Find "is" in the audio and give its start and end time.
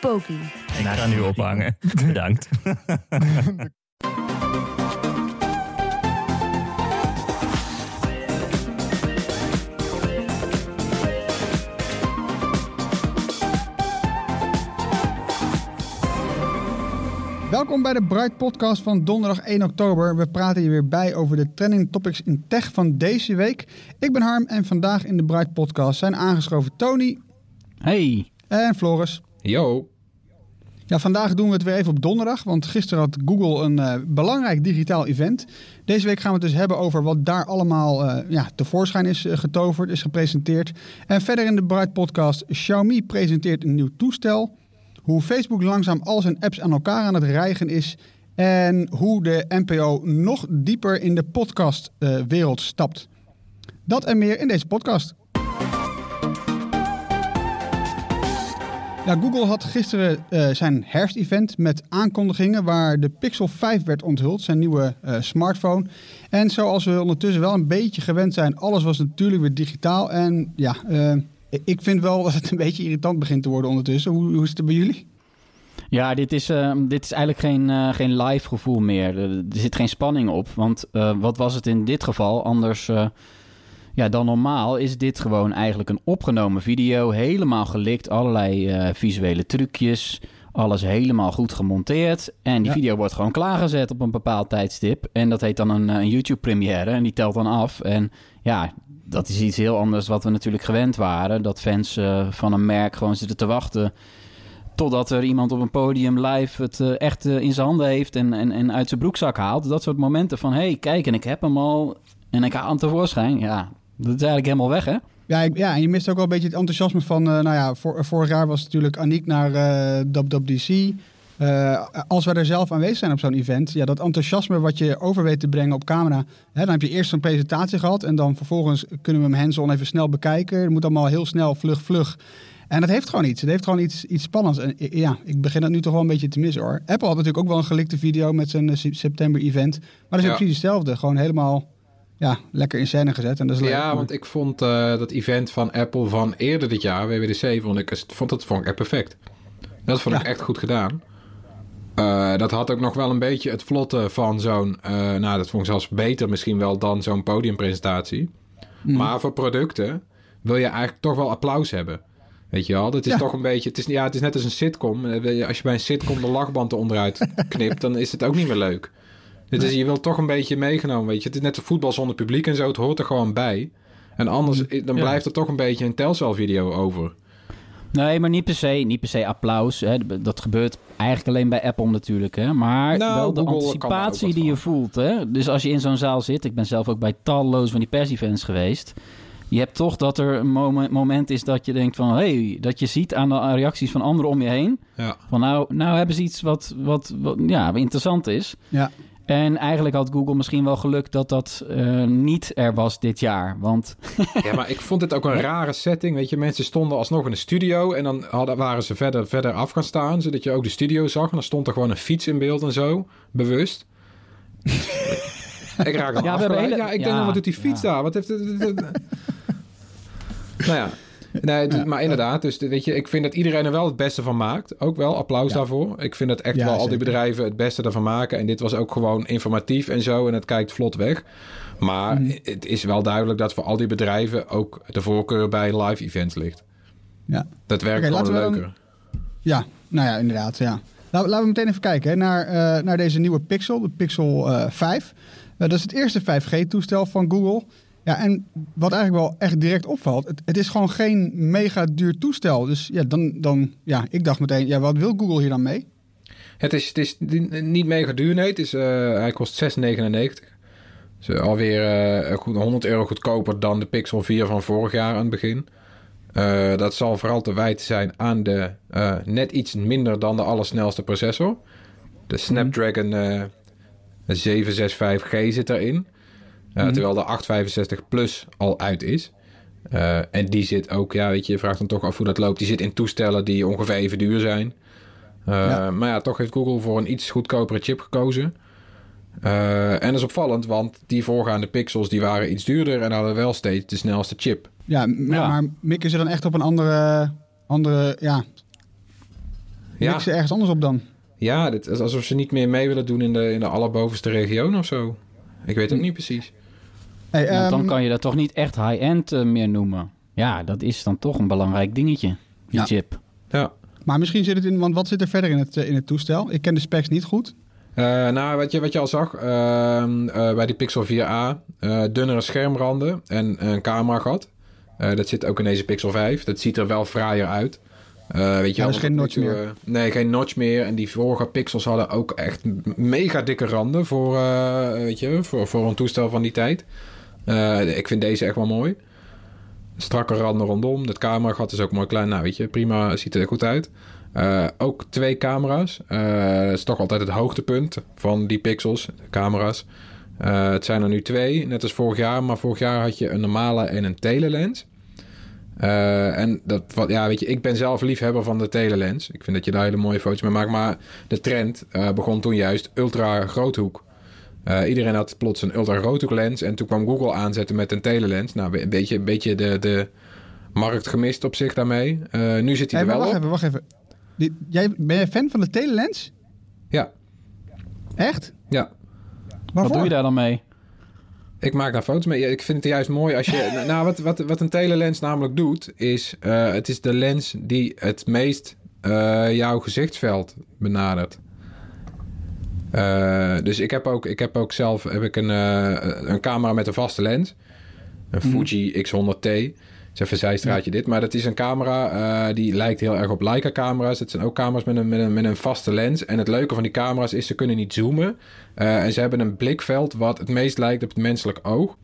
39.06-39.24, 39.90-40.02, 47.68-47.96, 74.42-74.48, 76.32-76.46, 77.04-77.12, 84.76-84.98, 99.28-99.40, 114.14-114.22, 140.18-140.24, 143.56-143.62, 163.06-163.12, 163.78-163.86, 164.14-164.20, 167.98-168.12, 169.62-169.74, 171.36-171.42, 191.30-191.44, 198.26-198.54, 232.66-232.84, 245.72-245.82, 250.56-250.68, 256.72-256.88, 256.98-257.16, 258.58-258.74, 279.02-279.32, 290.14-290.22, 301.86-302.00, 310.82-311.02, 341.72-341.80, 346.72-346.84, 385.96-386.34, 386.88-387.00, 400.14-400.20, 401.34-401.44, 407.32-407.46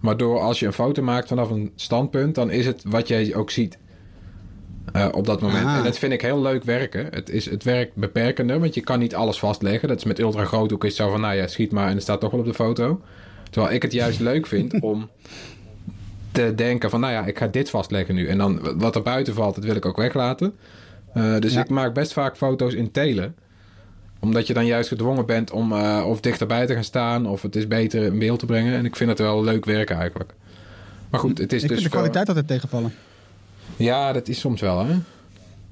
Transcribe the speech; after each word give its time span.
Waardoor 0.00 0.40
als 0.40 0.60
je 0.60 0.66
een 0.66 0.72
foto 0.72 1.02
maakt 1.02 1.28
vanaf 1.28 1.50
een 1.50 1.72
standpunt, 1.74 2.34
dan 2.34 2.50
is 2.50 2.66
het 2.66 2.82
wat 2.86 3.08
jij 3.08 3.34
ook 3.34 3.50
ziet. 3.50 3.78
Eh, 4.92 5.08
op 5.12 5.26
dat 5.26 5.40
moment. 5.40 5.66
Ah. 5.66 5.76
En 5.76 5.84
dat 5.84 5.98
vind 5.98 6.12
ik 6.12 6.20
heel 6.20 6.42
leuk 6.42 6.64
werken. 6.64 7.06
Het, 7.10 7.30
is, 7.30 7.50
het 7.50 7.64
werkt 7.64 7.94
beperkender, 7.94 8.60
want 8.60 8.74
je 8.74 8.80
kan 8.80 8.98
niet 8.98 9.14
alles 9.14 9.38
vastleggen. 9.38 9.88
Dat 9.88 9.98
is 9.98 10.04
met 10.04 10.18
ultra 10.18 10.44
groothoek 10.44 10.84
is 10.84 10.88
het 10.88 11.06
zo 11.06 11.10
van, 11.10 11.20
nou 11.20 11.34
ja, 11.34 11.46
schiet 11.46 11.72
maar 11.72 11.88
en 11.88 11.94
het 11.94 12.02
staat 12.02 12.20
toch 12.20 12.30
wel 12.30 12.40
op 12.40 12.46
de 12.46 12.54
foto. 12.54 13.00
Terwijl 13.50 13.74
ik 13.74 13.82
het 13.82 13.92
juist 13.92 14.20
leuk 14.20 14.46
vind 14.46 14.80
om 14.92 15.10
te 16.32 16.54
denken 16.54 16.90
van, 16.90 17.00
nou 17.00 17.12
ja, 17.12 17.24
ik 17.24 17.38
ga 17.38 17.46
dit 17.46 17.70
vastleggen 17.70 18.14
nu. 18.14 18.26
En 18.26 18.38
dan 18.38 18.78
wat 18.78 18.94
er 18.94 19.02
buiten 19.02 19.34
valt, 19.34 19.54
dat 19.54 19.64
wil 19.64 19.76
ik 19.76 19.86
ook 19.86 19.96
weglaten. 19.96 20.54
Eh, 21.12 21.38
dus 21.38 21.52
Ja. 21.52 21.60
ik 21.60 21.68
maak 21.68 21.94
best 21.94 22.12
vaak 22.12 22.36
foto's 22.36 22.74
in 22.74 22.90
telen 22.90 23.34
omdat 24.22 24.46
je 24.46 24.54
dan 24.54 24.66
juist 24.66 24.88
gedwongen 24.88 25.26
bent 25.26 25.50
om 25.50 25.72
eh, 25.72 26.04
of 26.06 26.20
dichterbij 26.20 26.66
te 26.66 26.74
gaan 26.74 26.84
staan... 26.84 27.26
of 27.26 27.42
het 27.42 27.56
is 27.56 27.66
beter 27.66 28.02
in 28.02 28.18
beeld 28.18 28.38
te 28.38 28.46
brengen. 28.46 28.74
En 28.74 28.84
ik 28.84 28.96
vind 28.96 29.10
het 29.10 29.18
wel 29.18 29.44
leuk 29.44 29.64
werken 29.64 29.96
eigenlijk. 29.96 30.34
Maar 31.10 31.20
goed, 31.20 31.38
het 31.38 31.52
is 31.52 31.62
ik 31.62 31.68
dus... 31.68 31.82
de 31.82 31.88
kwaliteit 31.88 32.28
altijd 32.28 32.46
tegenvallen. 32.46 32.92
Ja, 33.76 34.12
dat 34.12 34.28
is 34.28 34.40
soms 34.40 34.60
wel, 34.60 34.84
hè? 34.86 34.92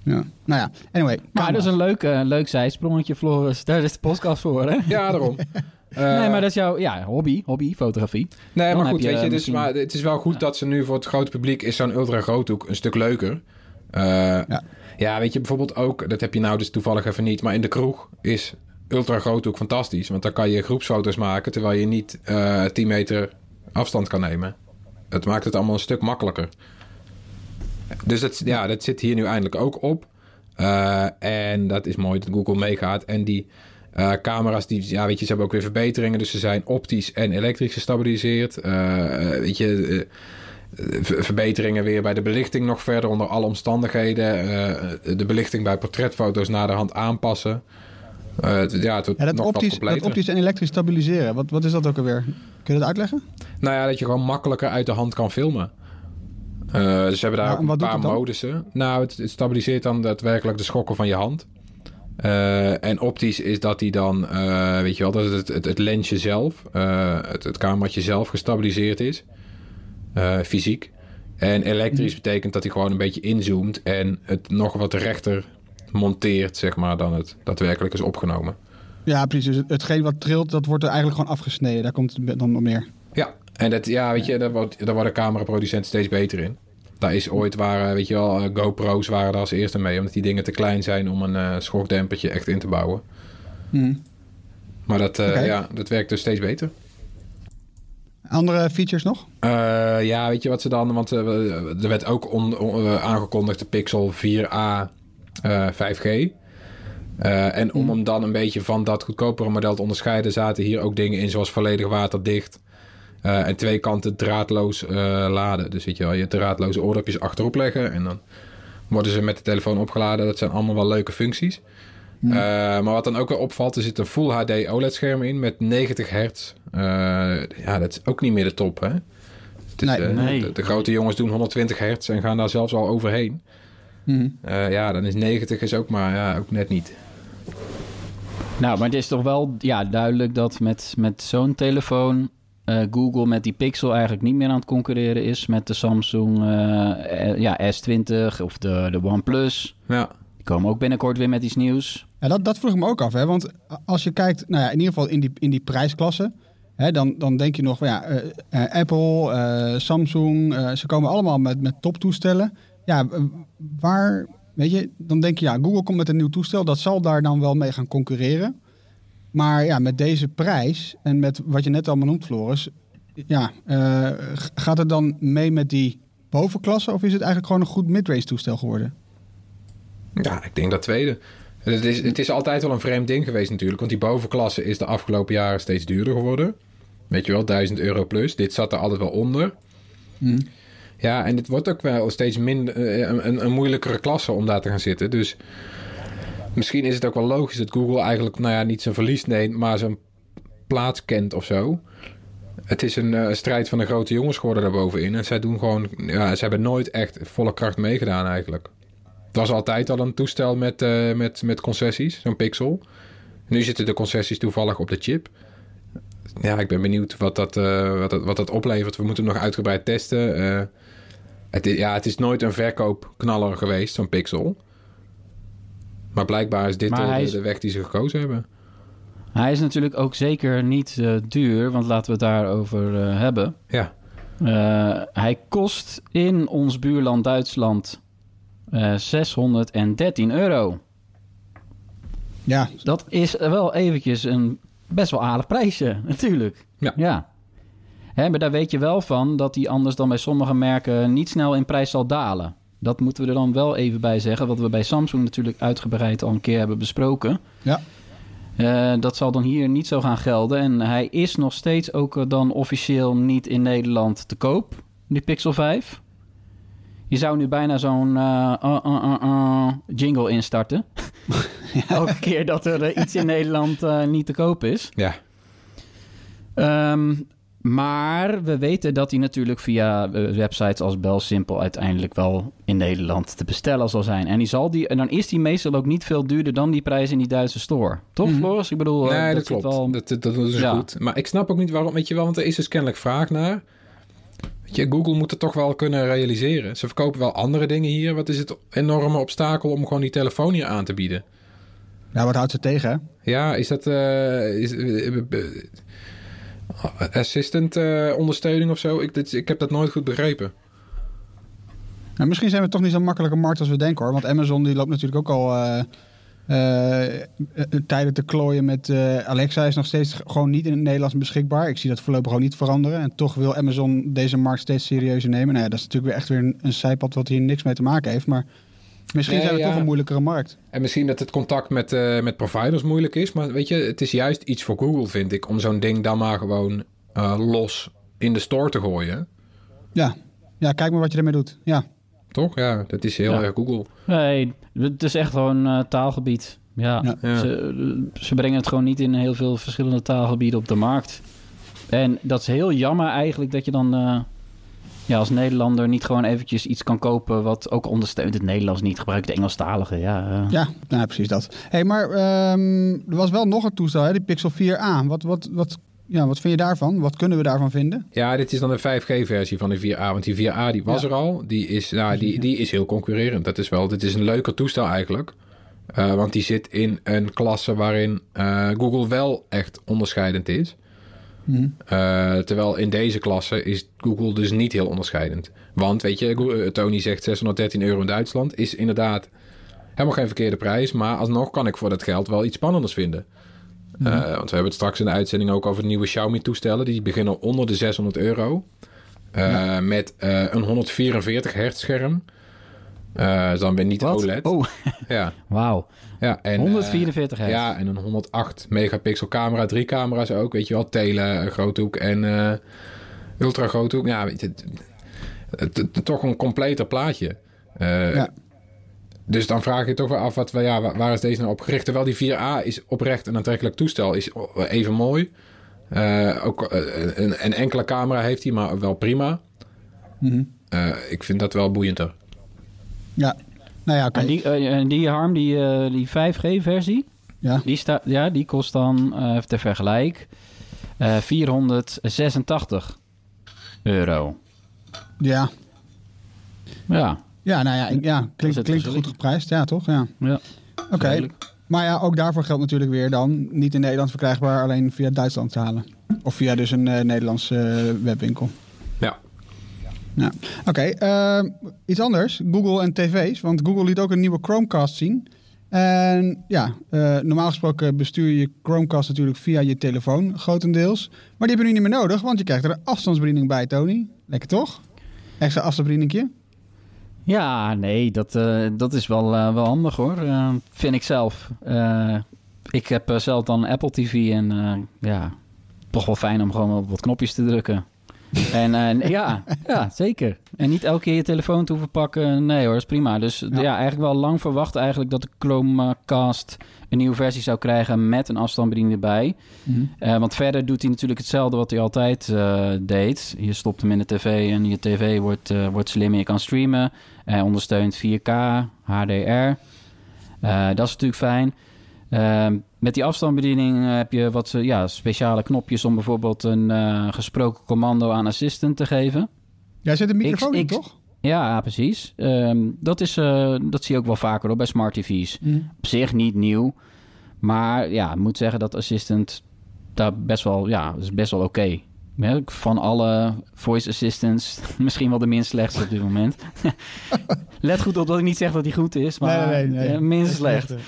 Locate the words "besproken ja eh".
256.78-258.92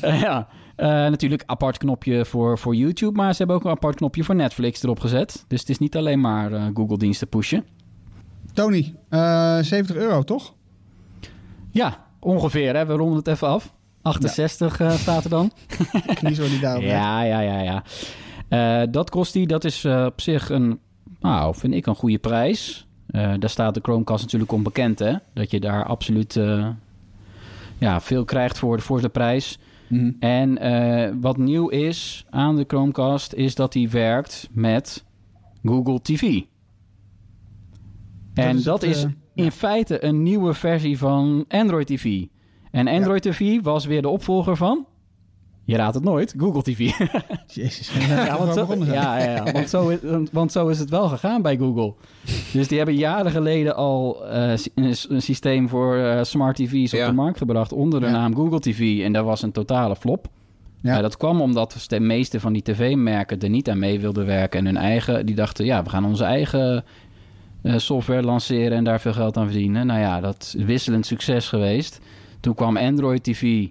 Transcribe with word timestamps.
Eh, 0.00 0.20
ja, 0.20 0.48
Eh, 0.76 0.86
natuurlijk 0.88 1.42
apart 1.46 1.78
knopje 1.78 2.24
voor, 2.24 2.58
voor 2.58 2.74
YouTube, 2.74 3.16
maar 3.16 3.30
ze 3.32 3.38
hebben 3.38 3.56
ook 3.56 3.64
een 3.64 3.70
apart 3.70 3.96
knopje 3.96 4.24
voor 4.24 4.34
Netflix 4.34 4.82
erop 4.82 5.00
gezet. 5.00 5.44
Dus 5.48 5.60
het 5.60 5.68
is 5.68 5.78
niet 5.78 5.96
alleen 5.96 6.20
maar 6.20 6.52
eh, 6.52 6.62
Google-diensten 6.74 7.28
pushen. 7.28 7.64
Tony, 8.52 8.94
eh 9.08 9.58
70 9.60 9.96
euro, 9.96 10.22
toch? 10.22 10.54
Ja, 11.70 12.04
ongeveer. 12.20 12.76
Hè? 12.76 12.86
We 12.86 12.92
ronden 12.92 13.16
het 13.16 13.26
even 13.26 13.48
af. 13.48 13.74
68 14.02 14.80
eh, 14.80 14.90
staat 14.90 15.24
er 15.24 15.30
dan. 15.30 15.52
Niet 16.20 16.36
zo 16.36 16.48
die 16.48 16.60
daarop. 16.60 16.82
Ja, 16.82 17.22
ja, 17.22 17.40
ja, 17.40 17.60
ja. 17.60 17.82
Eh, 18.48 18.82
dat 18.90 19.10
kost 19.10 19.32
die. 19.32 19.46
Dat 19.46 19.64
is 19.64 19.84
eh, 19.84 20.04
op 20.04 20.20
zich 20.20 20.50
een, 20.50 20.78
nou, 21.20 21.54
vind 21.54 21.74
ik 21.74 21.86
een 21.86 21.94
goede 21.94 22.18
prijs. 22.18 22.86
Eh, 23.06 23.34
daar 23.38 23.50
staat 23.50 23.74
de 23.74 23.80
Chromecast 23.82 24.22
natuurlijk 24.22 24.52
onbekend, 24.52 24.98
hè. 24.98 25.14
Dat 25.32 25.50
je 25.50 25.60
daar 25.60 25.84
absoluut 25.84 26.40
ja, 27.78 28.00
veel 28.00 28.24
krijgt 28.24 28.58
voor, 28.58 28.80
voor 28.80 29.00
de 29.00 29.08
prijs. 29.08 29.58
Mhm. 29.88 30.10
En 30.18 31.20
wat 31.20 31.36
nieuw 31.36 31.68
is 31.68 32.26
aan 32.30 32.56
de 32.56 32.64
Chromecast... 32.66 33.32
is 33.32 33.54
dat 33.54 33.72
die 33.72 33.90
werkt 33.90 34.48
met 34.52 35.04
Google 35.64 36.00
TV. 36.00 36.40
En 38.34 38.56
is 38.56 38.62
dat 38.62 38.80
het, 38.82 38.90
is 38.90 39.06
in 39.34 39.50
feite 39.50 40.04
een 40.04 40.22
nieuwe 40.22 40.54
versie 40.54 40.98
van 40.98 41.44
Android 41.48 41.86
TV. 41.86 42.24
En 42.70 42.88
Android 42.88 43.22
TV 43.22 43.62
was 43.62 43.86
weer 43.86 44.02
de 44.02 44.08
opvolger 44.08 44.56
van... 44.56 44.86
Je 45.66 45.76
raadt 45.76 45.94
het 45.94 46.04
nooit, 46.04 46.34
Google 46.36 46.62
TV. 46.62 46.78
Jezus. 47.54 47.90
Ja, 48.08 48.38
want 48.38 48.54
zo, 48.54 48.66
ja, 48.84 49.18
ja, 49.18 49.30
ja, 49.44 49.52
want, 49.52 49.70
zo 49.70 49.88
is, 49.88 49.98
want 50.32 50.52
zo 50.52 50.68
is 50.68 50.78
het 50.78 50.90
wel 50.90 51.08
gegaan 51.08 51.42
bij 51.42 51.56
Google. 51.56 51.94
Dus 52.52 52.68
die 52.68 52.76
hebben 52.76 52.96
jaren 52.96 53.30
geleden 53.30 53.76
al 53.76 54.26
eh, 54.26 54.52
een, 54.74 55.22
systeem 55.22 55.68
voor 55.68 55.96
eh, 55.96 56.22
smart 56.22 56.56
TV's 56.56 56.92
op 56.92 56.98
Ja. 56.98 57.06
de 57.06 57.12
markt 57.12 57.38
gebracht 57.38 57.72
onder 57.72 58.00
de 58.00 58.06
Ja. 58.06 58.12
naam 58.12 58.34
Google 58.34 58.60
TV. 58.60 59.00
En 59.04 59.12
dat 59.12 59.24
was 59.24 59.42
een 59.42 59.52
totale 59.52 59.96
flop. 59.96 60.28
Ja. 60.82 61.00
Dat 61.00 61.16
kwam 61.16 61.40
omdat 61.40 61.84
de 61.86 62.00
meeste 62.00 62.40
van 62.40 62.52
die 62.52 62.62
tv-merken 62.62 63.40
er 63.40 63.48
niet 63.48 63.70
aan 63.70 63.78
mee 63.78 64.00
wilden 64.00 64.26
werken. 64.26 64.58
En 64.58 64.66
hun 64.66 64.76
eigen, 64.76 65.26
die 65.26 65.34
dachten, 65.34 65.64
ja, 65.64 65.82
we 65.82 65.88
gaan 65.90 66.04
onze 66.04 66.24
eigen 66.24 66.84
eh, 67.62 67.76
software 67.76 68.22
lanceren 68.22 68.76
en 68.76 68.84
daar 68.84 69.00
veel 69.00 69.12
geld 69.12 69.36
aan 69.36 69.46
verdienen. 69.50 69.86
Nou 69.86 70.00
ja, 70.00 70.20
dat 70.20 70.54
is 70.56 70.64
wisselend 70.64 71.06
succes 71.06 71.48
geweest. 71.48 72.00
Toen 72.40 72.54
kwam 72.54 72.76
Android 72.76 73.22
TV 73.22 73.66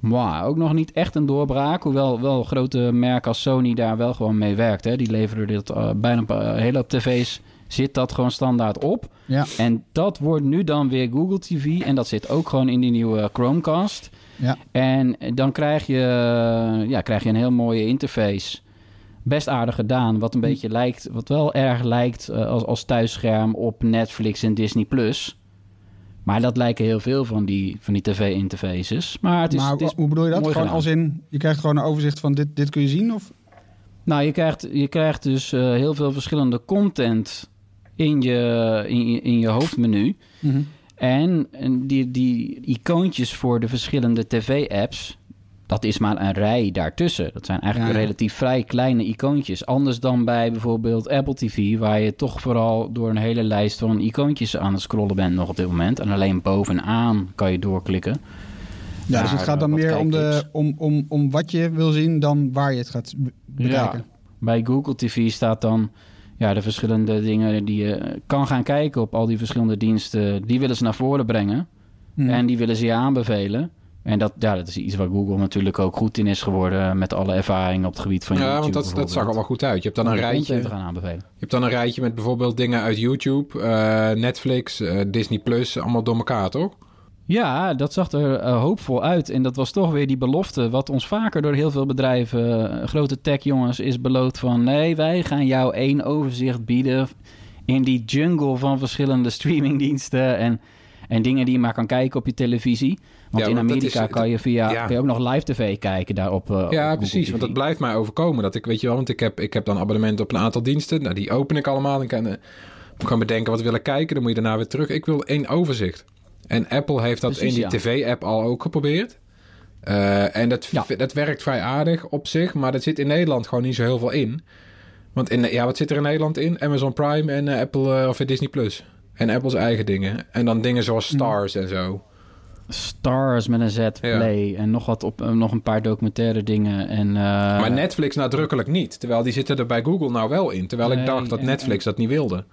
Mwah, 0.00 0.46
ook 0.46 0.56
nog 0.56 0.72
niet 0.72 0.92
echt 0.92 1.14
een 1.14 1.26
doorbraak. 1.26 1.82
Hoewel 1.82 2.20
wel 2.20 2.42
grote 2.42 2.78
merken 2.78 3.28
als 3.28 3.42
Sony 3.42 3.74
daar 3.74 3.96
wel 3.96 4.14
gewoon 4.14 4.38
mee 4.38 4.54
werkt. 4.54 4.84
Hè. 4.84 4.96
Die 4.96 5.10
leveren 5.10 5.46
dit 5.46 5.70
eh, 5.70 5.90
bijna 5.96 6.22
een 6.26 6.58
hele 6.58 6.86
tv's. 6.86 7.40
Zit 7.68 7.94
dat 7.94 8.12
gewoon 8.12 8.30
standaard 8.30 8.84
op. 8.84 9.08
Ja. 9.24 9.46
En 9.58 9.84
dat 9.92 10.18
wordt 10.18 10.44
nu 10.44 10.64
dan 10.64 10.88
weer 10.88 11.08
Google 11.12 11.38
TV. 11.38 11.80
En 11.80 11.94
dat 11.94 12.06
zit 12.06 12.28
ook 12.28 12.48
gewoon 12.48 12.68
in 12.68 12.80
die 12.80 12.90
nieuwe 12.90 13.30
Chromecast. 13.32 14.10
Ja. 14.36 14.56
En 14.70 15.16
dan 15.34 15.52
krijg 15.52 15.86
je, 15.86 16.84
ja, 16.88 17.00
krijg 17.00 17.22
je 17.22 17.28
een 17.28 17.34
heel 17.34 17.50
mooie 17.50 17.86
interface. 17.86 18.58
Best 19.22 19.48
aardig 19.48 19.74
gedaan. 19.74 20.18
Wat 20.18 20.34
een 20.34 20.40
beetje 20.40 20.68
lijkt, 20.68 21.08
wat 21.12 21.28
wel 21.28 21.54
erg 21.54 21.82
lijkt 21.82 22.28
eh, 22.28 22.46
als, 22.46 22.64
als 22.64 22.84
thuisscherm 22.84 23.54
op 23.54 23.82
Netflix 23.82 24.42
en 24.42 24.54
Disney 24.54 24.84
Plus. 24.84 25.37
Maar 26.28 26.40
dat 26.40 26.56
lijken 26.56 26.84
heel 26.84 27.00
veel 27.00 27.24
van 27.24 27.44
die, 27.44 27.76
van 27.80 27.94
die 27.94 28.02
tv-interfaces. 28.02 29.18
Maar 29.20 29.42
het 29.42 29.54
is, 29.54 29.60
maar 29.60 29.70
het 29.70 29.80
is 29.80 29.92
hoe 29.96 30.08
bedoel 30.08 30.24
je 30.24 30.30
dat? 30.30 30.38
Gewoon 30.38 30.52
gedaan. 30.52 30.68
als 30.74 30.86
in, 30.86 31.22
je 31.28 31.38
krijgt 31.38 31.60
gewoon 31.60 31.76
een 31.76 31.84
overzicht 31.84 32.20
van 32.20 32.32
dit, 32.32 32.48
dit 32.54 32.70
kun 32.70 32.82
je 32.82 32.88
zien? 32.88 33.12
Of? 33.12 33.32
Nou, 34.04 34.22
je 34.22 34.32
krijgt, 34.32 34.68
je 34.72 34.88
krijgt 34.88 35.22
dus 35.22 35.52
eh, 35.52 35.60
heel 35.60 35.94
veel 35.94 36.12
verschillende 36.12 36.64
content 36.64 37.50
in 37.94 38.20
je, 38.20 38.84
in 38.88 39.10
je, 39.10 39.20
in 39.20 39.38
je 39.38 39.48
hoofdmenu. 39.48 40.16
En, 40.94 41.46
en 41.50 41.86
die, 41.86 42.10
die 42.10 42.60
icoontjes 42.60 43.34
voor 43.34 43.60
de 43.60 43.68
verschillende 43.68 44.26
tv-apps, 44.26 45.17
dat 45.68 45.84
is 45.84 45.98
maar 45.98 46.20
een 46.20 46.32
rij 46.32 46.70
daartussen. 46.70 47.30
Dat 47.32 47.46
zijn 47.46 47.60
eigenlijk 47.60 47.94
Ja. 47.94 47.98
relatief 48.00 48.32
vrij 48.32 48.62
kleine 48.62 49.04
icoontjes. 49.04 49.66
Anders 49.66 50.00
dan 50.00 50.24
bij 50.24 50.50
bijvoorbeeld 50.52 51.08
Apple 51.08 51.34
TV, 51.34 51.78
waar 51.78 52.00
je 52.00 52.14
toch 52.16 52.40
vooral 52.40 52.92
door 52.92 53.10
een 53.10 53.16
hele 53.16 53.42
lijst 53.42 53.78
van 53.78 54.00
icoontjes 54.00 54.56
aan 54.56 54.72
het 54.72 54.82
scrollen 54.82 55.16
bent 55.16 55.34
nog 55.34 55.48
op 55.48 55.56
dit 55.56 55.66
moment. 55.66 56.00
En 56.00 56.10
alleen 56.10 56.42
bovenaan 56.42 57.28
kan 57.34 57.52
je 57.52 57.58
doorklikken. 57.58 58.16
Ja, 59.06 59.22
dus 59.22 59.30
het 59.30 59.42
gaat 59.42 59.60
dan 59.60 59.70
eh, 59.70 59.84
meer 59.84 59.98
om, 59.98 60.10
de, 60.10 60.42
om, 60.52 60.74
om, 60.78 61.04
om 61.08 61.30
wat 61.30 61.50
je 61.50 61.70
wil 61.70 61.90
zien 61.90 62.18
dan 62.20 62.52
waar 62.52 62.72
je 62.72 62.78
het 62.78 62.90
gaat 62.90 63.14
be- 63.16 63.32
bekijken. 63.46 64.04
Bij 64.38 64.60
Google 64.64 64.94
TV 64.94 65.30
staat 65.30 65.60
dan 65.60 65.90
ja, 66.38 66.54
de 66.54 66.62
verschillende 66.62 67.20
dingen 67.20 67.64
die 67.64 67.84
je 67.84 68.20
kan 68.26 68.46
gaan 68.46 68.62
kijken 68.62 69.00
op 69.00 69.14
al 69.14 69.26
die 69.26 69.38
verschillende 69.38 69.76
diensten. 69.76 70.42
Die 70.46 70.60
willen 70.60 70.76
ze 70.76 70.82
naar 70.82 70.94
voren 70.94 71.26
brengen 71.26 71.66
Hmm. 72.14 72.28
en 72.28 72.46
die 72.46 72.58
willen 72.58 72.76
ze 72.76 72.84
je 72.86 72.92
aanbevelen. 72.92 73.70
En 74.08 74.18
dat, 74.18 74.32
ja, 74.38 74.54
dat 74.54 74.68
is 74.68 74.76
iets 74.76 74.94
waar 74.96 75.08
Google 75.08 75.36
natuurlijk 75.36 75.78
ook 75.78 75.96
goed 75.96 76.18
in 76.18 76.26
is 76.26 76.42
geworden 76.42 76.98
met 76.98 77.14
alle 77.14 77.34
ervaringen 77.34 77.86
op 77.86 77.92
het 77.92 78.02
gebied 78.02 78.24
van 78.24 78.36
Ja, 78.36 78.42
YouTube. 78.42 78.72
want 78.72 78.74
dat, 78.74 78.96
dat 78.96 79.10
zag 79.10 79.24
wel 79.34 79.42
goed 79.42 79.64
uit. 79.64 79.76
Je 79.76 79.82
hebt 79.82 79.96
dan 79.96 80.06
een 80.06 80.16
rijtje. 80.16 80.54
Je 80.54 80.60
hebt 81.38 81.50
dan 81.50 81.62
een 81.62 81.68
rijtje 81.68 82.02
met 82.02 82.14
bijvoorbeeld 82.14 82.56
dingen 82.56 82.80
uit 82.80 82.98
YouTube, 82.98 83.62
eh, 83.62 84.10
Netflix, 84.10 84.80
eh, 84.80 85.00
Disney 85.06 85.38
Plus, 85.38 85.78
allemaal 85.78 86.02
door 86.02 86.16
elkaar, 86.16 86.50
toch? 86.50 86.72
Ja, 87.24 87.74
dat 87.74 87.92
zag 87.92 88.12
er 88.12 88.34
eh, 88.34 88.60
hoopvol 88.60 89.02
uit. 89.02 89.30
En 89.30 89.42
dat 89.42 89.56
was 89.56 89.70
toch 89.70 89.90
weer 89.90 90.06
die 90.06 90.18
belofte, 90.18 90.70
wat 90.70 90.90
ons 90.90 91.06
vaker 91.06 91.42
door 91.42 91.54
heel 91.54 91.70
veel 91.70 91.86
bedrijven, 91.86 92.88
grote 92.88 93.20
tech-jongens, 93.20 93.80
is 93.80 94.00
beloofd 94.00 94.38
van... 94.38 94.64
nee, 94.64 94.96
wij 94.96 95.22
gaan 95.22 95.46
jou 95.46 95.74
één 95.74 96.04
overzicht 96.04 96.64
bieden 96.64 97.08
in 97.64 97.82
die 97.82 98.04
jungle 98.04 98.56
van 98.56 98.78
verschillende 98.78 99.30
streamingdiensten... 99.38 100.36
en, 100.36 100.60
en 101.08 101.22
dingen 101.22 101.44
die 101.44 101.54
je 101.54 101.60
maar 101.60 101.74
kan 101.74 101.86
kijken 101.86 102.20
op 102.20 102.26
je 102.26 102.34
televisie. 102.34 102.98
Want 103.30 103.44
Ja, 103.44 103.50
in 103.50 103.56
dat 103.56 103.64
Amerika 103.64 104.02
is- 104.04 104.10
kan, 104.10 104.28
je 104.28 104.38
via, 104.38 104.70
ja. 104.70 104.84
kan 104.84 104.92
je 104.94 104.98
ook 105.00 105.06
nog 105.06 105.18
live 105.32 105.44
tv 105.44 105.78
kijken 105.78 106.14
daarop. 106.14 106.50
eh, 106.50 106.66
Ja, 106.70 106.96
precies. 106.96 107.22
TV. 107.22 107.28
Want 107.30 107.42
dat 107.42 107.52
blijft 107.52 107.80
mij 107.80 107.94
overkomen. 107.94 108.42
Dat 108.42 108.54
ik, 108.54 108.66
weet 108.66 108.80
je 108.80 108.86
wel, 108.86 108.96
want 108.96 109.08
ik 109.08 109.20
heb, 109.20 109.40
ik 109.40 109.52
heb 109.52 109.64
dan 109.64 109.78
abonnement 109.78 110.20
op 110.20 110.32
een 110.32 110.38
aantal 110.38 110.62
diensten. 110.62 111.02
Nou, 111.02 111.14
die 111.14 111.30
open 111.30 111.56
ik 111.56 111.66
allemaal. 111.66 112.00
En 112.00 112.06
kan, 112.06 112.26
eh, 112.26 112.34
kan 113.04 113.18
bedenken 113.18 113.52
wat 113.52 113.62
wil 113.62 113.74
ik 113.74 113.82
kijken. 113.82 114.14
Dan 114.14 114.22
moet 114.24 114.34
je 114.34 114.40
daarna 114.40 114.56
weer 114.56 114.66
terug. 114.66 114.88
Ik 114.88 115.06
wil 115.06 115.22
één 115.24 115.46
overzicht. 115.48 116.04
En 116.46 116.68
Apple 116.68 117.02
heeft 117.02 117.20
dat 117.20 117.32
Precies, 117.32 117.54
in 117.54 117.60
ja. 117.60 117.68
die 117.68 117.78
tv-app 117.78 118.24
al 118.24 118.42
ook 118.42 118.62
geprobeerd. 118.62 119.18
Eh, 119.80 120.36
en 120.36 120.48
dat, 120.48 120.68
dat 120.96 121.12
werkt 121.12 121.42
vrij 121.42 121.60
aardig 121.60 122.06
op 122.06 122.26
zich. 122.26 122.54
Maar 122.54 122.74
er 122.74 122.82
zit 122.82 122.98
in 122.98 123.06
Nederland 123.06 123.46
gewoon 123.48 123.64
niet 123.64 123.74
zo 123.74 123.82
heel 123.82 123.98
veel 123.98 124.10
in. 124.10 124.42
Want 125.12 125.30
in, 125.30 125.42
ja, 125.52 125.64
wat 125.64 125.76
zit 125.76 125.90
er 125.90 125.96
in 125.96 126.02
Nederland 126.02 126.38
in? 126.38 126.60
Amazon 126.62 126.92
Prime 126.92 127.32
en 127.32 127.48
Apple 127.48 128.08
of 128.08 128.16
Disney 128.16 128.48
Plus. 128.48 128.84
En 129.14 129.30
Apple's 129.30 129.54
eigen 129.54 129.86
dingen. 129.86 130.26
En 130.32 130.44
dan 130.44 130.60
dingen 130.60 130.82
zoals 130.82 131.06
Stars 131.06 131.54
en 131.54 131.68
zo. 131.68 132.02
Stars 132.68 133.48
met 133.48 133.60
een 133.60 133.70
Z, 133.70 133.88
Play 134.00 134.54
en 134.56 134.70
nog, 134.70 134.86
wat 134.86 135.02
op, 135.02 135.30
nog 135.32 135.52
een 135.52 135.62
paar 135.62 135.82
documentaire 135.82 136.42
dingen. 136.42 136.88
En, 136.88 137.08
eh, 137.08 137.22
maar 137.60 137.70
Netflix 137.70 138.16
nadrukkelijk 138.16 138.68
niet. 138.68 139.00
Terwijl 139.00 139.22
die 139.22 139.32
zitten 139.32 139.56
er 139.56 139.66
bij 139.66 139.82
Google 139.82 140.10
nou 140.10 140.28
wel 140.28 140.50
in. 140.50 140.66
Terwijl 140.66 140.92
ik 140.92 141.06
dacht 141.06 141.28
dat 141.30 141.38
en- 141.38 141.44
Netflix 141.44 141.84
dat 141.84 141.98
niet 141.98 142.08
wilde. 142.08 142.44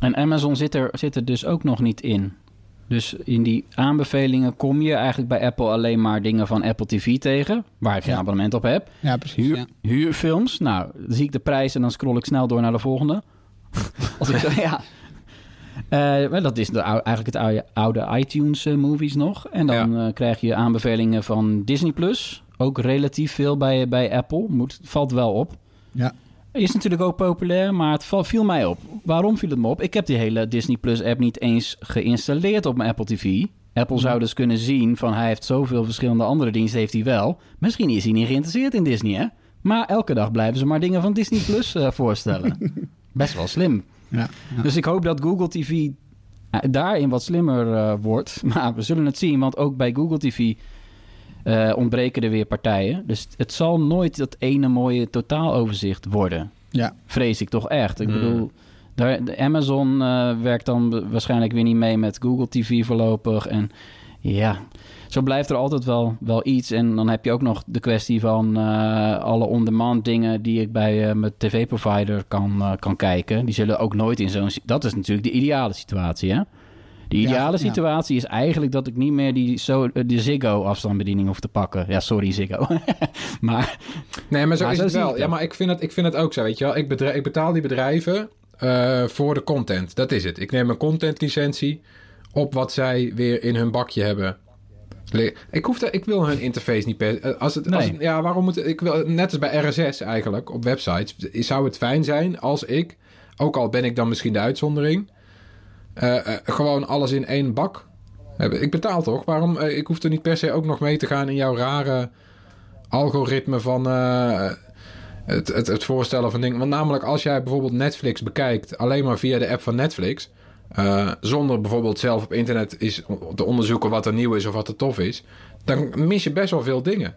En 0.00 0.16
Amazon 0.16 0.56
zit 0.56 0.74
er, 0.74 0.88
zit 0.92 1.16
er 1.16 1.24
dus 1.24 1.46
ook 1.46 1.64
nog 1.64 1.80
niet 1.80 2.00
in. 2.00 2.32
Dus 2.88 3.14
in 3.14 3.42
die 3.42 3.64
aanbevelingen 3.74 4.56
kom 4.56 4.82
je 4.82 4.94
eigenlijk 4.94 5.28
bij 5.28 5.40
Apple 5.46 5.66
alleen 5.68 6.00
maar 6.00 6.22
dingen 6.22 6.46
van 6.46 6.62
Apple 6.62 6.86
TV 6.86 7.18
tegen, 7.18 7.64
waar 7.78 7.96
ik 7.96 8.02
geen 8.02 8.12
Ja. 8.12 8.18
abonnement 8.18 8.54
op 8.54 8.62
heb. 8.62 8.88
Ja, 9.00 9.16
precies. 9.16 9.46
Huur, 9.46 9.56
Ja. 9.56 9.66
Huurfilms, 9.82 10.58
nou, 10.58 10.86
dan 10.94 11.12
zie 11.14 11.24
ik 11.24 11.32
de 11.32 11.38
prijs 11.38 11.74
en 11.74 11.80
dan 11.80 11.90
scroll 11.90 12.16
ik 12.16 12.24
snel 12.24 12.46
door 12.46 12.60
naar 12.60 12.72
de 12.72 12.78
volgende. 12.78 13.22
Als 14.18 14.28
ik 14.28 14.36
zo, 14.36 14.60
ja. 14.60 14.80
Eh, 15.88 16.26
wel, 16.26 16.42
dat 16.42 16.58
is 16.58 16.68
de, 16.68 16.80
eigenlijk 16.80 17.26
het 17.26 17.36
oude, 17.36 17.64
oude 17.72 18.08
iTunes 18.18 18.66
eh, 18.66 18.74
movies 18.74 19.14
nog. 19.14 19.48
En 19.48 19.66
dan 19.66 19.98
eh, 19.98 20.12
krijg 20.12 20.40
je 20.40 20.54
aanbevelingen 20.54 21.24
van 21.24 21.62
Disney 21.64 21.92
Plus. 21.92 22.42
Ook 22.56 22.78
relatief 22.78 23.32
veel 23.32 23.56
bij, 23.56 23.88
bij 23.88 24.16
Apple. 24.16 24.44
Moet, 24.48 24.80
valt 24.82 25.12
wel 25.12 25.32
op. 25.32 25.52
Ja. 25.92 26.12
Is 26.52 26.72
natuurlijk 26.72 27.02
ook 27.02 27.16
populair, 27.16 27.74
maar 27.74 27.92
het 27.92 28.04
val- 28.04 28.24
viel 28.24 28.44
mij 28.44 28.64
op. 28.64 28.78
Waarom 29.04 29.38
viel 29.38 29.48
het 29.50 29.58
me 29.58 29.68
op? 29.68 29.82
Ik 29.82 29.94
heb 29.94 30.06
die 30.06 30.16
hele 30.16 30.48
Disney 30.48 30.76
Plus 30.76 31.02
app 31.02 31.20
niet 31.20 31.40
eens 31.40 31.76
geïnstalleerd 31.80 32.66
op 32.66 32.76
mijn 32.76 32.88
Apple 32.90 33.04
TV. 33.04 33.44
Apple 33.72 33.98
zou 33.98 34.18
dus 34.18 34.32
kunnen 34.32 34.58
zien 34.58 34.96
van 34.96 35.14
hij 35.14 35.26
heeft 35.26 35.44
zoveel 35.44 35.84
verschillende 35.84 36.24
andere 36.24 36.50
diensten, 36.50 36.78
heeft 36.80 36.92
hij 36.92 37.04
wel. 37.04 37.38
Misschien 37.58 37.88
is 37.90 38.04
hij 38.04 38.12
niet 38.12 38.26
geïnteresseerd 38.26 38.74
in 38.74 38.84
Disney, 38.84 39.14
hè? 39.14 39.26
Maar 39.60 39.86
elke 39.86 40.14
dag 40.14 40.30
blijven 40.30 40.58
ze 40.58 40.66
maar 40.66 40.80
dingen 40.80 41.02
van 41.02 41.12
Disney 41.12 41.40
Plus 41.40 41.74
eh, 41.74 41.90
voorstellen. 41.90 42.72
Best 43.12 43.34
wel 43.34 43.46
slim. 43.46 43.84
Ja, 44.14 44.28
ja. 44.56 44.62
Dus 44.62 44.76
ik 44.76 44.84
hoop 44.84 45.02
dat 45.04 45.20
Google 45.20 45.48
TV 45.48 45.88
eh, 46.50 46.60
daarin 46.70 47.08
wat 47.08 47.22
slimmer 47.22 47.74
eh, 47.74 47.94
wordt. 48.00 48.42
Maar 48.54 48.74
we 48.74 48.82
zullen 48.82 49.06
het 49.06 49.18
zien, 49.18 49.40
want 49.40 49.56
ook 49.56 49.76
bij 49.76 49.92
Google 49.92 50.18
TV 50.18 50.54
eh, 51.42 51.72
ontbreken 51.76 52.22
er 52.22 52.30
weer 52.30 52.44
partijen. 52.46 53.04
Dus 53.06 53.28
het 53.36 53.52
zal 53.52 53.80
nooit 53.80 54.16
dat 54.16 54.36
ene 54.38 54.68
mooie 54.68 55.10
totaaloverzicht 55.10 56.04
worden. 56.06 56.50
Ja. 56.70 56.94
Vrees 57.06 57.40
ik 57.40 57.48
toch 57.48 57.68
echt. 57.68 58.00
Ik 58.00 58.08
Hmm. 58.08 58.20
bedoel, 58.20 58.50
daar, 58.94 59.24
de 59.24 59.38
Amazon 59.38 60.02
eh, 60.02 60.40
werkt 60.40 60.66
dan 60.66 61.10
waarschijnlijk 61.10 61.52
weer 61.52 61.62
niet 61.62 61.76
mee 61.76 61.98
met 61.98 62.18
Google 62.22 62.48
TV 62.48 62.86
voorlopig. 62.86 63.46
En 63.46 63.70
ja, 64.20 64.58
zo 65.14 65.22
blijft 65.22 65.50
er 65.50 65.56
altijd 65.56 65.84
wel, 65.84 66.16
wel 66.20 66.40
iets. 66.46 66.70
En 66.70 66.96
dan 66.96 67.08
heb 67.08 67.24
je 67.24 67.32
ook 67.32 67.42
nog 67.42 67.62
de 67.66 67.80
kwestie 67.80 68.20
van 68.20 68.56
eh, 68.56 69.18
alle 69.18 69.44
on-demand 69.44 70.04
dingen 70.04 70.42
die 70.42 70.60
ik 70.60 70.72
bij 70.72 71.08
eh, 71.08 71.14
mijn 71.14 71.32
tv-provider 71.38 72.24
kan, 72.28 72.60
eh, 72.60 72.72
kan 72.78 72.96
kijken. 72.96 73.44
Die 73.44 73.54
zullen 73.54 73.78
ook 73.78 73.94
nooit 73.94 74.20
in 74.20 74.28
zo'n... 74.28 74.50
Dat 74.64 74.84
is 74.84 74.94
natuurlijk 74.94 75.26
de 75.26 75.32
ideale 75.32 75.72
situatie, 75.72 76.32
hè? 76.32 76.40
De 77.08 77.16
ideale 77.16 77.52
ja. 77.52 77.58
situatie 77.58 78.16
is 78.16 78.24
eigenlijk 78.24 78.72
dat 78.72 78.86
ik 78.86 78.96
niet 78.96 79.12
meer 79.12 79.34
die, 79.34 79.58
zo, 79.58 79.88
die 80.06 80.20
Ziggo-afstandsbediening 80.20 81.28
hoef 81.28 81.40
te 81.40 81.48
pakken. 81.48 81.84
Ja, 81.88 82.00
sorry 82.00 82.32
Ziggo. 82.32 82.66
maar 83.40 83.78
Nee, 84.28 84.46
maar 84.46 84.56
zo 84.56 84.64
Maar 84.64 84.72
is 84.72 84.78
zo 84.78 84.84
het 84.84 84.92
wel. 84.92 85.18
Ja, 85.18 85.26
maar 85.26 85.42
ik 85.42 85.54
vind 85.54 85.70
het, 85.70 85.82
ik 85.82 85.92
vind 85.92 86.06
het 86.06 86.16
ook 86.16 86.32
zo, 86.32 86.42
weet 86.42 86.58
je 86.58 86.64
wel. 86.64 86.76
Ik, 86.76 86.88
bedra- 86.88 87.12
ik 87.12 87.22
betaal 87.22 87.52
die 87.52 87.62
bedrijven 87.62 88.28
voor 89.06 89.34
de 89.34 89.42
content. 89.44 89.94
Dat 89.94 90.12
is 90.12 90.24
het. 90.24 90.38
Ik 90.38 90.50
neem 90.50 90.70
een 90.70 90.76
contentlicentie 90.76 91.80
op 92.32 92.54
wat 92.54 92.72
zij 92.72 93.12
weer 93.14 93.42
in 93.42 93.56
hun 93.56 93.70
bakje 93.70 94.02
hebben. 94.02 94.36
Ik, 95.50 95.64
hoef 95.64 95.78
de, 95.78 95.90
ik 95.90 96.04
wil 96.04 96.26
hun 96.26 96.40
interface 96.40 96.86
niet 96.86 96.96
per... 96.96 97.20
eh, 97.20 97.40
Als 97.40 97.54
het, 97.54 97.72
als 97.72 97.84
het- 97.84 97.96
ja, 97.98 98.22
waarom 98.22 98.44
moet... 98.44 98.66
Ik 98.66 98.80
wil, 98.80 99.02
net 99.06 99.30
als 99.30 99.38
bij 99.38 99.56
RSS 99.68 100.00
eigenlijk, 100.00 100.52
op 100.52 100.64
websites... 100.64 101.16
Zou 101.32 101.64
het 101.64 101.76
fijn 101.76 102.04
zijn 102.04 102.40
als 102.40 102.64
ik, 102.64 102.96
ook 103.36 103.56
al 103.56 103.68
ben 103.68 103.84
ik 103.84 103.96
dan 103.96 104.08
misschien 104.08 104.32
de 104.32 104.38
uitzondering... 104.38 105.10
eh, 105.94 106.16
eh, 106.34 106.38
gewoon 106.44 106.86
alles 106.86 107.10
in 107.12 107.26
één 107.26 107.54
bak 107.54 107.86
heb. 108.36 108.52
Ik 108.52 108.70
betaal 108.70 109.02
toch? 109.02 109.24
Waarom? 109.24 109.58
ik 109.58 109.86
hoef 109.86 110.02
er 110.02 110.10
niet 110.10 110.22
per 110.22 110.36
se 110.36 110.52
ook 110.52 110.64
nog 110.64 110.80
mee 110.80 110.96
te 110.96 111.06
gaan 111.06 111.28
in 111.28 111.34
jouw 111.34 111.56
rare 111.56 112.10
algoritme 112.88 113.60
van 113.60 113.84
het, 115.24 115.48
het, 115.48 115.66
het 115.66 115.84
voorstellen 115.84 116.30
van 116.30 116.40
dingen. 116.40 116.58
Want 116.58 116.70
namelijk 116.70 117.04
als 117.04 117.22
jij 117.22 117.42
bijvoorbeeld 117.42 117.72
Netflix 117.72 118.22
bekijkt 118.22 118.78
alleen 118.78 119.04
maar 119.04 119.18
via 119.18 119.38
de 119.38 119.48
app 119.48 119.60
van 119.62 119.74
Netflix, 119.74 120.30
eh, 120.74 121.10
zonder 121.20 121.60
bijvoorbeeld 121.60 121.98
zelf 121.98 122.24
op 122.24 122.32
internet 122.32 122.80
is 122.80 123.02
te 123.34 123.44
onderzoeken 123.44 123.90
wat 123.90 124.06
er 124.06 124.12
nieuw 124.12 124.34
is 124.34 124.46
of 124.46 124.54
wat 124.54 124.68
er 124.68 124.76
tof 124.76 124.98
is, 124.98 125.24
dan 125.64 126.06
mis 126.06 126.24
je 126.24 126.32
best 126.32 126.50
wel 126.50 126.62
veel 126.62 126.82
dingen. 126.82 127.14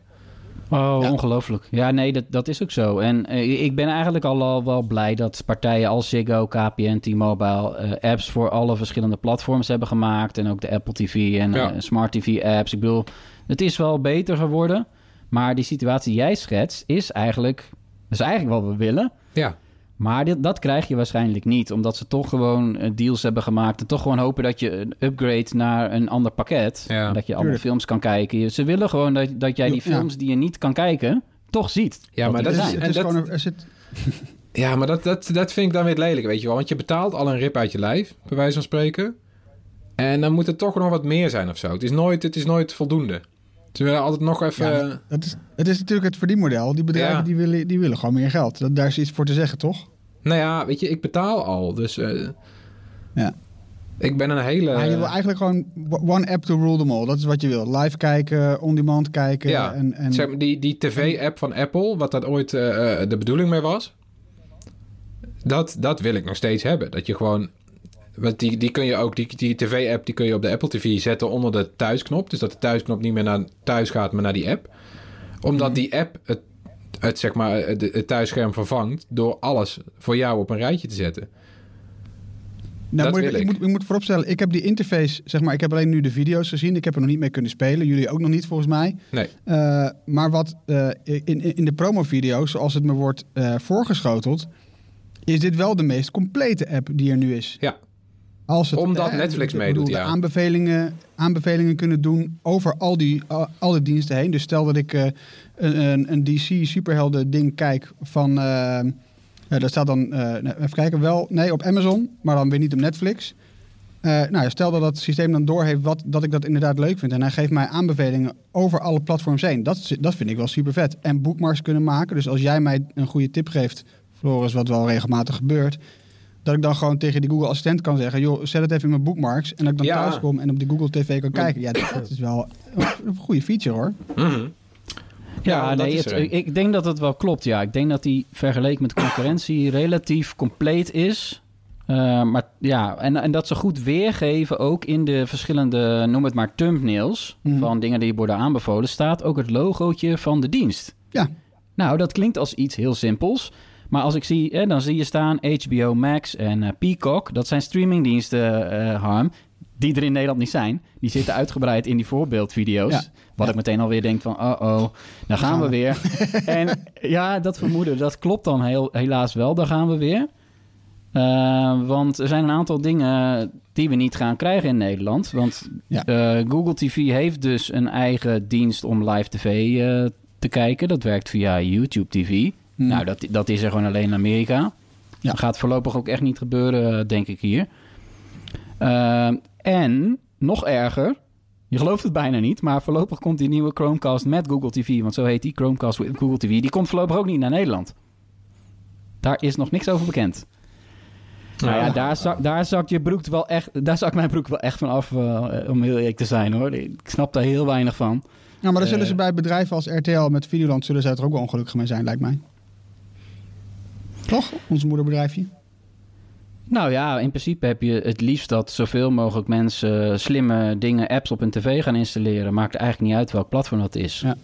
Oh, 0.70 0.98
Ja. 1.02 1.12
ongelooflijk. 1.12 1.68
Ja, 1.72 1.92
nee, 1.92 2.12
dat, 2.14 2.24
dat 2.30 2.48
is 2.48 2.64
ook 2.64 2.72
zo. 2.72 3.00
En 3.00 3.26
eh, 3.26 3.64
ik 3.64 3.76
ben 3.76 3.88
eigenlijk 3.88 4.26
al, 4.26 4.42
al 4.44 4.64
wel 4.64 4.82
blij 4.82 5.16
dat 5.16 5.44
partijen 5.46 5.90
als 5.90 6.10
Ziggo, 6.10 6.48
KPN, 6.48 7.00
T-Mobile... 7.00 7.76
eh, 7.76 8.12
apps 8.12 8.32
voor 8.32 8.50
alle 8.50 8.76
verschillende 8.78 9.18
platforms 9.18 9.68
hebben 9.68 9.88
gemaakt. 9.88 10.38
En 10.38 10.48
ook 10.48 10.62
de 10.62 10.72
Apple 10.72 10.94
TV 10.94 11.40
en 11.40 11.54
Ja. 11.54 11.72
eh, 11.72 11.80
Smart 11.80 12.12
TV-apps. 12.12 12.74
Ik 12.74 12.80
bedoel, 12.80 13.04
het 13.48 13.62
is 13.62 13.78
wel 13.78 14.02
beter 14.02 14.38
geworden. 14.38 14.88
Maar 15.30 15.56
die 15.56 15.64
situatie 15.64 16.12
die 16.12 16.22
jij 16.22 16.36
schetst 16.36 16.84
is 16.88 17.12
eigenlijk... 17.12 17.70
is 18.10 18.20
eigenlijk 18.20 18.62
wat 18.62 18.72
we 18.72 18.78
willen. 18.78 19.12
Ja, 19.34 19.58
Maar 19.98 20.26
dit, 20.26 20.44
dat 20.44 20.60
krijg 20.60 20.88
je 20.88 20.96
waarschijnlijk 20.96 21.46
niet. 21.46 21.72
Omdat 21.72 21.98
ze 21.98 22.08
toch 22.08 22.30
gewoon 22.30 22.78
eh, 22.78 22.92
deals 22.96 23.24
hebben 23.24 23.44
gemaakt. 23.44 23.82
En 23.82 23.88
toch 23.88 24.02
gewoon 24.02 24.18
hopen 24.18 24.44
dat 24.44 24.60
je 24.60 24.72
een 24.72 24.94
upgrade 25.00 25.46
naar 25.54 25.94
een 25.94 26.10
ander 26.10 26.32
pakket. 26.32 26.86
Ja. 26.88 27.12
dat 27.12 27.28
je 27.28 27.34
allemaal 27.34 27.42
Tuurlijk. 27.42 27.62
films 27.62 27.86
kan 27.86 28.00
kijken. 28.00 28.52
Ze 28.52 28.64
willen 28.64 28.90
gewoon 28.90 29.14
dat, 29.14 29.30
dat 29.34 29.58
jij 29.58 29.68
die 29.70 29.82
Ja. 29.84 29.92
films 29.96 30.18
die 30.18 30.30
je 30.30 30.36
niet 30.36 30.58
kan 30.58 30.74
kijken, 30.74 31.24
toch 31.50 31.70
ziet. 31.70 32.00
Ja, 32.12 32.30
maar 32.30 32.44
dat 32.44 32.54
is-. 32.54 32.72
Het 32.72 32.88
is 32.88 32.96
dat- 32.96 33.06
gewoon 33.06 33.16
een- 33.16 33.30
er 33.32 33.54
ja 34.64 34.76
maar 34.76 34.88
dat, 34.88 35.04
dat, 35.04 35.30
dat 35.34 35.54
vind 35.54 35.68
ik 35.68 35.74
dan 35.74 35.86
weer 35.86 35.98
lelijk, 35.98 36.26
weet 36.28 36.40
je 36.42 36.48
wel. 36.48 36.56
Want 36.56 36.70
je 36.70 36.76
betaalt 36.76 37.14
al 37.14 37.30
een 37.30 37.38
rip 37.38 37.56
uit 37.58 37.72
je 37.72 37.80
lijf, 37.80 38.16
bij 38.28 38.38
wijze 38.38 38.54
van 38.54 38.64
spreken. 38.64 39.16
En 39.96 40.22
dan 40.22 40.34
moet 40.34 40.48
er 40.48 40.56
toch 40.56 40.76
nog 40.76 40.90
wat 40.90 41.04
meer 41.04 41.30
zijn 41.30 41.50
of 41.50 41.58
zo. 41.58 41.72
Het 41.72 41.84
is 41.84 41.92
nooit, 41.92 42.24
het 42.24 42.36
is 42.36 42.46
nooit 42.46 42.74
voldoende. 42.74 43.22
Ze 43.78 43.84
willen 43.84 44.02
altijd 44.02 44.22
nog 44.22 44.44
even... 44.44 44.72
Ja, 44.88 45.00
dat 45.08 45.24
is, 45.26 45.36
het 45.56 45.68
is 45.68 45.80
natuurlijk 45.80 46.08
het 46.08 46.18
verdienmodel. 46.18 46.76
Die 46.76 46.84
bedrijven 46.84 47.18
Ja. 47.18 47.22
die 47.22 47.36
willen, 47.36 47.68
die 47.68 47.80
willen 47.80 47.98
gewoon 47.98 48.14
meer 48.14 48.30
geld. 48.32 48.60
Dat, 48.60 48.76
daar 48.76 48.88
is 48.88 48.98
iets 48.98 49.12
voor 49.12 49.26
te 49.26 49.34
zeggen, 49.34 49.58
toch? 49.58 49.88
Nou 50.22 50.40
ja, 50.40 50.66
weet 50.66 50.80
je, 50.80 50.90
ik 50.90 51.02
betaal 51.02 51.46
al. 51.46 51.74
Dus 51.74 51.98
eh, 51.98 52.28
Ja. 53.14 53.34
ik 53.98 54.18
ben 54.18 54.30
een 54.30 54.44
hele... 54.44 54.72
Je 54.72 54.96
wil 54.98 55.06
eigenlijk 55.06 55.38
gewoon 55.38 55.66
one 55.90 56.28
app 56.32 56.46
to 56.46 56.56
rule 56.56 56.78
them 56.78 56.92
all. 56.92 57.06
Dat 57.06 57.18
is 57.18 57.24
wat 57.24 57.42
je 57.42 57.48
wil. 57.48 57.78
Live 57.78 57.98
kijken, 57.98 58.62
on-demand 58.62 59.10
kijken. 59.12 59.50
Ja, 59.50 59.74
en, 59.74 59.94
en, 59.94 60.14
zeg 60.14 60.28
maar, 60.28 60.38
die, 60.38 60.60
die 60.60 60.78
tv-app 60.78 61.38
van 61.38 61.54
Apple, 61.54 61.98
wat 61.98 62.12
dat 62.12 62.26
ooit 62.26 62.54
eh, 62.54 63.02
eh, 63.02 63.10
de 63.10 63.18
bedoeling 63.18 63.50
mee 63.50 63.62
was... 63.62 63.96
Dat, 65.44 65.76
dat 65.80 66.00
wil 66.00 66.14
ik 66.14 66.26
nog 66.26 66.36
steeds 66.36 66.64
hebben. 66.64 66.92
Dat 66.92 67.06
je 67.06 67.16
gewoon... 67.16 67.50
Want 68.18 68.40
die, 68.40 68.58
die 68.58 68.72
kun 68.72 68.86
je 68.86 68.96
ook, 68.96 69.16
die, 69.16 69.36
die 69.36 69.56
tv-app 69.56 70.06
die 70.06 70.16
kun 70.16 70.26
je 70.26 70.36
op 70.36 70.42
de 70.42 70.52
Apple 70.52 70.70
TV 70.70 71.00
zetten 71.00 71.30
onder 71.30 71.52
de 71.52 71.70
thuisknop. 71.76 72.30
Dus 72.30 72.40
dat 72.40 72.52
de 72.52 72.58
thuisknop 72.58 73.02
niet 73.02 73.14
meer 73.14 73.24
naar 73.24 73.44
thuis 73.64 73.90
gaat, 73.90 74.12
maar 74.12 74.22
naar 74.22 74.34
die 74.34 74.50
app. 74.50 74.70
Omdat 75.42 75.76
die 75.76 75.96
app 75.96 76.20
het, 76.24 76.40
het, 77.00 77.20
zeg 77.20 77.34
maar, 77.34 77.68
het, 77.68 77.82
het 77.82 78.08
thuisscherm 78.08 78.54
vervangt 78.54 79.06
door 79.10 79.38
alles 79.40 79.78
voor 79.98 80.18
jou 80.18 80.40
op 80.40 80.50
een 80.50 80.58
rijtje 80.58 80.88
te 80.88 80.96
zetten. 80.96 81.28
Nou, 82.90 83.12
Dat 83.12 83.22
moet 83.22 83.30
ik, 83.30 83.36
ik. 83.36 83.40
ik. 83.40 83.46
moet, 83.46 83.62
ik 83.62 83.68
moet 83.68 83.84
vooropstellen, 83.84 84.30
ik 84.30 84.40
heb 84.40 84.52
die 84.52 84.62
interface, 84.62 85.22
zeg 85.26 85.42
maar, 85.42 85.54
ik 85.54 85.62
heb 85.62 85.72
alleen 85.72 85.90
nu 85.90 86.02
de 86.02 86.12
video's 86.12 86.50
gezien. 86.50 86.76
Ik 86.76 86.84
heb 86.84 86.94
er 86.94 87.00
nog 87.00 87.10
niet 87.10 87.20
mee 87.20 87.30
kunnen 87.30 87.52
spelen. 87.52 87.88
Jullie 87.88 88.10
ook 88.10 88.20
nog 88.20 88.30
niet, 88.30 88.46
volgens 88.46 88.70
mij. 88.70 88.96
Nee. 89.12 89.28
Eh, 89.44 89.90
maar 90.06 90.32
wat 90.32 90.56
eh, 90.66 90.90
in, 91.04 91.56
in, 91.56 91.66
de 91.66 91.74
promovideo's, 91.74 92.52
zoals 92.52 92.74
het 92.74 92.84
me 92.84 92.94
wordt 92.94 93.24
eh, 93.34 93.56
voorgeschoteld, 93.60 94.48
is 95.24 95.40
dit 95.40 95.56
wel 95.56 95.76
de 95.76 95.84
meest 95.84 96.12
complete 96.12 96.70
app 96.70 96.90
die 96.92 97.12
er 97.12 97.18
nu 97.18 97.36
is. 97.36 97.58
Ja. 97.60 97.78
Als 98.48 98.72
het, 98.72 98.80
Omdat 98.80 99.10
eh, 99.10 99.18
Netflix 99.18 99.54
meedoet, 99.54 99.88
ja. 99.88 100.04
Aanbevelingen, 100.04 100.94
aanbevelingen 101.16 101.76
kunnen 101.76 102.02
doen 102.02 102.40
over 102.42 102.76
al 102.78 102.98
die 102.98 103.22
al, 103.28 103.48
alle 103.60 103.82
diensten 103.82 104.16
heen. 104.16 104.32
Dus 104.32 104.42
stel 104.42 104.66
dat 104.66 104.76
ik 104.76 104.94
eh, 104.94 105.04
een, 105.56 105.80
een, 105.80 106.12
een 106.12 106.24
DC 106.24 106.66
superhelden 106.66 107.30
ding 107.30 107.56
kijk 107.56 107.94
van... 108.02 108.40
eh 108.40 108.80
eh, 109.48 109.60
daar 109.60 109.70
staat 109.70 109.88
dan, 109.88 110.08
nou, 110.10 110.48
even 110.48 110.70
kijken, 110.70 111.00
wel, 111.00 111.28
nee, 111.30 111.54
op 111.54 111.64
Amazon, 111.64 112.10
maar 112.22 112.36
dan 112.36 112.50
weer 112.50 112.60
niet 112.60 112.74
op 112.74 112.80
Netflix. 112.80 113.34
Nou, 114.02 114.32
ja, 114.32 114.50
stel 114.50 114.72
dat 114.72 114.82
dat 114.82 114.98
systeem 114.98 115.32
dan 115.32 115.46
doorheeft 115.46 115.82
wat, 115.82 116.04
dat 116.06 116.24
ik 116.24 116.32
dat 116.32 116.46
inderdaad 116.46 116.80
leuk 116.80 117.00
vind. 117.00 117.12
En 117.12 117.22
hij 117.22 117.32
geeft 117.32 117.52
mij 117.52 117.68
aanbevelingen 117.68 118.36
over 118.52 118.80
alle 118.80 119.02
platforms 119.02 119.42
heen. 119.42 119.64
Dat, 119.64 119.92
dat 120.00 120.16
vind 120.16 120.30
ik 120.30 120.38
wel 120.38 120.48
super 120.48 120.74
vet. 120.74 120.98
En 121.02 121.22
bookmarks 121.22 121.62
kunnen 121.62 121.84
maken. 121.84 122.16
Dus 122.16 122.28
als 122.28 122.42
jij 122.42 122.60
mij 122.60 122.86
een 122.94 123.08
goede 123.08 123.30
tip 123.30 123.50
geeft, 123.50 123.84
Floris, 124.20 124.54
wat 124.54 124.68
wel 124.68 124.88
regelmatig 124.88 125.36
gebeurt. 125.36 125.78
Dat 126.48 126.56
ik 126.56 126.62
dan 126.62 126.76
gewoon 126.76 126.98
tegen 126.98 127.22
die 127.22 127.30
Google 127.30 127.48
Assistent 127.48 127.82
kan 127.82 127.98
zeggen... 127.98 128.20
joh, 128.20 128.46
zet 128.46 128.62
het 128.62 128.72
even 128.72 128.84
in 128.84 128.90
mijn 128.90 129.04
bookmarks. 129.04 129.54
En 129.56 129.64
dat 129.64 129.72
ik 129.74 129.78
dan 129.78 129.88
Ja. 129.88 130.02
thuis 130.04 130.20
kom 130.20 130.40
en 130.40 130.50
op 130.50 130.60
die 130.60 130.68
Google 130.70 130.90
TV 130.90 131.20
kan 131.22 131.32
kijken. 131.32 131.62
Ja, 131.62 131.72
dat, 131.72 131.92
dat 131.94 132.10
is 132.10 132.20
wel 132.20 132.48
een 133.06 133.16
goede 133.16 133.42
feature 133.42 133.76
hoor. 133.76 133.94
Mhm. 134.16 134.48
Ja, 135.42 135.74
nee, 135.76 135.98
het- 135.98 136.12
ik 136.34 136.56
denk 136.56 136.74
dat 136.74 136.86
het 136.86 137.00
wel 137.00 137.14
klopt. 137.14 137.44
Ja, 137.44 137.62
ik 137.62 137.74
denk 137.74 137.90
dat 137.90 138.04
die 138.04 138.26
vergeleken 138.32 138.82
met 138.82 138.94
concurrentie 138.94 139.70
relatief 139.82 140.36
compleet 140.36 140.94
is. 140.94 141.42
Eh, 141.86 142.24
maar 142.24 142.44
ja, 142.60 142.98
en, 142.98 143.16
en 143.16 143.32
dat 143.32 143.48
ze 143.48 143.56
goed 143.56 143.84
weergeven 143.84 144.60
ook 144.60 144.86
in 144.86 145.06
de 145.06 145.28
verschillende, 145.28 146.06
noem 146.10 146.24
het 146.24 146.34
maar, 146.34 146.56
thumbnails 146.56 147.38
Mhm. 147.42 147.60
van 147.60 147.80
dingen 147.80 148.00
die 148.00 148.14
worden 148.14 148.36
aanbevolen, 148.36 148.90
staat 148.90 149.24
ook 149.24 149.38
het 149.38 149.50
logootje 149.50 150.18
van 150.18 150.42
de 150.42 150.50
dienst. 150.50 150.96
Ja. 151.10 151.30
Nou, 151.76 151.98
dat 151.98 152.12
klinkt 152.12 152.38
als 152.38 152.54
iets 152.54 152.76
heel 152.76 152.96
simpels. 152.96 153.52
Maar 153.90 154.02
als 154.02 154.16
ik 154.16 154.24
zie, 154.24 154.68
dan 154.68 154.82
zie 154.82 154.96
je 154.96 155.04
staan 155.04 155.40
HBO 155.64 155.94
Max 155.96 156.36
en 156.36 156.64
eh, 156.64 156.70
Peacock. 156.80 157.34
Dat 157.34 157.48
zijn 157.48 157.62
streamingdiensten, 157.62 158.72
eh 158.72 159.02
Harm, 159.02 159.32
die 159.78 159.96
er 159.96 160.04
in 160.04 160.12
Nederland 160.12 160.40
niet 160.40 160.50
zijn. 160.50 160.82
Die 161.00 161.10
zitten 161.10 161.34
uitgebreid 161.34 161.88
in 161.88 161.98
die 161.98 162.06
voorbeeldvideo's. 162.06 162.92
Ja. 162.92 163.02
Wat 163.36 163.46
Ja. 163.46 163.50
ik 163.50 163.56
meteen 163.56 163.80
alweer 163.80 164.02
denk 164.02 164.22
van, 164.22 164.34
oh-oh, 164.40 164.84
daar 165.28 165.38
gaan 165.38 165.62
we 165.62 165.70
weer. 165.70 166.02
en 166.46 166.84
ja, 167.02 167.40
dat 167.40 167.58
vermoeden, 167.58 167.98
dat 167.98 168.20
klopt 168.20 168.44
dan 168.44 168.62
heel, 168.64 168.90
helaas 168.92 169.34
wel. 169.34 169.56
Daar 169.56 169.66
gaan 169.66 169.88
we 169.88 169.98
weer. 169.98 170.28
Eh, 171.12 171.82
want 171.88 172.18
er 172.20 172.28
zijn 172.28 172.44
een 172.44 172.50
aantal 172.50 172.82
dingen 172.82 173.52
die 173.74 173.90
we 173.90 173.96
niet 173.96 174.16
gaan 174.16 174.36
krijgen 174.36 174.70
in 174.70 174.78
Nederland. 174.78 175.32
Want 175.32 175.70
Ja. 175.88 176.04
Google 176.48 176.74
TV 176.74 176.96
heeft 176.96 177.42
dus 177.42 177.74
een 177.74 177.88
eigen 177.88 178.48
dienst 178.48 178.84
om 178.84 179.10
live 179.10 179.30
tv 179.30 179.76
te 180.40 180.48
kijken. 180.48 180.88
Dat 180.88 181.04
werkt 181.04 181.30
via 181.30 181.62
YouTube 181.62 182.08
TV. 182.10 182.50
Hmm. 182.78 182.88
Nou, 182.88 183.06
dat, 183.06 183.28
dat 183.30 183.50
is 183.50 183.62
er 183.62 183.70
gewoon 183.72 183.86
alleen 183.86 184.04
in 184.04 184.14
Amerika. 184.14 184.56
Ja. 185.20 185.30
Dat 185.30 185.40
gaat 185.40 185.58
voorlopig 185.58 185.98
ook 185.98 186.08
echt 186.08 186.22
niet 186.22 186.38
gebeuren, 186.38 187.00
eh, 187.00 187.06
denk 187.08 187.28
ik 187.28 187.40
hier. 187.40 187.68
Eh, 188.78 189.30
en, 189.62 190.18
nog 190.38 190.66
erger, 190.66 191.16
je 191.68 191.78
gelooft 191.78 192.04
het 192.04 192.14
bijna 192.14 192.40
niet, 192.40 192.62
maar 192.62 192.82
voorlopig 192.82 193.20
komt 193.20 193.38
die 193.38 193.50
nieuwe 193.50 193.72
Chromecast 193.74 194.26
met 194.26 194.48
Google 194.48 194.70
TV, 194.70 195.02
want 195.02 195.14
zo 195.14 195.24
heet 195.26 195.42
die, 195.42 195.52
Chromecast 195.56 195.98
with 195.98 196.18
Google 196.18 196.38
TV, 196.38 196.48
die 196.62 196.70
komt 196.70 196.90
voorlopig 196.90 197.16
ook 197.16 197.26
niet 197.26 197.40
naar 197.40 197.50
Nederland. 197.50 197.94
Daar 199.20 199.38
is 199.40 199.56
nog 199.56 199.72
niks 199.72 199.90
over 199.90 200.06
bekend. 200.06 200.46
Nou 201.58 201.76
ja, 201.76 201.90
daar, 201.90 202.16
zak, 202.16 202.44
daar 202.44 202.66
zakt 202.66 202.90
je 202.90 203.02
broek 203.02 203.26
wel 203.26 203.48
echt, 203.48 203.86
daar 203.86 203.98
zakt 203.98 204.16
mijn 204.16 204.30
broek 204.30 204.48
wel 204.48 204.60
echt 204.60 204.78
van 204.78 204.90
af, 204.90 205.12
eh, 205.12 205.46
om 205.68 205.82
heel 205.82 205.98
eerlijk 205.98 206.18
te 206.18 206.26
zijn 206.26 206.54
hoor. 206.54 206.74
Ik 206.74 207.00
snap 207.04 207.34
daar 207.34 207.44
heel 207.44 207.66
weinig 207.66 207.96
van. 207.96 208.08
Nou, 208.10 208.24
maar 208.62 208.74
dan 208.74 208.82
Eh. 208.82 208.88
zullen 208.88 209.06
ze 209.08 209.16
bij 209.16 209.34
bedrijven 209.34 209.76
als 209.76 209.86
RTL 209.86 210.28
met 210.30 210.48
Videoland... 210.48 210.86
zullen 210.86 211.02
ze 211.02 211.10
er 211.10 211.24
ook 211.24 211.32
wel 211.32 211.42
ongelukkig 211.42 211.76
mee 211.76 211.86
zijn, 211.86 212.04
lijkt 212.04 212.22
mij. 212.22 212.40
Toch? 214.28 214.52
Ons 214.68 214.84
moederbedrijfje. 214.84 215.46
Nou 216.70 216.92
ja, 216.92 217.20
in 217.20 217.30
principe 217.30 217.66
heb 217.66 217.82
je 217.82 218.02
het 218.04 218.22
liefst 218.22 218.50
dat 218.50 218.72
zoveel 218.72 219.12
mogelijk 219.12 219.48
mensen 219.48 220.20
slimme 220.20 220.78
dingen, 220.78 221.08
apps 221.08 221.32
op 221.32 221.40
hun 221.40 221.50
tv 221.50 221.84
gaan 221.84 221.96
installeren. 221.96 222.54
Maakt 222.54 222.76
eigenlijk 222.76 223.12
niet 223.12 223.20
uit 223.20 223.32
welk 223.32 223.50
platform 223.50 223.80
dat 223.80 223.96
is. 223.96 224.20
Ja. 224.20 224.36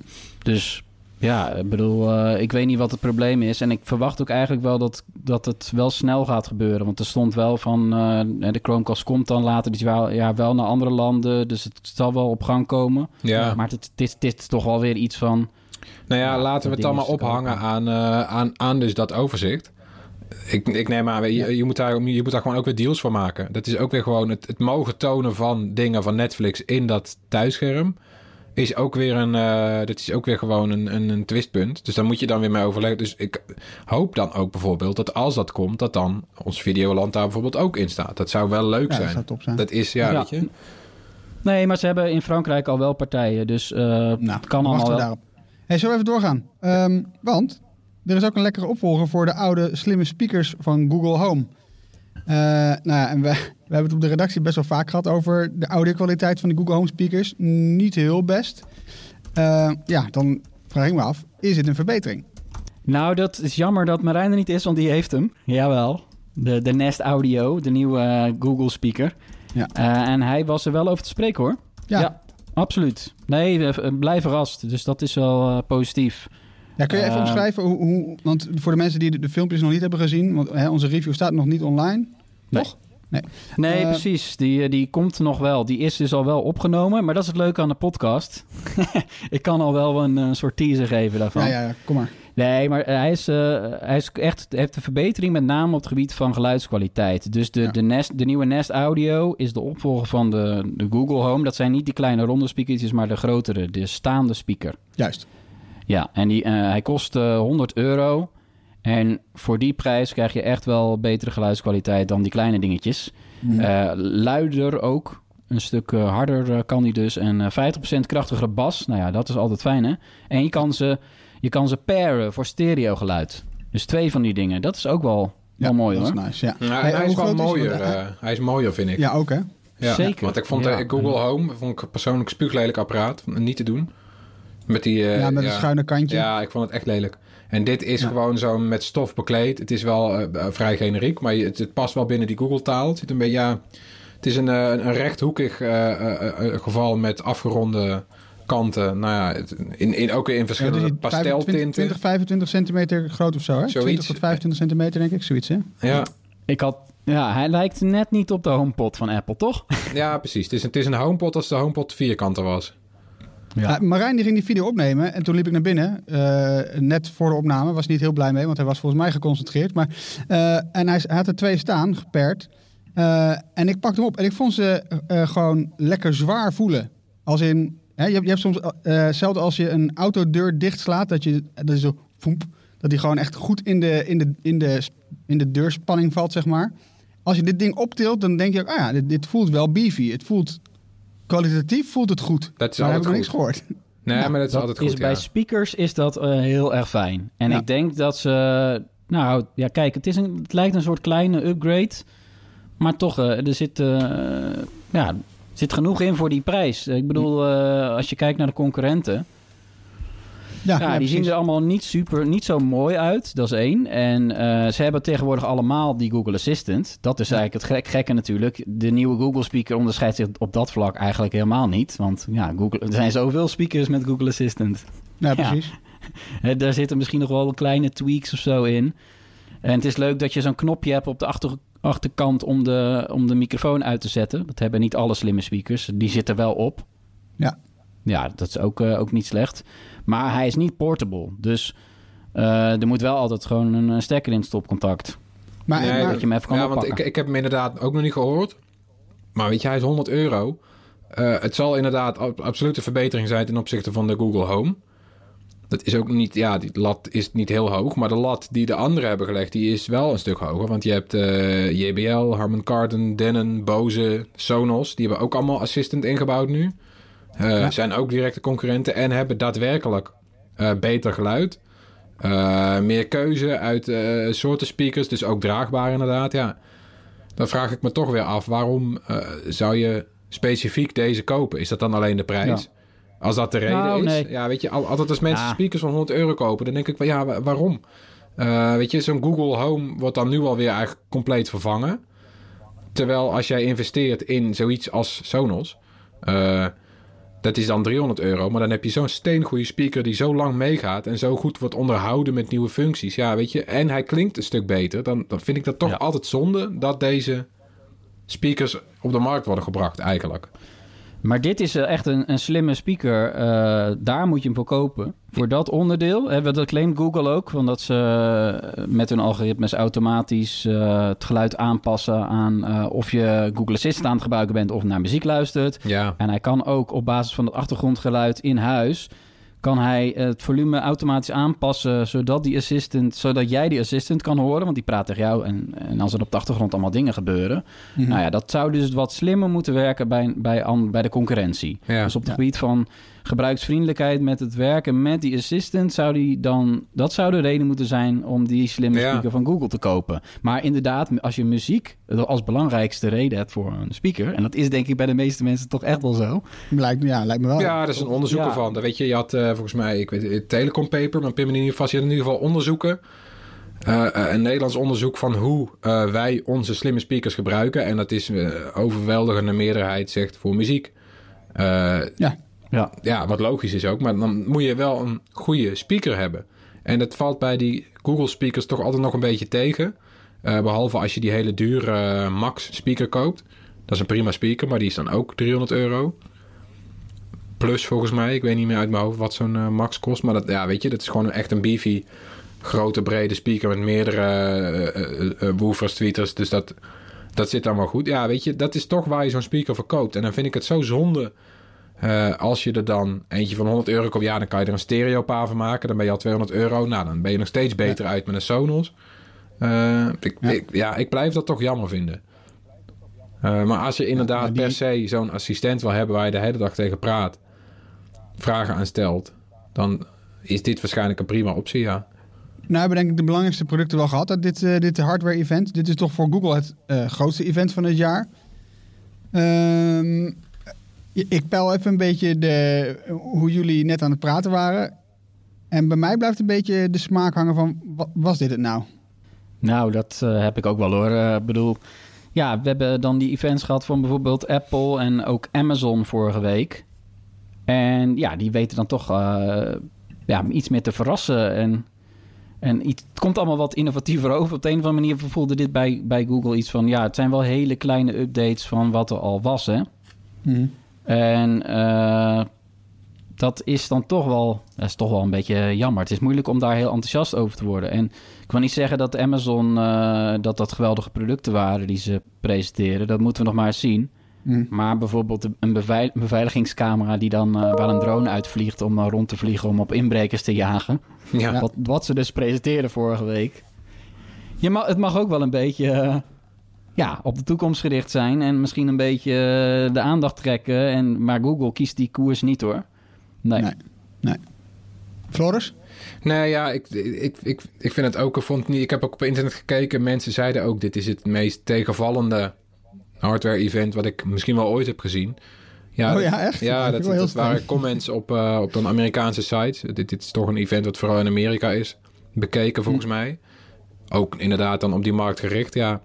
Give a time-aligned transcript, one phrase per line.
[0.44, 0.84] Dus
[1.18, 3.62] ja, ik bedoel, eh, ik weet niet wat het probleem is.
[3.62, 6.86] En ik verwacht ook eigenlijk wel dat, dat het wel snel gaat gebeuren.
[6.86, 10.56] Want er stond wel van, eh, de Chromecast komt dan later dit jaar ja, wel
[10.56, 11.48] naar andere landen.
[11.48, 13.10] Dus het zal wel op gang komen.
[13.22, 13.54] Ja.
[13.56, 15.50] Maar het, het, is, het is toch wel weer iets van...
[16.08, 19.72] Nou ja, laten we het dan maar ophangen aan, eh, aan, aan dus dat overzicht.
[20.52, 23.02] Ik, ik neem aan, je, je, moet daar, je moet daar gewoon ook weer deals
[23.02, 23.48] voor maken.
[23.52, 27.18] Dat is ook weer gewoon het, het mogen tonen van dingen van Netflix in dat
[27.28, 27.96] thuisscherm.
[28.54, 31.86] Is ook weer een, eh, dat is ook weer gewoon een, een, een twistpunt.
[31.86, 32.98] Dus daar moet je dan weer mee overleggen.
[32.98, 33.44] Dus ik
[33.86, 37.78] hoop dan ook bijvoorbeeld dat als dat komt, dat dan ons Videoland daar bijvoorbeeld ook
[37.78, 38.18] in staat.
[38.18, 39.10] Dat zou wel leuk Ja, dat zijn.
[39.10, 39.56] zou top zijn.
[39.56, 40.18] Dat is, ja, Ja.
[40.18, 40.50] weet je.
[41.42, 43.48] Nee, maar ze hebben in Frankrijk al wel partijen.
[43.48, 44.98] Dus eh, Nou, het kan allemaal wel.
[44.98, 45.20] daarop.
[45.66, 46.44] Hey, zullen we even doorgaan?
[46.60, 47.62] Ehm, want
[48.06, 51.46] er is ook een lekkere opvolger voor de oude slimme speakers van Google Home.
[52.26, 53.30] Eh, nou ja, en we,
[53.68, 56.56] we hebben het op de redactie best wel vaak gehad over de audiokwaliteit van de
[56.58, 57.34] Google Home speakers.
[57.38, 58.64] Niet heel best.
[59.34, 62.24] Eh, ja, dan vraag ik me af, is dit een verbetering?
[62.84, 65.32] Nou, dat is jammer dat Marijn er niet is, want die heeft hem.
[65.46, 66.04] Jawel.
[66.34, 69.16] De, de Nest Audio, de nieuwe eh, Google speaker.
[69.54, 69.68] Ja.
[70.04, 71.56] En hij was er wel over te spreken hoor.
[71.86, 72.22] Ja, Ja.
[72.54, 73.14] Absoluut.
[73.26, 74.70] Nee, blijf verrast.
[74.70, 76.28] Dus dat is wel eh, positief.
[76.78, 78.18] Ja, kun je even Eh, omschrijven hoe, hoe...
[78.24, 80.36] Want voor de mensen die de, de filmpjes nog niet hebben gezien...
[80.36, 82.06] want hè, onze review staat nog niet online,
[82.50, 82.64] Nee.
[82.64, 82.78] toch?
[83.56, 84.36] Nee, Eh, precies.
[84.36, 85.66] Die, eh, die komt nog wel.
[85.66, 87.06] Die is dus al wel opgenomen.
[87.06, 88.46] Maar dat is het leuke aan de podcast.
[89.30, 91.42] Ik kan al wel een, eh, soort teaser geven daarvan.
[91.44, 92.12] Ja, ja, ja, kom maar.
[92.36, 93.36] Nee, maar hij is, eh,
[93.80, 97.32] hij is echt heeft een verbetering met name op het gebied van geluidskwaliteit.
[97.34, 97.72] Dus de, Ja.
[97.72, 101.44] de, Nest, de nieuwe Nest Audio is de opvolger van de, de Google Home.
[101.44, 104.76] Dat zijn niet die kleine ronde speakertjes, maar de grotere, de staande speaker.
[104.96, 105.28] Juist.
[105.86, 108.30] Ja, en die, eh, hij kost eh, 100 euro.
[108.82, 113.12] En voor die prijs krijg je echt wel betere geluidskwaliteit dan die kleine dingetjes.
[113.40, 113.94] Mhm.
[113.98, 115.22] Luider ook.
[115.48, 117.18] Een stuk harder kan die dus.
[117.18, 118.86] En eh 50% krachtigere bas.
[118.88, 119.94] Nou ja, dat is altijd fijn hè.
[120.28, 120.98] En je kan ze,
[121.44, 123.44] je kan ze pairen voor stereo geluid.
[123.72, 124.62] Dus twee van die dingen.
[124.62, 126.18] Dat is ook wel, Ja, wel mooi dat hoor.
[126.18, 126.56] is nice, ja.
[126.60, 127.72] Nou, Hey, hij is wel mooier.
[127.72, 128.98] Eh, eh, hij is mooier, vind ik.
[128.98, 129.40] Ja, ook hè?
[129.78, 130.24] Ja, Zeker.
[130.26, 130.76] Want ik vond Ja.
[130.76, 133.24] de Google Home vond ik persoonlijk een spuuglelijk apparaat.
[133.26, 133.90] Niet te doen.
[134.66, 135.08] Met die...
[135.12, 136.16] eh, ja, met een schuine kantje.
[136.18, 137.18] Ja, ik vond het echt lelijk.
[137.48, 138.08] En dit is Ja.
[138.08, 139.60] gewoon zo met stof bekleed.
[139.60, 142.88] Het is wel eh, eh, vrij generiek, maar het, het past wel binnen die Google-taal.
[142.88, 143.60] Het, zit een beetje, ja,
[144.16, 148.04] het is een, eh, een rechthoekig eh, eh, eh, geval met afgeronde
[148.56, 149.00] kanten.
[149.00, 151.72] Nou ja, het- in, in, ook in Ja, dus verschillende 25, pasteltinten.
[151.72, 153.58] 20, 25 centimeter groot of zo, hè?
[153.68, 154.08] 20 Zoiets.
[154.08, 155.24] tot 25 centimeter, denk ik.
[155.24, 155.58] Zoiets, hè?
[155.80, 156.06] Ja,
[156.46, 159.66] Ik had, ja, hij lijkt net niet op de HomePod van Apple, toch?
[159.94, 160.44] ja, precies.
[160.44, 162.78] Het is, het is een HomePod als de HomePod vierkanter was.
[163.56, 163.78] Ja.
[163.82, 166.02] Marijn die ging die video opnemen en toen liep ik naar binnen.
[166.06, 167.74] eh, net voor de opname.
[167.74, 169.74] Was niet heel blij mee, want hij was volgens mij geconcentreerd.
[169.74, 169.88] Maar,
[170.28, 172.50] eh, en hij, hij had er twee staan, geperd.
[172.94, 176.90] Eh, en ik pakte hem op en ik vond ze eh, gewoon lekker zwaar voelen.
[177.24, 181.10] Als in, hè, je, hebt, je hebt soms, eh hetzelfde als je een autodeur dichtslaat,
[181.10, 182.44] dat je, dat is zo, voemp,
[182.78, 184.82] dat die gewoon echt goed in de, in, de, in, de,
[185.26, 186.72] in de deurspanning valt, zeg maar.
[187.24, 189.72] Als je dit ding optilt, dan denk je ook, ah ja, dit, dit voelt wel
[189.72, 190.12] beefy.
[190.12, 190.60] Het voelt,
[191.26, 192.52] kwalitatief voelt het goed.
[192.58, 193.66] Dat is maar heb ik altijd nog niks goed.
[193.68, 193.84] gehoord.
[194.04, 195.16] Nee, Ja, maar dat is Dat altijd is goed, bij ja.
[195.16, 197.30] speakers is dat eh, heel erg fijn.
[197.38, 197.60] En Ja.
[197.60, 198.30] ik denk dat ze
[199.08, 201.92] nou ja, kijk, het, is een, het lijkt een soort kleine upgrade.
[202.78, 204.50] Maar toch, eh, er zit, eh,
[204.90, 205.16] ja,
[205.54, 206.88] zit genoeg in voor die prijs.
[206.88, 209.26] Ik bedoel, eh, als je kijkt naar de concurrenten.
[210.62, 213.36] Ja, Ja, ja, die zien er allemaal niet, super, niet zo mooi uit.
[213.36, 213.88] Dat is één.
[213.88, 216.98] En eh, ze hebben tegenwoordig allemaal die Google Assistant.
[217.02, 218.64] Dat is eigenlijk het gek, gekke natuurlijk.
[218.68, 221.96] De nieuwe Google Speaker onderscheidt zich op dat vlak eigenlijk helemaal niet.
[221.96, 224.84] Want ja, Google, er zijn zoveel speakers met Google Assistant.
[225.18, 225.72] Ja, precies.
[226.58, 228.94] Daar zitten misschien nog wel kleine tweaks of zo in.
[229.62, 231.52] En het is leuk dat je zo'n knopje hebt op de achter,
[231.84, 234.46] achterkant om de, om de microfoon uit te zetten.
[234.48, 235.90] Dat hebben niet alle slimme speakers.
[235.94, 236.86] Die zitten wel op.
[237.36, 237.58] Ja.
[238.04, 239.64] Ja, dat is ook, eh, ook niet slecht.
[240.06, 241.30] Maar hij is niet portable.
[241.40, 241.76] Dus
[242.32, 245.18] eh, er moet wel altijd gewoon een, stekker in het stopcontact.
[245.66, 247.80] Maar, Nee, maar- Dat je hem even kan ja, want ik, ik heb hem inderdaad
[247.80, 248.56] ook nog niet gehoord.
[249.34, 250.60] Maar weet je, hij is 100 euro.
[251.10, 254.76] Eh, het zal inderdaad ab- absoluut een verbetering zijn ten opzichte van de Google Home.
[255.74, 257.96] Dat is ook niet, ja, die lat is niet heel hoog.
[257.96, 260.68] Maar de lat die de anderen hebben gelegd, die is wel een stuk hoger.
[260.68, 264.96] Want je hebt eh, JBL, Harman Kardon, Denon, Bose, Sonos.
[264.96, 266.72] Die hebben ook allemaal Assistant ingebouwd nu.
[267.38, 270.12] Eh, Zijn ook directe concurrenten en hebben daadwerkelijk
[270.56, 271.60] eh, beter geluid.
[272.82, 273.92] Meer keuze uit
[274.36, 276.32] soorten speakers, dus ook draagbaar inderdaad.
[276.32, 276.58] Ja,
[277.36, 279.00] dan vraag ik me toch weer af, waarom
[279.48, 281.60] zou je specifiek deze kopen?
[281.60, 282.70] Is dat dan alleen de prijs?
[283.24, 284.12] Als dat de reden Nou, is.
[284.12, 284.30] nee.
[284.30, 285.52] Ja, weet je, al- altijd als mensen Ja.
[285.54, 287.82] speakers van 100 euro kopen, dan denk ik van ja, wa- waarom?
[288.36, 292.00] Eh, weet je, zo'n Google Home wordt dan nu alweer eigenlijk compleet vervangen.
[292.94, 295.78] Terwijl als jij investeert in zoiets als Sonos,
[296.20, 296.66] eh,
[297.42, 298.50] dat is dan 300 euro.
[298.50, 301.76] Maar dan heb je zo'n steengoede speaker die zo lang meegaat en zo goed wordt
[301.76, 303.16] onderhouden met nieuwe functies.
[303.16, 305.04] Ja, weet je, en hij klinkt een stuk beter.
[305.04, 305.96] Dan, dan vind ik dat toch Ja.
[305.96, 307.46] altijd zonde dat deze
[308.26, 310.48] speakers op de markt worden gebracht, eigenlijk.
[311.24, 313.32] Maar dit is eh, echt een, een slimme speaker.
[313.32, 315.14] Eh, daar moet je hem voor kopen.
[315.32, 316.30] Voor dat onderdeel.
[316.30, 317.50] Hè, dat claimt Google ook.
[317.50, 317.94] Van dat ze
[318.76, 324.22] eh, met hun algoritmes automatisch het geluid aanpassen aan of je Google Assistant aan het
[324.22, 325.80] gebruiken bent of naar muziek luistert.
[325.84, 329.10] Ja, En hij kan ook op basis van het achtergrondgeluid in huis
[329.64, 334.62] kan hij het volume automatisch aanpassen zodat die assistant, zodat jij die assistant kan horen,
[334.64, 337.64] want die praat tegen jou en, en als er op de achtergrond allemaal dingen gebeuren.
[337.96, 338.10] Mhm.
[338.10, 341.80] Nou ja, dat zou dus wat slimmer moeten werken bij, bij, an- bij de concurrentie.
[341.86, 342.04] Ja.
[342.04, 342.36] Dus op het Ja.
[342.36, 342.88] gebied van
[343.24, 347.86] gebruiksvriendelijkheid met het werken met die assistant zou die dan dat zou de reden moeten
[347.86, 349.10] zijn om die slimme Ja.
[349.10, 350.22] speaker van Google te kopen.
[350.42, 354.70] Maar inderdaad, als je muziek als belangrijkste reden hebt voor een speaker en dat is
[354.70, 356.42] denk ik bij de meeste mensen toch echt wel zo.
[356.70, 357.60] lijkt, ja, lijkt me wel.
[357.60, 358.46] Ja, er is een onderzoek Ja.
[358.46, 358.74] ervan.
[358.82, 361.52] Weet je, je had eh, volgens mij, ik weet het, Telecom Paper, maar pin me
[361.52, 363.00] in ieder geval, je had in ieder geval onderzoeken.
[363.80, 367.86] Eh, eh, een Nederlands onderzoek van hoe eh, wij onze slimme speakers gebruiken.
[367.86, 370.92] En dat is eh, overweldigende meerderheid zegt voor muziek.
[371.54, 372.38] Eh, Ja.
[372.74, 372.92] Ja.
[373.02, 374.02] ja, wat logisch is ook.
[374.02, 376.46] Maar dan moet je wel een goede speaker hebben.
[376.84, 379.96] En dat valt bij die Google speakers toch altijd nog een beetje tegen.
[380.42, 383.44] Eh, behalve als je die hele dure eh, Max speaker koopt.
[383.86, 386.16] Dat is een prima speaker, maar die is dan ook 300 euro.
[387.58, 388.36] Plus volgens mij.
[388.36, 390.24] Ik weet niet meer uit mijn hoofd wat zo'n eh, Max kost.
[390.24, 392.04] Maar dat, ja, weet je, dat is gewoon echt een beefy,
[392.62, 394.22] grote, brede speaker met meerdere
[395.40, 396.34] eh, woofers, tweeters.
[396.34, 396.74] Dus dat,
[397.34, 398.08] dat zit wel goed.
[398.08, 400.16] Ja, weet je, dat is toch waar je zo'n speaker verkoopt.
[400.16, 401.32] En dan vind ik het zo zonde
[402.04, 404.72] eh, als je er dan eentje van 100 euro koopt, ja, dan kan je er
[404.74, 405.88] een stereopaar van maken.
[405.88, 406.86] Dan ben je al 200 euro.
[406.86, 408.94] Nou, dan ben je nog steeds beter uit met een Sonos.
[409.60, 410.50] Eh, ik, Ja.
[410.50, 412.22] Ik, ja, ik blijf dat toch jammer vinden.
[413.42, 416.40] Eh, maar als je inderdaad die- per se zo'n assistent wil hebben waar je de
[416.40, 417.40] hele dag tegen praat,
[418.38, 419.34] vragen aan stelt,
[419.74, 420.06] dan
[420.42, 422.08] is dit waarschijnlijk een prima optie, ja.
[422.68, 425.74] Nou hebben denk ik de belangrijkste producten wel gehad uit dit, dit hardware-event.
[425.74, 426.74] Dit is toch voor Google het
[427.12, 428.28] grootste event van het jaar.
[429.32, 430.32] Ehm,
[431.14, 434.94] ik peil even een beetje de, hoe jullie net aan het praten waren.
[435.70, 438.84] En bij mij blijft een beetje de smaak hangen van, wa- was dit het nou?
[439.60, 441.10] Nou, dat eh, heb ik ook wel hoor.
[441.12, 441.78] Eh, Ik bedoel,
[442.32, 446.86] ja, we hebben dan die events gehad van bijvoorbeeld Apple en ook Amazon vorige week.
[447.66, 449.76] En ja, die weten dan toch eh,
[450.26, 451.56] ja, iets meer te verrassen.
[451.56, 451.86] En,
[452.60, 454.56] en iets, het komt allemaal wat innovatiever over.
[454.56, 456.88] Op de een of andere manier voelde dit bij, bij Google iets van...
[456.88, 459.82] ja, het zijn wel hele kleine updates van wat er al was, hè.
[461.04, 462.42] En eh,
[463.36, 466.02] dat is dan toch wel, dat is toch wel een beetje jammer.
[466.04, 467.92] Het is moeilijk om daar heel enthousiast over te worden.
[467.92, 468.06] En
[468.44, 473.08] ik wil niet zeggen dat Amazon eh, dat dat geweldige producten waren die ze presenteren.
[473.08, 474.10] Dat moeten we nog maar eens zien.
[474.44, 474.66] Hm.
[474.70, 479.38] Maar bijvoorbeeld een beveil- beveiligingscamera die dan eh, waar een drone uitvliegt om rond te
[479.38, 481.02] vliegen om op inbrekers te jagen.
[481.32, 483.64] Ja, Wat, wat ze dus presenteerden vorige week.
[484.56, 486.24] Je mag, het mag ook wel een beetje
[486.94, 488.42] ja, op de toekomst gericht zijn.
[488.42, 490.88] En misschien een beetje eh, de aandacht trekken.
[490.88, 492.84] En, maar Google kiest die koers niet hoor.
[493.42, 493.64] Nee.
[494.20, 494.38] Nee.
[495.30, 495.74] Floris?
[496.22, 498.38] Nee, ja, ik, ik, ik, ik vind het ook.
[498.38, 500.04] Ik, vond niet, ik heb ook op internet gekeken.
[500.04, 502.54] Mensen zeiden ook: dit is het meest tegenvallende
[503.18, 503.94] hardware-event.
[503.94, 505.38] wat ik misschien wel ooit heb gezien.
[505.92, 506.60] Ja, Oh ja, echt?
[506.60, 509.94] Ja, Dat waren comments op, eh, op een Amerikaanse site.
[509.94, 511.98] Dit, dit is toch een event wat vooral in Amerika is
[512.34, 513.40] bekeken, volgens mij.
[514.10, 515.74] Ook inderdaad dan op die markt gericht.
[515.74, 516.02] Ja,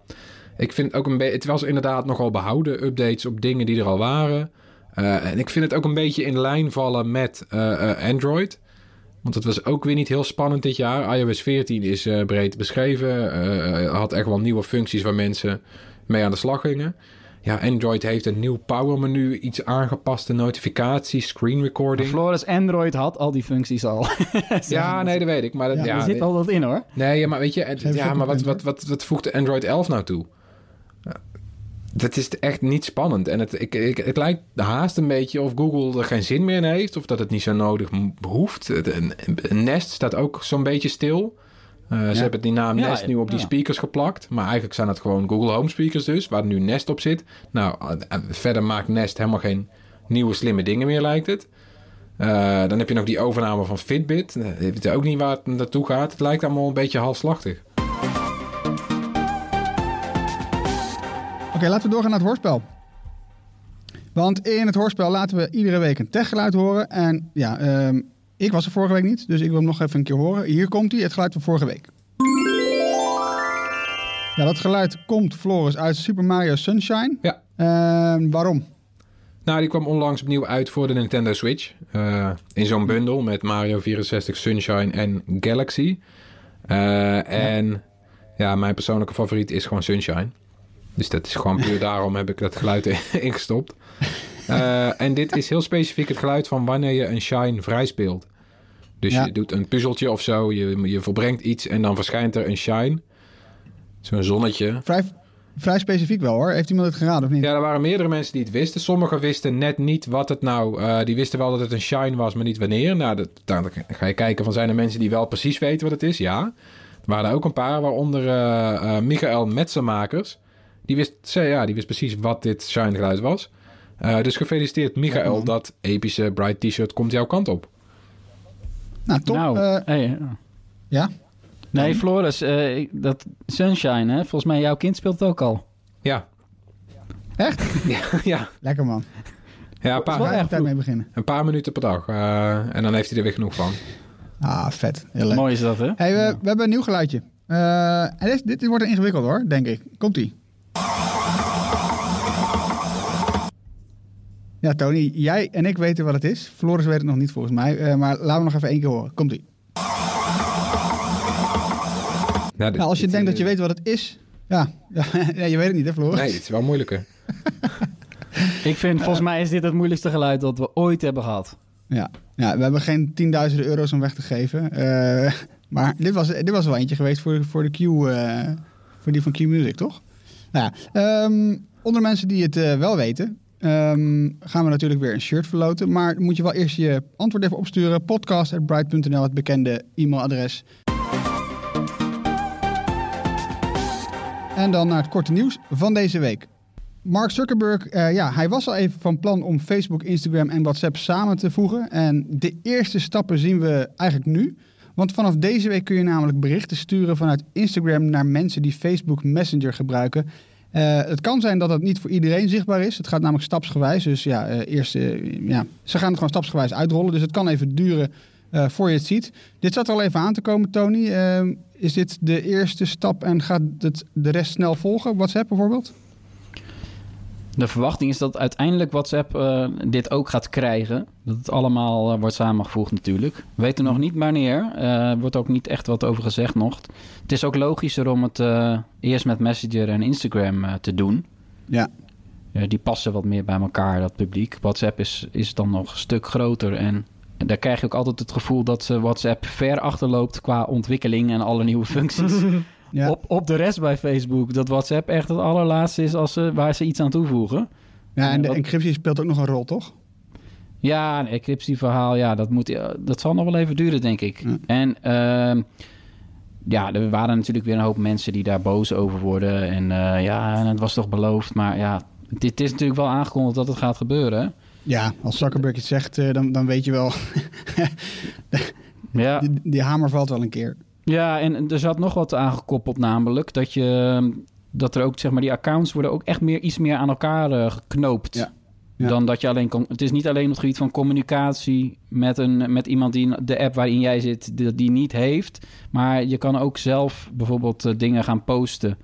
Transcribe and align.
ik 0.59 0.73
vind 0.73 0.95
ook 0.95 1.07
een 1.07 1.19
beetje. 1.19 1.35
Het 1.35 1.45
was 1.45 1.63
inderdaad 1.63 2.07
nogal 2.07 2.31
behouden 2.31 2.85
updates 2.85 3.27
op 3.27 3.41
dingen 3.41 3.67
die 3.67 3.79
er 3.81 3.87
al 3.87 3.99
waren. 3.99 4.51
Eh, 4.95 5.31
en 5.31 5.39
ik 5.39 5.51
vind 5.51 5.65
het 5.65 5.75
ook 5.75 5.85
een 5.85 5.95
beetje 5.95 6.25
in 6.25 6.39
lijn 6.39 6.73
vallen 6.73 7.11
met 7.11 7.45
eh, 7.49 7.91
eh, 7.91 8.09
Android. 8.11 8.59
Want 9.23 9.35
het 9.35 9.45
was 9.45 9.65
ook 9.65 9.85
weer 9.85 9.95
niet 9.95 10.09
heel 10.09 10.25
spannend 10.25 10.63
dit 10.63 10.77
jaar. 10.77 11.17
iOS 11.19 11.43
14 11.43 11.83
is 11.83 12.07
eh, 12.07 12.25
breed 12.25 12.57
beschreven. 12.57 13.33
eh, 13.85 13.91
had 13.95 14.13
echt 14.13 14.27
wel 14.27 14.41
nieuwe 14.41 14.63
functies 14.63 15.03
waar 15.03 15.15
mensen 15.15 15.61
mee 16.07 16.25
aan 16.25 16.31
de 16.31 16.37
slag 16.37 16.61
gingen. 16.61 16.95
Ja, 17.41 17.57
Android 17.63 18.03
heeft 18.03 18.27
een 18.27 18.39
nieuw 18.39 18.57
power 18.57 18.99
menu, 18.99 19.39
iets 19.39 19.65
aangepaste 19.65 20.33
notificaties, 20.33 21.29
screen 21.29 21.63
recording. 21.63 22.09
Floris 22.09 22.47
Android 22.47 22.95
had 22.95 23.19
al 23.19 23.31
die 23.31 23.43
functies 23.43 23.85
al. 23.85 24.07
Ja, 24.69 25.03
nee, 25.03 25.19
dat 25.19 25.29
weet 25.29 25.43
ik. 25.45 25.55
Maar 25.55 25.69
dat, 25.69 25.77
Ja, 25.77 25.85
ja, 25.85 25.95
er 25.97 26.03
zit 26.03 26.21
al 26.21 26.33
wat 26.33 26.49
in 26.49 26.63
hoor. 26.63 26.83
Nee, 26.95 27.19
ja, 27.19 27.29
maar 27.29 27.39
weet 27.39 27.55
je, 27.55 27.77
ja, 27.93 28.15
maar 28.15 28.27
wat, 28.27 28.43
wat, 28.43 28.63
wat, 28.63 28.83
wat 28.83 29.05
voegt 29.05 29.33
Android 29.33 29.65
11 29.65 29.89
nou 29.89 30.03
toe? 30.03 30.27
Dat 31.95 32.17
is 32.17 32.29
echt 32.29 32.61
niet 32.61 32.85
spannend. 32.85 33.29
En 33.29 33.41
het, 33.41 33.61
ik, 33.61 33.75
ik, 33.75 33.97
het 33.97 34.17
lijkt 34.17 34.43
haast 34.55 34.97
een 34.97 35.09
beetje 35.09 35.41
of 35.41 35.53
Google 35.55 35.99
er 35.99 36.05
geen 36.05 36.23
zin 36.23 36.45
meer 36.45 36.57
in 36.57 36.65
heeft. 36.65 36.97
Of 36.97 37.07
dat 37.07 37.19
het 37.19 37.31
niet 37.31 37.43
zo 37.43 37.53
nodig 37.53 37.89
hoeft. 38.21 38.73
Nest 39.49 39.91
staat 39.91 40.15
ook 40.15 40.45
zo'n 40.45 40.63
beetje 40.63 40.89
stil. 40.89 41.39
Uh, 41.93 42.11
Ze 42.11 42.21
hebben 42.21 42.41
die 42.41 42.53
naam 42.53 42.79
Ja, 42.79 42.89
Nest 42.89 43.07
nu 43.07 43.15
op 43.15 43.31
die 43.31 43.39
ja. 43.39 43.45
speakers 43.45 43.79
geplakt. 43.79 44.29
Maar 44.29 44.45
eigenlijk 44.45 44.75
zijn 44.75 44.89
het 44.89 45.01
gewoon 45.01 45.29
Google 45.29 45.53
Home 45.53 45.69
speakers 45.69 46.05
dus. 46.05 46.29
Waar 46.29 46.45
nu 46.45 46.59
Nest 46.59 46.89
op 46.89 47.01
zit. 47.01 47.25
Nou, 47.51 47.75
verder 48.29 48.63
maakt 48.63 48.89
Nest 48.89 49.19
helemaal 49.19 49.39
geen 49.39 49.69
nieuwe 50.09 50.35
slimme 50.35 50.63
dingen 50.63 50.87
meer 50.87 51.01
lijkt 51.01 51.27
het. 51.27 51.49
Uh, 52.19 52.29
dan 52.67 52.79
heb 52.79 52.89
je 52.89 52.95
nog 52.95 53.05
die 53.05 53.21
overname 53.21 53.65
van 53.65 53.79
Fitbit. 53.79 54.37
Uh, 54.37 54.47
Ik 54.61 54.73
weet 54.73 54.89
ook 54.89 55.05
niet 55.05 55.19
waar 55.19 55.31
het 55.31 55.47
naartoe 55.47 55.87
gaat. 55.87 56.11
Het 56.11 56.21
lijkt 56.21 56.45
allemaal 56.45 56.69
een 56.69 56.75
beetje 56.75 56.99
halfslachtig. 56.99 57.63
Oké, 61.59 61.69
laten 61.69 61.89
we 61.89 61.91
doorgaan 61.91 62.11
naar 62.11 62.19
het 62.19 62.29
hoorspel. 62.29 62.63
Want 64.13 64.49
in 64.49 64.67
het 64.67 64.75
hoorspel 64.75 65.11
laten 65.11 65.37
we 65.37 65.51
iedere 65.51 65.79
week 65.79 65.99
een 65.99 66.11
techgeluid 66.11 66.55
horen. 66.55 66.89
En 66.89 67.31
ja, 67.33 67.59
ehm, 67.59 68.01
ik 68.37 68.53
was 68.53 68.67
er 68.67 68.71
vorige 68.71 68.93
week 68.93 69.03
niet, 69.03 69.27
dus 69.27 69.41
ik 69.41 69.47
wil 69.47 69.57
hem 69.57 69.65
nog 69.65 69.81
even 69.81 69.99
een 69.99 70.05
keer 70.05 70.17
horen. 70.17 70.45
Hier 70.45 70.69
komt 70.69 70.93
hij, 70.93 71.01
het 71.01 71.13
geluid 71.13 71.33
van 71.33 71.43
vorige 71.43 71.65
week. 71.65 71.89
Ja, 74.37 74.45
dat 74.45 74.59
geluid 74.59 75.05
komt, 75.07 75.35
Floris, 75.35 75.77
uit 75.77 75.97
Super 75.97 76.25
Mario 76.25 76.55
Sunshine. 76.55 77.19
Ja. 77.23 77.43
Ehm, 77.57 78.31
waarom? 78.31 78.65
Nou, 79.45 79.61
die 79.61 79.69
kwam 79.69 79.87
onlangs 79.87 80.23
opnieuw 80.23 80.47
uit 80.47 80.71
voor 80.71 80.87
de 80.87 80.95
Nintendo 80.95 81.33
Switch. 81.33 81.73
Uh, 81.93 82.31
in 82.53 82.67
zo'n 82.67 82.87
bundel 82.87 83.23
met 83.23 83.43
Mario 83.43 83.81
64, 83.81 84.37
Sunshine 84.37 84.91
en 84.91 85.23
Galaxy. 85.41 85.99
Uh, 86.67 87.57
en 87.57 87.67
ja. 87.67 87.81
ja, 88.37 88.57
mijn 88.57 88.75
persoonlijke 88.75 89.15
favoriet 89.15 89.51
is 89.51 89.67
gewoon 89.67 89.83
Sunshine. 89.83 90.29
Dus 90.99 91.09
dat 91.09 91.27
is 91.27 91.35
gewoon 91.35 91.61
puur 91.61 91.79
daarom 91.79 92.17
heb 92.17 92.31
ik 92.31 92.39
dat 92.39 92.57
geluid 92.57 92.87
ingestopt. 93.21 93.75
Uh, 94.51 95.01
en 95.01 95.15
dit 95.15 95.37
is 95.37 95.49
heel 95.49 95.61
specifiek 95.61 96.09
het 96.09 96.17
geluid 96.17 96.49
van 96.49 96.65
wanneer 96.65 96.93
je 96.93 97.07
een 97.07 97.21
shine 97.21 97.63
vrij 97.63 97.87
speelt. 97.87 98.27
Dus 98.99 99.13
ja. 99.13 99.25
je 99.25 99.33
doet 99.33 99.53
een 99.53 99.69
puzzeltje 99.69 100.11
of 100.11 100.21
zo, 100.21 100.53
je, 100.53 100.81
je 100.83 101.01
volbrengt 101.01 101.41
iets 101.41 101.67
en 101.67 101.83
dan 101.83 101.95
verschijnt 101.95 102.37
er 102.37 102.49
een 102.49 102.57
shine. 102.57 102.99
Zo'n 104.01 104.23
zonnetje. 104.23 104.81
Vrij, 104.83 105.03
vrij 105.57 105.79
specifiek 105.79 106.21
wel 106.21 106.35
hoor. 106.35 106.51
Heeft 106.51 106.71
iemand 106.71 106.89
het 106.89 106.97
geraden 106.97 107.25
of 107.25 107.35
niet? 107.35 107.45
Ja, 107.45 107.55
er 107.55 107.61
waren 107.61 107.81
meerdere 107.81 108.09
mensen 108.09 108.33
die 108.33 108.43
het 108.43 108.53
wisten. 108.53 108.81
Sommigen 108.81 109.21
wisten 109.21 109.59
net 109.59 109.79
niet 109.79 110.07
wat 110.07 110.29
het 110.29 110.43
nou... 110.43 110.81
Uh, 110.81 111.05
die 111.05 111.15
wisten 111.15 111.39
wel 111.39 111.51
dat 111.51 111.61
het 111.61 111.73
een 111.73 111.81
shine 111.81 112.17
was, 112.17 112.35
maar 112.35 112.45
niet 112.45 112.59
wanneer. 112.59 112.97
Nou, 112.97 113.17
dat, 113.17 113.29
dan 113.45 113.71
ga 113.89 114.07
je 114.07 114.15
kijken 114.15 114.45
van 114.45 114.53
zijn 114.53 114.69
er 114.69 114.75
mensen 114.75 115.01
die 115.01 115.11
wel 115.11 115.27
precies 115.27 115.59
weten 115.59 115.89
wat 115.89 116.01
het 116.01 116.11
is. 116.11 116.19
Ja. 116.19 116.53
Er 117.01 117.15
waren 117.15 117.31
er 117.31 117.37
ook 117.37 117.45
een 117.45 117.53
paar, 117.53 117.81
waaronder 117.81 118.25
uh, 118.25 118.99
Michael 118.99 119.47
Metsenmakers. 119.47 120.39
Die 120.89 120.97
wist, 120.97 121.15
ja, 121.33 121.67
die 121.67 121.75
wist 121.75 121.87
precies 121.87 122.15
wat 122.15 122.43
dit 122.43 122.63
shine 122.63 122.95
geluid 122.95 123.21
was. 123.21 123.51
Uh, 124.01 124.23
dus 124.23 124.37
gefeliciteerd 124.37 124.97
Michael, 124.97 125.39
ja, 125.39 125.45
dat 125.45 125.73
epische 125.81 126.31
Bright 126.35 126.61
T-shirt 126.61 126.93
komt 126.93 127.13
jouw 127.13 127.27
kant 127.27 127.49
op. 127.49 127.69
Nou, 129.05 129.21
top. 129.21 129.37
Nou, 129.37 129.59
uh, 129.59 129.77
hey, 129.85 130.19
ja? 130.89 131.11
Nee, 131.71 131.95
Floris, 131.95 132.43
uh, 132.43 132.89
dat 132.93 133.25
Sunshine, 133.47 134.13
hè? 134.13 134.19
volgens 134.19 134.45
mij 134.45 134.61
jouw 134.61 134.77
kind 134.77 134.97
speelt 134.97 135.21
het 135.21 135.29
ook 135.29 135.41
al. 135.41 135.67
Ja. 136.01 136.27
Echt? 137.37 137.63
ja, 137.95 138.01
ja. 138.25 138.49
Lekker 138.61 138.87
man. 138.87 139.05
Ja, 139.81 139.97
een 139.97 140.03
paar, 140.03 140.19
wel 140.19 140.31
echt 140.31 140.49
tijd 140.49 140.63
mee 140.63 140.75
beginnen. 140.75 141.09
Een 141.13 141.25
paar 141.25 141.45
minuten 141.45 141.73
per 141.73 141.83
dag. 141.83 142.09
Uh, 142.09 142.77
en 142.77 142.83
dan 142.83 142.95
heeft 142.95 143.09
hij 143.09 143.19
er 143.19 143.25
weer 143.25 143.33
genoeg 143.33 143.55
van. 143.55 143.73
Ah, 144.41 144.71
vet. 144.71 145.07
Heel 145.13 145.27
leuk. 145.27 145.37
Mooi 145.37 145.53
is 145.53 145.61
dat, 145.61 145.79
hè? 145.79 145.93
Hey, 145.97 146.13
we, 146.13 146.19
ja. 146.19 146.39
we 146.41 146.47
hebben 146.47 146.65
een 146.65 146.71
nieuw 146.71 146.83
geluidje. 146.83 147.23
Uh, 147.47 148.03
en 148.03 148.17
dit, 148.19 148.47
dit 148.47 148.67
wordt 148.67 148.85
ingewikkeld 148.85 149.25
hoor, 149.25 149.45
denk 149.49 149.67
ik. 149.67 149.83
Komt-ie. 149.99 150.37
Ja, 154.61 154.75
Tony, 154.75 155.11
jij 155.15 155.49
en 155.53 155.67
ik 155.67 155.79
weten 155.79 156.05
wat 156.05 156.15
het 156.15 156.25
is. 156.25 156.53
Floris 156.57 156.85
weet 156.85 156.95
het 156.95 157.05
nog 157.05 157.17
niet 157.17 157.31
volgens 157.31 157.55
mij. 157.55 157.79
Uh, 157.79 157.95
maar 157.95 158.19
laten 158.19 158.39
we 158.39 158.45
nog 158.45 158.55
even 158.55 158.69
één 158.69 158.81
keer 158.81 158.89
horen. 158.89 159.15
Komt-ie. 159.15 159.45
Nou, 162.57 162.71
nou, 162.73 162.89
als 162.89 163.01
je 163.01 163.09
denkt 163.09 163.27
dat 163.27 163.39
je 163.39 163.45
weet 163.45 163.59
wat 163.59 163.69
het 163.69 163.81
is... 163.83 164.19
Ja, 164.49 164.73
ja, 164.89 165.05
ja 165.35 165.45
je 165.45 165.57
weet 165.57 165.67
het 165.67 165.77
niet 165.77 165.85
hè, 165.85 165.93
Floris? 165.93 166.19
Nee, 166.19 166.33
het 166.33 166.43
is 166.43 166.49
wel 166.49 166.63
moeilijker. 166.63 167.05
ik 168.65 168.77
vind, 168.77 168.99
volgens 168.99 169.21
mij 169.21 169.41
is 169.41 169.51
dit 169.51 169.63
het 169.63 169.73
moeilijkste 169.73 170.11
geluid 170.11 170.41
dat 170.41 170.59
we 170.59 170.75
ooit 170.75 171.03
hebben 171.03 171.23
gehad. 171.23 171.57
Ja, 171.87 172.11
ja 172.37 172.57
we 172.57 172.63
hebben 172.63 172.81
geen 172.81 173.15
tienduizenden 173.15 173.67
euro's 173.67 173.93
om 173.93 174.01
weg 174.01 174.15
te 174.15 174.23
geven. 174.23 174.71
Uh, 174.79 175.33
maar 175.69 175.95
dit 175.97 176.15
was, 176.15 176.29
dit 176.29 176.51
was 176.51 176.67
wel 176.67 176.77
eentje 176.77 176.97
geweest 176.97 177.21
voor, 177.21 177.45
voor 177.45 177.63
de 177.63 177.71
Q... 177.71 177.79
Uh, 177.81 178.51
voor 178.99 179.13
die 179.13 179.23
van 179.23 179.33
Q 179.33 179.39
Music, 179.39 179.75
toch? 179.75 180.03
Nou 180.53 180.73
ja, 180.93 181.25
um, 181.25 181.67
onder 181.83 182.03
mensen 182.03 182.29
die 182.29 182.43
het 182.43 182.57
uh, 182.57 182.79
wel 182.79 182.97
weten... 182.97 183.39
Um, 183.61 184.37
gaan 184.41 184.65
we 184.65 184.71
natuurlijk 184.71 185.01
weer 185.01 185.13
een 185.13 185.21
shirt 185.21 185.47
verloten. 185.47 185.93
Maar 185.93 186.21
moet 186.21 186.37
je 186.37 186.43
wel 186.43 186.53
eerst 186.53 186.77
je 186.77 187.03
antwoord 187.17 187.45
even 187.45 187.57
opsturen. 187.57 188.05
Podcast.bright.nl, 188.05 189.23
het 189.23 189.35
bekende 189.35 189.85
e-mailadres. 189.95 190.65
En 194.57 194.71
dan 194.71 194.89
naar 194.89 195.03
het 195.03 195.09
korte 195.09 195.33
nieuws 195.33 195.59
van 195.71 195.95
deze 195.95 196.19
week. 196.19 196.47
Mark 197.03 197.31
Zuckerberg, 197.31 197.93
uh, 197.93 198.13
ja, 198.13 198.33
hij 198.33 198.49
was 198.49 198.69
al 198.69 198.75
even 198.75 199.01
van 199.01 199.19
plan 199.19 199.43
om 199.43 199.61
Facebook, 199.61 200.03
Instagram 200.03 200.49
en 200.49 200.63
WhatsApp 200.63 200.97
samen 200.97 201.37
te 201.37 201.51
voegen. 201.51 201.91
En 201.91 202.27
de 202.29 202.59
eerste 202.63 202.99
stappen 202.99 203.39
zien 203.39 203.61
we 203.61 203.89
eigenlijk 203.97 204.31
nu. 204.31 204.57
Want 204.95 205.13
vanaf 205.13 205.37
deze 205.37 205.69
week 205.69 205.85
kun 205.85 205.97
je 205.97 206.03
namelijk 206.03 206.41
berichten 206.41 206.77
sturen 206.77 207.17
vanuit 207.17 207.45
Instagram 207.53 208.05
naar 208.05 208.27
mensen 208.27 208.63
die 208.63 208.73
Facebook 208.73 209.25
Messenger 209.25 209.73
gebruiken. 209.73 210.27
Uh, 210.73 211.01
het 211.03 211.21
kan 211.21 211.41
zijn 211.41 211.59
dat 211.59 211.71
het 211.71 211.83
niet 211.83 211.99
voor 211.99 212.11
iedereen 212.11 212.49
zichtbaar 212.49 212.81
is. 212.81 212.97
Het 212.97 213.09
gaat 213.09 213.21
namelijk 213.21 213.45
stapsgewijs. 213.45 214.05
Dus 214.05 214.23
ja, 214.23 214.51
uh, 214.51 214.61
eerst, 214.67 214.95
uh, 214.95 215.49
ja, 215.49 215.67
ze 215.83 215.99
gaan 215.99 216.07
het 216.07 216.15
gewoon 216.15 216.29
stapsgewijs 216.29 216.75
uitrollen. 216.75 217.13
Dus 217.13 217.21
het 217.21 217.31
kan 217.31 217.49
even 217.49 217.75
duren 217.75 218.13
voor 218.51 218.89
je 218.91 218.97
het 218.97 219.07
ziet. 219.07 219.33
Dit 219.59 219.75
zat 219.75 219.89
er 219.89 219.95
al 219.95 220.03
even 220.03 220.21
aan 220.21 220.33
te 220.33 220.41
komen, 220.41 220.71
Tony. 220.71 221.13
is 221.73 221.93
dit 221.93 222.19
de 222.21 222.43
eerste 222.43 222.85
stap 222.85 223.25
en 223.25 223.43
gaat 223.43 223.61
het 223.79 224.05
de 224.13 224.31
rest 224.31 224.53
snel 224.53 224.75
volgen? 224.75 225.17
WhatsApp 225.17 225.49
bijvoorbeeld? 225.49 225.93
De 227.59 227.69
verwachting 227.69 228.11
is 228.11 228.19
dat 228.19 228.39
uiteindelijk 228.39 228.93
WhatsApp 228.93 229.37
uh, 229.37 229.69
dit 229.87 230.11
ook 230.11 230.29
gaat 230.29 230.49
krijgen. 230.49 231.07
Dat 231.23 231.37
het 231.37 231.51
allemaal 231.51 232.13
uh, 232.13 232.21
wordt 232.21 232.35
samengevoegd 232.35 232.93
natuurlijk. 232.93 233.45
We 233.55 233.63
weten 233.63 233.85
nog 233.85 233.99
niet 233.99 234.15
wanneer. 234.15 234.73
Er 234.75 235.15
uh, 235.15 235.21
wordt 235.21 235.37
ook 235.37 235.49
niet 235.49 235.67
echt 235.67 235.87
wat 235.87 236.05
over 236.05 236.23
gezegd 236.23 236.55
nog. 236.55 236.81
Het 237.23 237.33
is 237.33 237.45
ook 237.45 237.55
logischer 237.55 238.09
om 238.09 238.23
het 238.23 238.41
eh, 238.41 238.79
eerst 239.01 239.25
met 239.25 239.39
Messenger 239.39 239.89
en 239.89 240.03
Instagram 240.03 240.65
eh, 240.65 240.75
te 240.75 240.95
doen. 240.95 241.27
Ja. 241.65 241.89
die 242.53 242.79
passen 242.79 243.13
wat 243.13 243.25
meer 243.25 243.45
bij 243.45 243.61
elkaar, 243.61 244.01
dat 244.01 244.17
publiek. 244.17 244.59
WhatsApp 244.61 245.01
is, 245.01 245.27
is 245.31 245.55
dan 245.55 245.71
nog 245.71 245.91
een 245.91 245.99
stuk 245.99 246.27
groter. 246.27 246.75
En 246.75 247.07
daar 247.37 247.57
krijg 247.57 247.81
je 247.81 247.87
ook 247.87 247.95
altijd 247.95 248.19
het 248.19 248.33
gevoel 248.33 248.63
dat 248.65 248.87
WhatsApp 248.87 249.47
ver 249.47 249.81
achterloopt 249.81 250.41
qua 250.41 250.63
ontwikkeling 250.63 251.31
en 251.31 251.41
alle 251.41 251.65
nieuwe 251.65 251.85
functies. 251.85 252.43
Ja. 252.91 253.11
Op, 253.11 253.25
op 253.29 253.47
de 253.47 253.55
rest 253.55 253.81
bij 253.81 253.97
Facebook. 253.97 254.53
Dat 254.53 254.69
WhatsApp 254.69 255.09
echt 255.09 255.29
het 255.29 255.39
allerlaatste 255.39 256.03
is 256.03 256.15
als 256.15 256.33
ze, 256.33 256.53
waar 256.55 256.75
ze 256.75 256.85
iets 256.85 257.01
aan 257.01 257.11
toevoegen. 257.11 257.69
Ja, 258.15 258.31
en 258.31 258.43
de 258.43 258.49
encryptie 258.49 258.93
speelt 258.93 259.21
ook 259.21 259.27
nog 259.27 259.39
een 259.39 259.47
rol, 259.47 259.65
toch? 259.65 259.95
Ja, 260.81 261.21
een 261.21 261.27
encryptieverhaal, 261.27 262.17
ja, 262.17 262.35
dat, 262.35 262.51
moet, 262.51 262.79
dat 262.99 263.21
zal 263.21 263.35
nog 263.35 263.45
wel 263.45 263.57
even 263.57 263.77
duren, 263.77 264.01
denk 264.01 264.21
ik. 264.21 264.43
Ja. 264.43 264.59
En 264.67 264.89
uh, 264.89 265.63
ja, 266.69 266.93
er 266.93 267.11
waren 267.11 267.37
natuurlijk 267.37 267.67
weer 267.67 267.75
een 267.75 267.81
hoop 267.81 267.97
mensen 267.97 268.33
die 268.33 268.43
daar 268.43 268.61
boos 268.61 268.93
over 268.93 269.21
worden. 269.21 269.69
En 269.71 269.83
uh, 269.83 270.25
ja, 270.25 270.67
het 270.67 270.81
was 270.81 270.95
toch 270.95 271.09
beloofd. 271.09 271.55
Maar 271.55 271.77
ja, 271.77 272.03
dit 272.29 272.61
is 272.61 272.71
natuurlijk 272.71 272.99
wel 272.99 273.09
aangekondigd 273.09 273.55
dat 273.55 273.67
het 273.67 273.77
gaat 273.77 273.97
gebeuren. 273.97 274.55
Ja, 274.83 275.13
als 275.23 275.39
Zuckerberg 275.39 275.77
het 275.77 275.85
zegt, 275.85 276.19
uh, 276.19 276.33
dan, 276.33 276.53
dan 276.53 276.67
weet 276.67 276.85
je 276.85 276.91
wel... 276.91 277.13
Ja. 279.13 279.43
die 279.63 279.83
hamer 279.83 280.11
valt 280.11 280.29
wel 280.29 280.43
een 280.43 280.49
keer. 280.49 280.77
Ja, 281.09 281.41
en 281.41 281.71
er 281.71 281.79
zat 281.79 281.99
nog 281.99 282.15
wat 282.15 282.35
aangekoppeld, 282.35 282.99
namelijk 282.99 283.53
dat 283.53 283.73
je 283.73 284.33
dat 284.71 284.95
er 284.95 285.03
ook 285.03 285.19
zeg 285.19 285.31
maar 285.33 285.41
die 285.41 285.53
accounts 285.53 285.93
worden 285.93 286.13
ook 286.13 286.23
echt 286.23 286.41
meer 286.41 286.61
iets 286.61 286.79
meer 286.79 286.97
aan 286.97 287.09
elkaar 287.09 287.51
eh, 287.53 287.71
geknoopt. 287.71 288.35
Ja. 288.35 288.53
Ja. 288.97 289.09
Dan 289.09 289.27
dat 289.27 289.41
je 289.41 289.49
alleen 289.49 289.69
kon. 289.69 289.85
Het 289.89 290.03
is 290.03 290.11
niet 290.11 290.29
alleen 290.29 290.45
op 290.45 290.51
het 290.51 290.59
gebied 290.59 290.77
van 290.77 290.91
communicatie 290.91 291.99
met, 292.09 292.39
een, 292.39 292.73
met 292.73 292.87
iemand 292.87 293.13
die 293.13 293.45
de 293.45 293.59
app 293.59 293.75
waarin 293.75 294.01
jij 294.01 294.21
zit, 294.21 294.57
die, 294.57 294.75
die 294.75 294.91
niet 294.91 295.13
heeft. 295.13 295.67
Maar 295.91 296.25
je 296.25 296.37
kan 296.37 296.57
ook 296.59 296.79
zelf 296.79 297.31
bijvoorbeeld 297.35 297.85
eh, 297.85 297.95
dingen 297.97 298.25
gaan 298.25 298.45
posten. 298.45 298.99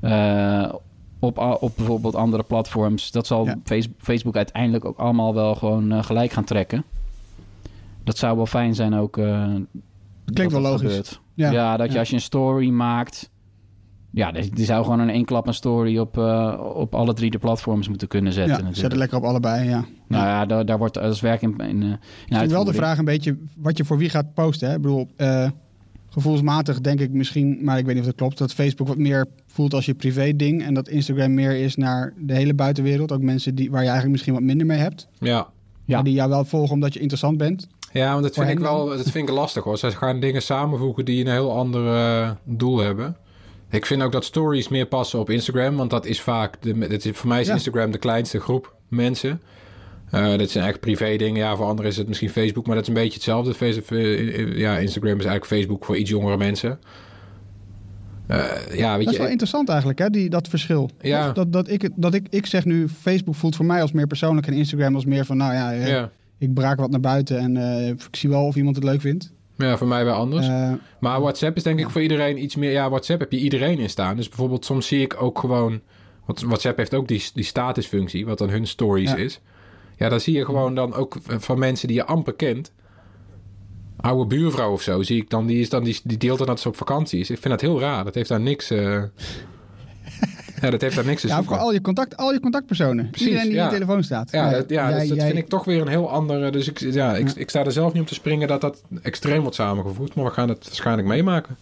eh, 0.00 0.72
op, 1.18 1.38
op 1.60 1.72
bijvoorbeeld 1.76 2.14
andere 2.14 2.42
platforms. 2.42 3.10
Dat 3.10 3.26
zal 3.26 3.44
Ja. 3.44 3.58
Facebook 3.98 4.36
uiteindelijk 4.36 4.84
ook 4.84 4.98
allemaal 4.98 5.34
wel 5.34 5.54
gewoon 5.54 6.04
gelijk 6.04 6.32
gaan 6.32 6.44
trekken. 6.44 6.84
Dat 8.04 8.18
zou 8.18 8.36
wel 8.36 8.46
fijn 8.46 8.74
zijn 8.74 8.94
ook. 8.94 9.18
Dat 10.36 10.52
wel 10.52 10.62
dat 10.62 10.70
logisch. 10.70 10.88
gebeurt. 10.88 11.20
Ja, 11.34 11.50
Ja, 11.50 11.76
dat 11.76 11.92
je 11.92 11.98
als 11.98 12.08
je 12.08 12.14
een 12.14 12.20
story 12.20 12.68
maakt... 12.68 13.30
Ja, 14.12 14.32
die 14.32 14.50
die 14.50 14.64
zou 14.64 14.84
gewoon 14.84 15.00
in 15.00 15.10
één 15.10 15.24
klap 15.24 15.46
een 15.46 15.54
story 15.54 15.98
op, 15.98 16.18
eh, 16.18 16.60
op 16.74 16.94
alle 16.94 17.14
drie 17.14 17.30
de 17.30 17.38
platforms 17.38 17.88
moeten 17.88 18.08
kunnen 18.08 18.32
zetten. 18.32 18.64
Ja, 18.64 18.72
zet 18.72 18.82
het 18.82 18.96
lekker 18.96 19.18
op 19.18 19.24
allebei, 19.24 19.68
ja. 19.68 19.84
Nou 20.08 20.24
ja, 20.24 20.46
daar, 20.46 20.66
daar 20.66 20.78
wordt 20.78 20.98
als 20.98 21.20
werk 21.20 21.42
in, 21.42 21.54
in, 21.58 21.82
eh, 21.82 21.88
in 21.88 21.96
Ik 22.28 22.36
vind 22.36 22.50
wel 22.50 22.64
de 22.64 22.72
vraag 22.72 22.98
een 22.98 23.04
beetje 23.04 23.38
wat 23.56 23.76
je 23.76 23.84
voor 23.84 23.98
wie 23.98 24.08
gaat 24.08 24.34
posten. 24.34 24.68
Hè? 24.68 24.74
Ik 24.74 24.80
bedoel, 24.80 25.08
eh, 25.16 25.48
gevoelsmatig 26.08 26.80
denk 26.80 27.00
ik 27.00 27.10
misschien, 27.12 27.58
maar 27.62 27.78
ik 27.78 27.84
weet 27.84 27.94
niet 27.94 28.02
of 28.02 28.08
dat 28.10 28.18
klopt, 28.18 28.38
dat 28.38 28.52
Facebook 28.52 28.88
wat 28.88 28.98
meer 28.98 29.26
voelt 29.46 29.74
als 29.74 29.86
je 29.86 29.94
privé 29.94 30.36
ding 30.36 30.62
en 30.62 30.74
dat 30.74 30.88
Instagram 30.88 31.34
meer 31.34 31.56
is 31.56 31.76
naar 31.76 32.12
de 32.18 32.34
hele 32.34 32.54
buitenwereld. 32.54 33.12
Ook 33.12 33.22
mensen 33.22 33.54
die, 33.54 33.70
waar 33.70 33.80
je 33.80 33.88
eigenlijk 33.88 34.12
misschien 34.12 34.34
wat 34.34 34.42
minder 34.42 34.66
mee 34.66 34.78
hebt. 34.78 35.08
Ja. 35.18 35.48
Ja. 35.84 35.96
Maar 35.96 36.04
die 36.04 36.14
jou 36.14 36.28
wel 36.28 36.44
volgen 36.44 36.74
omdat 36.74 36.92
je 36.92 37.00
interessant 37.00 37.38
bent. 37.38 37.68
Ja, 37.92 38.12
want 38.12 38.22
dat 38.22 38.34
vind 38.34 38.48
ik 38.48 38.58
wel 38.58 38.86
dat 38.86 39.10
vind 39.10 39.28
ik 39.28 39.34
lastig 39.34 39.64
hoor. 39.64 39.78
Ze 39.78 39.90
gaan 39.90 40.20
dingen 40.20 40.42
samenvoegen 40.42 41.04
die 41.04 41.24
een 41.24 41.30
heel 41.30 41.56
ander 41.56 41.94
eh, 41.94 42.30
doel 42.44 42.78
hebben. 42.78 43.16
Ik 43.70 43.86
vind 43.86 44.02
ook 44.02 44.12
dat 44.12 44.24
stories 44.24 44.68
meer 44.68 44.86
passen 44.86 45.18
op 45.18 45.30
Instagram, 45.30 45.76
want 45.76 45.90
dat 45.90 46.06
is 46.06 46.20
vaak, 46.20 46.62
de, 46.62 46.78
dat 46.78 47.04
is, 47.04 47.16
voor 47.16 47.28
mij 47.28 47.40
is 47.40 47.46
Ja. 47.46 47.52
Instagram 47.54 47.90
de 47.90 47.98
kleinste 47.98 48.40
groep 48.40 48.74
mensen. 48.88 49.40
Eh 50.10 50.38
dat 50.38 50.50
zijn 50.50 50.66
echt 50.66 50.80
privé 50.80 51.16
dingen. 51.16 51.40
Ja, 51.40 51.56
voor 51.56 51.66
anderen 51.66 51.90
is 51.90 51.96
het 51.96 52.08
misschien 52.08 52.30
Facebook, 52.30 52.66
maar 52.66 52.74
dat 52.74 52.82
is 52.82 52.88
een 52.88 52.94
beetje 52.94 53.14
hetzelfde. 53.14 53.54
Eh, 53.88 54.56
ja, 54.56 54.78
Instagram 54.78 55.18
is 55.18 55.24
eigenlijk 55.24 55.46
Facebook 55.46 55.84
voor 55.84 55.96
iets 55.96 56.10
jongere 56.10 56.36
mensen. 56.36 56.78
Ja, 58.72 58.96
weet 58.96 59.04
Dat 59.04 59.14
is 59.14 59.20
wel 59.20 59.28
interessant 59.28 59.68
eigenlijk, 59.68 59.98
hè, 59.98 60.10
die, 60.10 60.30
dat 60.30 60.48
verschil. 60.48 60.90
Ja. 61.00 61.32
Dat, 61.32 61.52
dat, 61.52 61.68
ik, 61.68 61.90
dat 61.94 62.14
ik, 62.14 62.26
ik 62.30 62.46
zeg 62.46 62.64
nu, 62.64 62.88
Facebook 62.88 63.34
voelt 63.34 63.56
voor 63.56 63.64
mij 63.64 63.82
als 63.82 63.92
meer 63.92 64.06
persoonlijk 64.06 64.46
en 64.46 64.52
Instagram 64.52 64.94
als 64.94 65.04
meer 65.04 65.24
van, 65.24 65.36
nou 65.36 65.52
ja, 65.52 65.70
Ja, 65.70 66.10
ik 66.40 66.54
braak 66.54 66.78
wat 66.78 66.90
naar 66.90 67.00
buiten 67.00 67.38
en 67.38 67.56
eh, 67.56 67.88
ik 67.88 68.16
zie 68.16 68.28
wel 68.30 68.44
of 68.46 68.56
iemand 68.56 68.76
het 68.76 68.84
leuk 68.84 69.00
vindt. 69.00 69.32
ja, 69.56 69.76
voor 69.76 69.86
mij 69.86 70.04
wel 70.04 70.14
anders. 70.14 70.48
Eh, 70.48 70.72
Maar 71.00 71.20
WhatsApp 71.20 71.56
is 71.56 71.62
denk 71.62 71.78
ik 71.80 71.90
voor 71.90 72.02
iedereen 72.02 72.42
iets 72.42 72.56
meer... 72.56 72.70
Ja, 72.72 72.88
WhatsApp 72.88 73.20
heb 73.20 73.32
je 73.32 73.38
iedereen 73.38 73.78
in 73.78 73.90
staan. 73.90 74.16
Dus 74.16 74.28
bijvoorbeeld 74.28 74.64
soms 74.64 74.86
zie 74.86 75.00
ik 75.00 75.22
ook 75.22 75.38
gewoon... 75.38 75.80
Want 76.26 76.40
WhatsApp 76.40 76.76
heeft 76.78 76.94
ook 76.94 77.08
die, 77.08 77.24
die 77.34 77.44
statusfunctie, 77.44 78.26
wat 78.26 78.38
dan 78.38 78.48
hun 78.50 78.66
stories 78.66 79.10
Ja. 79.10 79.16
is. 79.16 79.40
Ja, 79.96 80.08
dan 80.08 80.20
zie 80.20 80.36
je 80.36 80.44
gewoon 80.44 80.74
dan 80.74 80.94
ook 80.94 81.16
van 81.22 81.58
mensen 81.58 81.88
die 81.88 81.96
je 81.96 82.04
amper 82.04 82.34
kent. 82.34 82.72
Oude 83.96 84.26
buurvrouw 84.26 84.72
of 84.72 84.82
zo, 84.82 85.02
zie 85.02 85.16
ik 85.22 85.30
dan. 85.30 85.46
Die, 85.46 85.60
is 85.60 85.68
dan, 85.68 85.84
die, 85.84 86.00
die 86.04 86.16
deelt 86.16 86.38
dan 86.38 86.46
dat 86.46 86.60
ze 86.60 86.68
op 86.68 86.76
vakantie 86.76 87.20
is. 87.20 87.30
Ik 87.30 87.38
vind 87.38 87.48
dat 87.54 87.60
heel 87.60 87.80
raar. 87.80 88.04
Dat 88.04 88.14
heeft 88.14 88.28
daar 88.28 88.40
niks... 88.40 88.70
eh, 88.70 89.02
ja, 90.62 90.70
dat 90.70 90.80
heeft 90.80 90.94
daar 90.96 91.04
niks 91.04 91.20
te 91.20 91.28
ja, 91.28 91.42
al 91.46 91.72
je, 91.72 91.80
contact, 91.80 92.16
al 92.16 92.32
je 92.32 92.40
contactpersonen. 92.40 93.10
Precies, 93.10 93.26
Iedereen 93.26 93.48
die 93.48 93.56
ja. 93.56 93.64
in 93.64 93.70
je 93.70 93.78
telefoon 93.78 94.02
staat. 94.02 94.30
Ja, 94.30 94.50
dat, 94.50 94.70
ja 94.70 94.88
jij- 94.88 94.98
dus 94.98 95.08
dat 95.08 95.16
jij- 95.16 95.26
vind 95.26 95.38
ik 95.38 95.48
toch 95.48 95.64
weer 95.64 95.80
een 95.80 95.88
heel 95.88 96.10
andere... 96.10 96.50
Dus 96.50 96.68
ik, 96.68 96.78
ja, 96.78 97.16
ik, 97.16 97.30
ik 97.30 97.50
sta 97.50 97.64
er 97.64 97.72
zelf 97.72 97.92
niet 97.92 98.02
om 98.02 98.08
te 98.08 98.14
springen 98.14 98.48
dat 98.48 98.60
dat 98.60 98.82
extreem 99.02 99.40
wordt 99.40 99.56
samengevoegd. 99.56 100.14
Maar 100.14 100.24
we 100.24 100.30
gaan 100.30 100.48
het 100.48 100.64
waarschijnlijk 100.64 101.08
meemaken. 101.08 101.56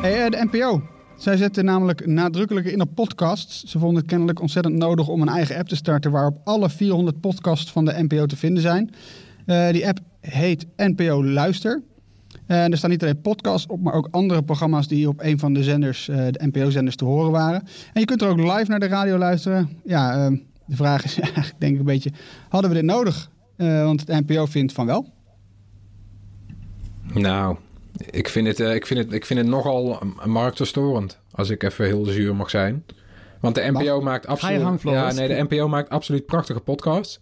Hey, 0.00 0.24
eh, 0.24 0.30
de 0.30 0.48
NPO. 0.52 0.82
Zij 1.18 1.36
zetten 1.36 1.64
namelijk 1.64 2.06
nadrukkelijker 2.06 2.72
in 2.72 2.80
op 2.80 2.94
podcasts. 2.94 3.64
Ze 3.64 3.78
vonden 3.78 3.98
het 3.98 4.06
kennelijk 4.06 4.40
ontzettend 4.40 4.74
nodig 4.76 5.08
om 5.08 5.22
een 5.22 5.28
eigen 5.28 5.56
app 5.56 5.68
te 5.68 5.76
starten 5.76 6.10
waarop 6.10 6.36
alle 6.44 6.70
400 6.70 7.20
podcasts 7.20 7.72
van 7.72 7.84
de 7.84 8.02
NPO 8.08 8.26
te 8.26 8.36
vinden 8.36 8.62
zijn. 8.62 8.94
Eh, 9.46 9.68
die 9.70 9.86
app 9.86 9.98
heet 10.20 10.66
NPO 10.76 11.24
Luister. 11.24 11.82
En 12.46 12.70
er 12.70 12.76
staan 12.76 12.90
niet 12.90 13.02
alleen 13.02 13.20
podcasts 13.20 13.66
op, 13.66 13.80
maar 13.80 13.94
ook 13.94 14.08
andere 14.10 14.42
programma's 14.42 14.88
die 14.88 15.08
op 15.08 15.20
een 15.22 15.38
van 15.38 15.52
de 15.52 15.62
zenders, 15.62 16.08
eh, 16.08 16.16
de 16.30 16.46
NPO-zenders, 16.46 16.96
te 16.96 17.04
horen 17.04 17.30
waren. 17.30 17.60
En 17.92 18.00
je 18.00 18.06
kunt 18.06 18.22
er 18.22 18.28
ook 18.28 18.38
live 18.38 18.64
naar 18.66 18.80
de 18.80 18.86
radio 18.86 19.18
luisteren. 19.18 19.68
Ja, 19.84 20.26
eh, 20.26 20.38
de 20.66 20.76
vraag 20.76 21.04
is 21.04 21.20
eigenlijk 21.20 21.54
denk 21.58 21.72
ik 21.72 21.78
een 21.78 21.84
beetje, 21.84 22.12
hadden 22.48 22.70
we 22.70 22.76
dit 22.76 22.84
nodig? 22.84 23.30
Eh, 23.56 23.84
want 23.84 24.00
het 24.06 24.26
NPO 24.26 24.46
vindt 24.46 24.72
van 24.72 24.86
wel. 24.86 25.12
Nou, 27.12 27.56
ik 28.10 28.28
vind 28.28 28.46
het, 28.46 28.60
eh, 28.60 28.74
ik 28.74 28.86
vind 28.86 29.00
het, 29.00 29.12
ik 29.12 29.26
vind 29.26 29.40
het 29.40 29.48
nogal 29.48 29.98
marktverstorend. 30.24 31.18
Als 31.30 31.50
ik 31.50 31.62
even 31.62 31.84
heel 31.84 32.04
zuur 32.04 32.36
mag 32.36 32.50
zijn. 32.50 32.84
Want 33.40 33.54
de 33.54 33.70
NPO 33.72 34.00
maakt 34.00 34.26
absoluut. 34.26 34.82
ja, 34.82 35.12
nee, 35.12 35.28
de 35.28 35.46
NPO 35.48 35.68
maakt 35.68 35.88
absoluut 35.88 36.26
prachtige 36.26 36.60
podcasts. 36.60 37.20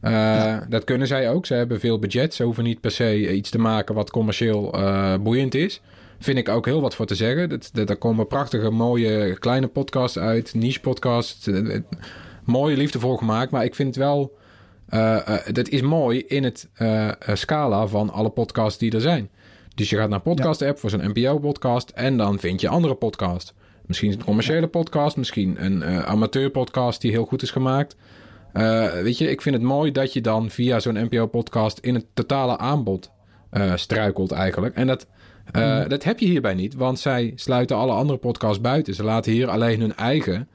Eh, 0.00 0.56
Dat 0.68 0.84
kunnen 0.84 1.06
zij 1.06 1.30
ook. 1.30 1.46
Ze 1.46 1.54
hebben 1.54 1.80
veel 1.80 1.98
budget. 1.98 2.34
Ze 2.34 2.42
hoeven 2.42 2.64
niet 2.64 2.80
per 2.80 2.90
se 2.90 3.34
iets 3.34 3.50
te 3.50 3.58
maken 3.58 3.94
wat 3.94 4.10
commercieel 4.10 4.72
eh, 4.74 5.14
boeiend 5.20 5.54
is. 5.54 5.80
Vind 6.18 6.38
ik 6.38 6.48
ook 6.48 6.66
heel 6.66 6.80
wat 6.80 6.94
voor 6.94 7.06
te 7.06 7.14
zeggen. 7.14 7.48
Dat, 7.48 7.70
dat, 7.72 7.90
er 7.90 7.96
komen 7.96 8.26
prachtige, 8.26 8.70
mooie 8.70 9.38
kleine 9.38 9.66
podcasts 9.66 10.18
uit. 10.18 10.54
Niche 10.54 10.80
podcasts. 10.80 11.46
eh, 11.46 11.78
Mooie, 12.44 12.76
liefdevol 12.76 13.16
gemaakt. 13.16 13.50
Maar 13.50 13.64
ik 13.64 13.74
vind 13.74 13.88
het 13.94 14.04
wel... 14.04 14.36
dat 15.52 15.68
is 15.68 15.80
mooi 15.80 16.18
in 16.26 16.44
het 16.44 16.68
scala 17.32 17.86
van 17.86 18.10
alle 18.10 18.30
podcasts 18.30 18.78
die 18.78 18.92
er 18.92 19.00
zijn. 19.00 19.30
Dus 19.74 19.90
je 19.90 19.96
gaat 19.96 20.08
naar 20.08 20.20
podcast-app 20.20 20.78
voor 20.78 20.90
zo'n 20.90 21.10
NPO-podcast... 21.14 21.90
en 21.90 22.16
dan 22.16 22.38
vind 22.38 22.60
je 22.60 22.68
andere 22.68 22.94
podcasts. 22.94 23.52
Misschien 23.86 24.12
een 24.12 24.24
commerciële 24.24 24.66
podcast... 24.66 25.16
misschien 25.16 25.64
een 25.64 25.82
eh 25.82 25.98
amateur-podcast 26.04 27.00
die 27.00 27.10
heel 27.10 27.24
goed 27.24 27.42
is 27.42 27.50
gemaakt... 27.50 27.96
Eh, 28.52 28.90
weet 28.90 29.18
je, 29.18 29.30
ik 29.30 29.42
vind 29.42 29.54
het 29.54 29.64
mooi 29.64 29.92
dat 29.92 30.12
je 30.12 30.20
dan 30.20 30.50
via 30.50 30.80
zo'n 30.80 31.04
NPO-podcast 31.04 31.78
in 31.78 31.94
het 31.94 32.06
totale 32.14 32.58
aanbod 32.58 33.10
eh, 33.50 33.72
struikelt 33.74 34.32
eigenlijk. 34.32 34.74
En 34.74 34.86
dat, 34.86 35.06
eh, 35.52 35.88
dat 35.88 36.04
heb 36.04 36.18
je 36.18 36.26
hierbij 36.26 36.54
niet, 36.54 36.74
want 36.74 36.98
zij 36.98 37.32
sluiten 37.34 37.76
alle 37.76 37.92
andere 37.92 38.18
podcasts 38.18 38.60
buiten. 38.60 38.94
Ze 38.94 39.04
laten 39.04 39.32
hier 39.32 39.48
alleen 39.48 39.80
hun 39.80 39.96
eigen 39.96 40.48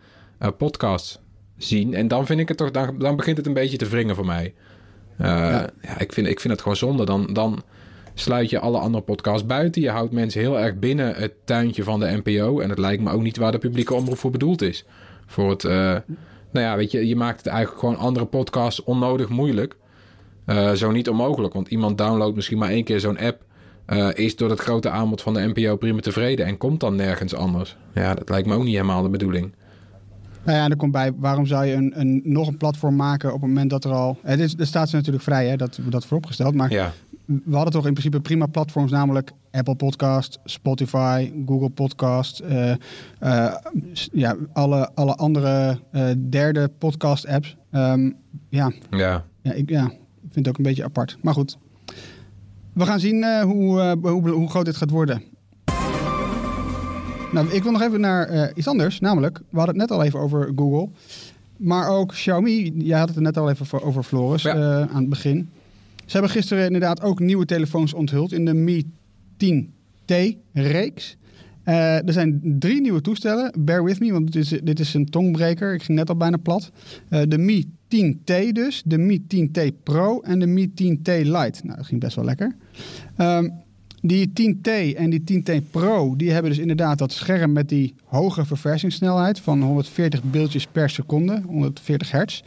podcasts 0.58 1.20
zien. 1.58 1.94
En 1.94 2.08
dan 2.08 2.26
vind 2.26 2.39
ik 2.39 2.48
het 2.48 2.58
toch, 2.58 2.72
dan, 2.72 2.98
dan 2.98 3.16
begint 3.16 3.38
het 3.38 3.46
een 3.46 3.54
beetje 3.54 3.78
te 3.78 3.86
wringen 3.86 4.16
voor 4.16 4.26
mij. 4.26 4.54
Ja. 5.18 5.70
ik, 5.98 6.14
vind, 6.14 6.28
ik 6.28 6.39
vind 6.39 6.54
het 6.54 6.62
gewoon 6.62 6.78
zonde. 6.78 7.06
Dan, 7.06 7.34
dan 7.34 7.64
sluit 8.14 8.50
je 8.50 8.60
alle 8.60 8.78
andere 8.78 9.04
podcasts 9.04 9.46
buiten. 9.46 9.82
Je 9.82 9.89
houdt 9.89 10.14
mensen 10.14 10.41
heel 10.41 10.60
erg 10.60 10.80
binnen 10.80 11.16
het 11.16 11.34
tuintje 11.46 11.84
van 11.84 12.00
de 12.00 12.22
NPO. 12.24 12.60
En 12.60 12.70
het 12.70 12.80
lijkt 12.80 13.04
me 13.04 13.12
ook 13.12 13.22
niet 13.22 13.38
waar 13.38 13.52
de 13.52 13.58
publieke 13.58 13.94
omroep 13.94 14.18
voor 14.18 14.32
bedoeld 14.32 14.62
is. 14.62 14.86
Voor 15.26 15.50
het... 15.50 15.64
nou 16.54 16.66
ja, 16.66 16.76
weet 16.76 16.91
je, 16.91 17.08
je 17.08 17.16
maakt 17.16 17.38
het 17.38 17.47
eigenlijk 17.47 17.80
gewoon 17.80 17.97
andere 17.97 18.26
podcasts 18.26 18.84
onnodig 18.84 19.30
moeilijk. 19.30 19.76
Eh, 20.45 20.72
zo 20.72 20.91
niet 20.91 21.10
onmogelijk, 21.10 21.54
want 21.54 21.68
iemand 21.68 21.97
downloadt 21.97 22.36
misschien 22.36 22.58
maar 22.58 22.70
één 22.70 22.84
keer 22.84 22.99
zo'n 22.99 23.18
app. 23.20 23.41
eh, 23.86 24.10
is 24.14 24.36
door 24.36 24.49
het 24.49 24.60
grote 24.60 24.89
aanbod 24.89 25.22
van 25.22 25.34
de 25.34 25.51
NPO 25.54 25.76
prima 25.76 25.99
tevreden 25.99 26.45
en 26.45 26.58
komt 26.58 26.80
dan 26.80 26.95
nergens 26.95 27.36
anders. 27.36 27.78
Ja, 27.93 28.14
dat 28.14 28.30
lijkt 28.30 28.47
me 28.47 28.56
ook 28.56 28.64
niet 28.64 28.76
helemaal 28.76 29.01
de 29.01 29.10
bedoeling. 29.10 29.54
Nou 30.46 30.58
ja, 30.58 30.64
en 30.64 30.72
er 30.72 30.78
komt 30.78 30.91
bij, 30.91 31.14
waarom 31.16 31.46
zou 31.46 31.66
je 31.66 31.74
een, 31.74 32.00
een, 32.00 32.22
nog 32.24 32.48
een 32.48 32.58
platform 32.58 32.96
maken 32.96 33.34
op 33.34 33.39
het 33.41 33.50
moment 33.50 33.70
dat 33.70 33.86
er 33.86 33.91
al... 33.91 34.18
Het 34.22 34.39
is, 34.39 34.56
er 34.58 34.68
staat 34.68 34.89
ze 34.89 34.96
natuurlijk 34.96 35.24
vrij, 35.24 35.48
hè, 35.48 35.56
dat, 35.56 35.80
dat 35.89 36.06
vooropgesteld. 36.06 36.56
Maar 36.56 36.72
Ja, 36.72 36.91
we 37.26 37.56
hadden 37.56 37.74
toch 37.74 37.86
in 37.86 37.94
principe 37.94 38.22
prima 38.22 38.46
platforms, 38.46 38.91
namelijk 38.91 39.32
Apple 39.52 39.76
Podcast, 39.76 40.39
Spotify, 40.44 41.32
Google 41.46 41.70
Podcast. 41.70 42.39
eh, 42.39 42.72
eh, 43.20 43.54
ja, 44.12 44.36
alle, 44.54 44.89
alle 44.94 45.16
andere 45.16 45.80
eh, 45.91 46.10
derde 46.30 46.68
podcast 46.78 47.28
apps. 47.28 47.58
Ehm, 47.72 48.12
ja, 48.50 48.72
ja. 48.89 49.26
ja, 49.41 49.52
ik, 49.52 49.70
ja, 49.70 49.86
ik 49.86 50.32
vind 50.32 50.46
het 50.46 50.48
ook 50.48 50.58
een 50.58 50.64
beetje 50.64 50.84
apart. 50.84 51.18
Maar 51.22 51.34
goed, 51.34 51.58
we 52.74 52.86
gaan 52.86 53.00
zien 53.00 53.41
hoe, 53.41 53.98
hoe, 54.02 54.30
hoe 54.30 54.50
groot 54.50 54.66
dit 54.66 54.76
gaat 54.76 54.89
worden. 54.89 55.24
Nou, 57.34 57.52
ik 57.52 57.64
wil 57.64 57.72
nog 57.72 57.82
even 57.82 58.00
naar 58.00 58.28
eh, 58.28 58.50
iets 58.56 58.68
anders. 58.68 59.00
Namelijk, 59.00 59.38
we 59.50 59.58
hadden 59.58 59.80
het 59.80 59.90
net 59.90 59.98
al 60.00 60.04
even 60.06 60.20
over 60.20 60.52
Google. 60.56 60.90
Maar 61.58 61.90
ook 61.90 62.12
Xiaomi, 62.12 62.72
jij 62.78 62.98
had 63.00 63.08
het 63.08 63.18
er 63.18 63.24
net 63.24 63.38
al 63.38 63.50
even 63.50 63.66
voor- 63.66 63.82
over 63.82 64.04
Floris 64.04 64.42
Ja. 64.42 64.56
eh, 64.56 64.82
aan 64.96 65.00
het 65.02 65.10
begin. 65.10 65.50
Ze 66.06 66.12
hebben 66.12 66.30
gisteren 66.32 66.66
inderdaad 66.66 67.02
ook 67.02 67.20
nieuwe 67.20 67.46
telefoons 67.46 67.94
onthuld 67.94 68.32
in 68.32 68.46
de 68.46 68.54
Mi 68.54 68.84
10T-reeks. 69.38 71.18
Eh, 71.64 72.08
er 72.08 72.14
zijn 72.14 72.42
drie 72.60 72.82
nieuwe 72.82 73.02
toestellen. 73.02 73.54
Bear 73.60 73.84
with 73.84 74.00
me, 74.00 74.12
want 74.12 74.32
dit 74.32 74.52
is, 74.52 74.60
dit 74.64 74.80
is 74.80 74.94
een 74.94 75.10
tongbreker. 75.10 75.74
Ik 75.74 75.84
ging 75.84 75.98
net 75.98 76.10
al 76.10 76.16
bijna 76.18 76.38
plat. 76.38 76.72
De 77.28 77.38
Mi 77.38 77.72
10T 77.88 78.52
dus, 78.52 78.82
de 78.86 78.98
Mi 78.98 79.26
10T 79.28 79.60
Pro 79.84 80.20
en 80.22 80.40
de 80.40 80.46
Mi 80.48 80.68
10T 80.74 81.08
Lite. 81.08 81.60
Nou, 81.64 81.76
dat 81.78 81.86
ging 81.86 82.02
best 82.02 82.16
wel 82.16 82.26
lekker. 82.26 82.56
Ehm, 83.18 83.50
die 84.06 84.28
10T 84.28 84.95
en 84.95 85.10
die 85.10 85.24
10T 85.32 85.70
Pro, 85.72 86.16
die 86.16 86.32
hebben 86.32 86.51
dus 86.51 86.60
inderdaad 86.60 86.97
dat 86.97 87.12
scherm 87.12 87.51
met 87.51 87.70
die 87.70 87.93
hoge 88.06 88.45
verversingssnelheid 88.45 89.39
van 89.39 89.62
140 89.62 90.24
beeldjes 90.24 90.68
per 90.68 90.89
seconde, 90.89 91.41
140 91.45 92.12
hertz. 92.12 92.41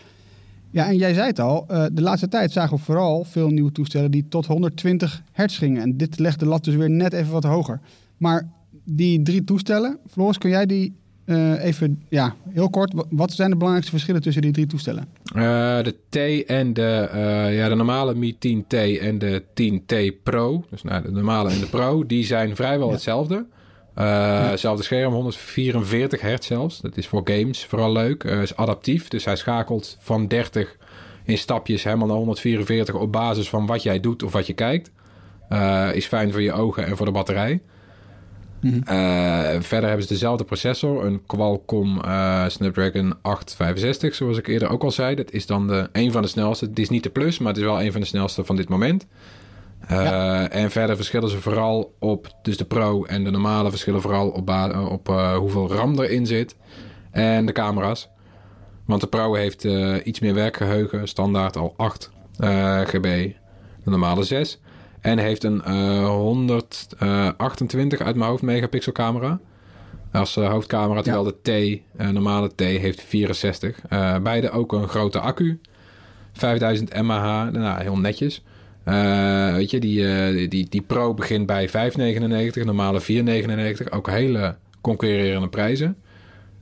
Ja, 0.71 0.87
en 0.87 0.97
jij 0.97 1.15
zei 1.15 1.27
het 1.27 1.41
al, 1.41 1.65
eh, 1.69 1.85
de 1.93 2.03
laatste 2.03 2.29
tijd 2.29 2.53
zagen 2.53 2.77
we 2.77 2.83
vooral 2.83 3.25
veel 3.25 3.49
nieuwe 3.49 3.73
toestellen 3.73 4.11
die 4.11 4.27
tot 4.29 4.47
120 4.47 5.23
hertz 5.33 5.59
gingen. 5.59 5.83
En 5.83 5.97
dit 5.97 6.19
legt 6.19 6.41
de 6.41 6.47
lat 6.47 6.65
dus 6.65 6.75
weer 6.75 6.91
net 6.91 7.13
even 7.13 7.33
wat 7.33 7.45
hoger. 7.45 7.81
Maar 8.17 8.49
die 8.85 9.23
drie 9.23 9.45
toestellen, 9.45 9.99
Floris, 10.11 10.39
kun 10.39 10.51
jij 10.51 10.67
die 10.67 10.95
eh, 11.27 11.65
even, 11.65 12.03
ja, 12.09 12.35
heel 12.53 12.71
kort, 12.71 12.93
wa- 12.93 13.05
wat 13.11 13.33
zijn 13.33 13.49
de 13.51 13.55
belangrijkste 13.57 13.93
verschillen 13.95 14.23
tussen 14.23 14.43
die 14.43 14.53
drie 14.53 14.67
toestellen? 14.67 15.09
Eh, 15.25 15.35
de 15.83 15.95
T 16.09 16.45
en 16.47 16.73
de, 16.73 17.09
eh, 17.13 17.57
ja, 17.57 17.69
de 17.69 17.75
normale 17.75 18.15
Mi 18.15 18.37
10T 18.39 18.75
en 19.01 19.19
de 19.19 19.43
10T 19.55 20.23
Pro, 20.23 20.65
dus 20.71 20.83
nou, 20.83 21.03
de 21.03 21.11
normale 21.11 21.51
en 21.51 21.61
de 21.61 21.67
Pro, 21.67 22.07
die 22.07 22.25
zijn 22.25 22.57
vrijwel 22.57 22.91
hetzelfde. 22.91 23.47
Hetzelfde 23.95 24.83
scherm, 24.83 25.13
144 25.13 26.21
hertz 26.21 26.47
zelfs. 26.47 26.81
Dat 26.81 26.97
is 26.97 27.07
voor 27.07 27.21
games 27.25 27.65
vooral 27.65 27.93
leuk. 27.93 28.25
Is 28.25 28.57
adaptief, 28.57 29.09
dus 29.09 29.25
hij 29.25 29.37
schakelt 29.37 29.97
van 30.01 30.27
30 30.29 30.77
in 31.25 31.39
stapjes 31.39 31.85
helemaal 31.85 32.07
naar 32.07 32.17
144 32.17 32.95
op 32.95 33.13
basis 33.13 33.49
van 33.49 33.67
wat 33.67 33.83
jij 33.83 34.01
doet 34.01 34.23
of 34.23 34.33
wat 34.33 34.47
je 34.47 34.53
kijkt. 34.53 34.91
Is 35.93 36.07
fijn 36.07 36.33
voor 36.33 36.43
je 36.43 36.53
ogen 36.53 36.87
en 36.87 36.97
voor 36.97 37.07
de 37.07 37.13
batterij. 37.13 37.61
Eh, 38.85 39.61
verder 39.61 39.89
hebben 39.89 40.03
ze 40.03 40.13
dezelfde 40.13 40.45
processor, 40.45 41.05
een 41.05 41.23
Qualcomm 41.27 42.01
eh, 42.01 42.49
Snapdragon 42.49 43.15
865, 43.23 44.15
zoals 44.15 44.39
ik 44.39 44.47
eerder 44.47 44.71
ook 44.71 44.83
al 44.83 44.91
zei. 44.91 45.15
Dat 45.15 45.31
is 45.31 45.47
dan 45.47 45.67
de, 45.67 45.89
een 45.93 46.13
van 46.13 46.23
de 46.23 46.29
snelste. 46.29 46.65
Het 46.65 46.79
is 46.79 46.89
niet 46.89 47.03
de 47.03 47.11
Plus, 47.11 47.39
maar 47.39 47.49
het 47.49 47.57
is 47.57 47.65
wel 47.65 47.83
een 47.83 47.93
van 47.93 48.01
de 48.01 48.07
snelste 48.07 48.45
van 48.45 48.57
dit 48.57 48.69
moment. 48.69 49.07
Eh, 49.87 50.55
En 50.55 50.71
verder 50.71 50.97
verschillen 50.97 51.31
ze 51.31 51.41
vooral 51.41 51.95
op, 51.99 52.29
dus 52.43 52.57
de 52.57 52.65
Pro 52.65 53.05
en 53.05 53.25
de 53.25 53.31
normale 53.31 53.71
verschillen 53.71 54.01
vooral 54.01 54.29
op, 54.29 54.51
op 54.91 55.07
hoeveel 55.39 55.73
RAM 55.73 56.01
erin 56.01 56.27
zit 56.27 56.57
en 57.11 57.47
de 57.47 57.53
camera's. 57.53 58.09
Want 58.87 59.01
de 59.01 59.07
Pro 59.07 59.35
heeft 59.35 59.65
iets 60.05 60.21
meer 60.21 60.35
werkgeheugen, 60.35 61.09
standaard 61.09 61.57
al 61.57 61.75
8 61.77 62.11
eh, 62.39 62.81
GB, 62.81 63.03
de 63.85 63.91
normale 63.91 64.23
6. 64.23 64.61
En 65.07 65.19
heeft 65.19 65.45
een 65.45 65.63
eh, 65.63 66.07
128 66.09 68.01
uit 68.01 68.17
mijn 68.17 68.31
hoofd 68.31 68.43
megapixel 68.43 68.93
camera. 68.93 69.41
Als 70.13 70.37
eh, 70.37 70.51
hoofdcamera, 70.51 71.03
terwijl 71.03 71.25
de 71.25 71.37
T, 71.43 71.49
eh, 71.97 72.09
normale 72.09 72.51
T, 72.55 72.61
heeft 72.61 73.03
64. 73.03 73.81
Eh, 73.89 74.19
beide 74.19 74.51
ook 74.51 74.73
een 74.73 74.89
grote 74.89 75.21
accu. 75.21 75.61
5000 76.33 77.03
mAh, 77.03 77.53
nou, 77.53 77.83
heel 77.83 77.99
netjes. 77.99 78.43
Eh, 78.85 79.53
weet 79.55 79.71
je, 79.71 79.81
die, 79.81 80.09
eh, 80.09 80.51
die, 80.51 80.67
die 80.69 80.83
Pro 80.83 81.15
begint 81.15 81.47
bij 81.47 81.69
5,99, 81.69 82.65
normale 82.65 83.01
4,99. 83.01 83.91
Ook 83.91 84.11
hele 84.11 84.57
concurrerende 84.81 85.49
prijzen. 85.49 85.97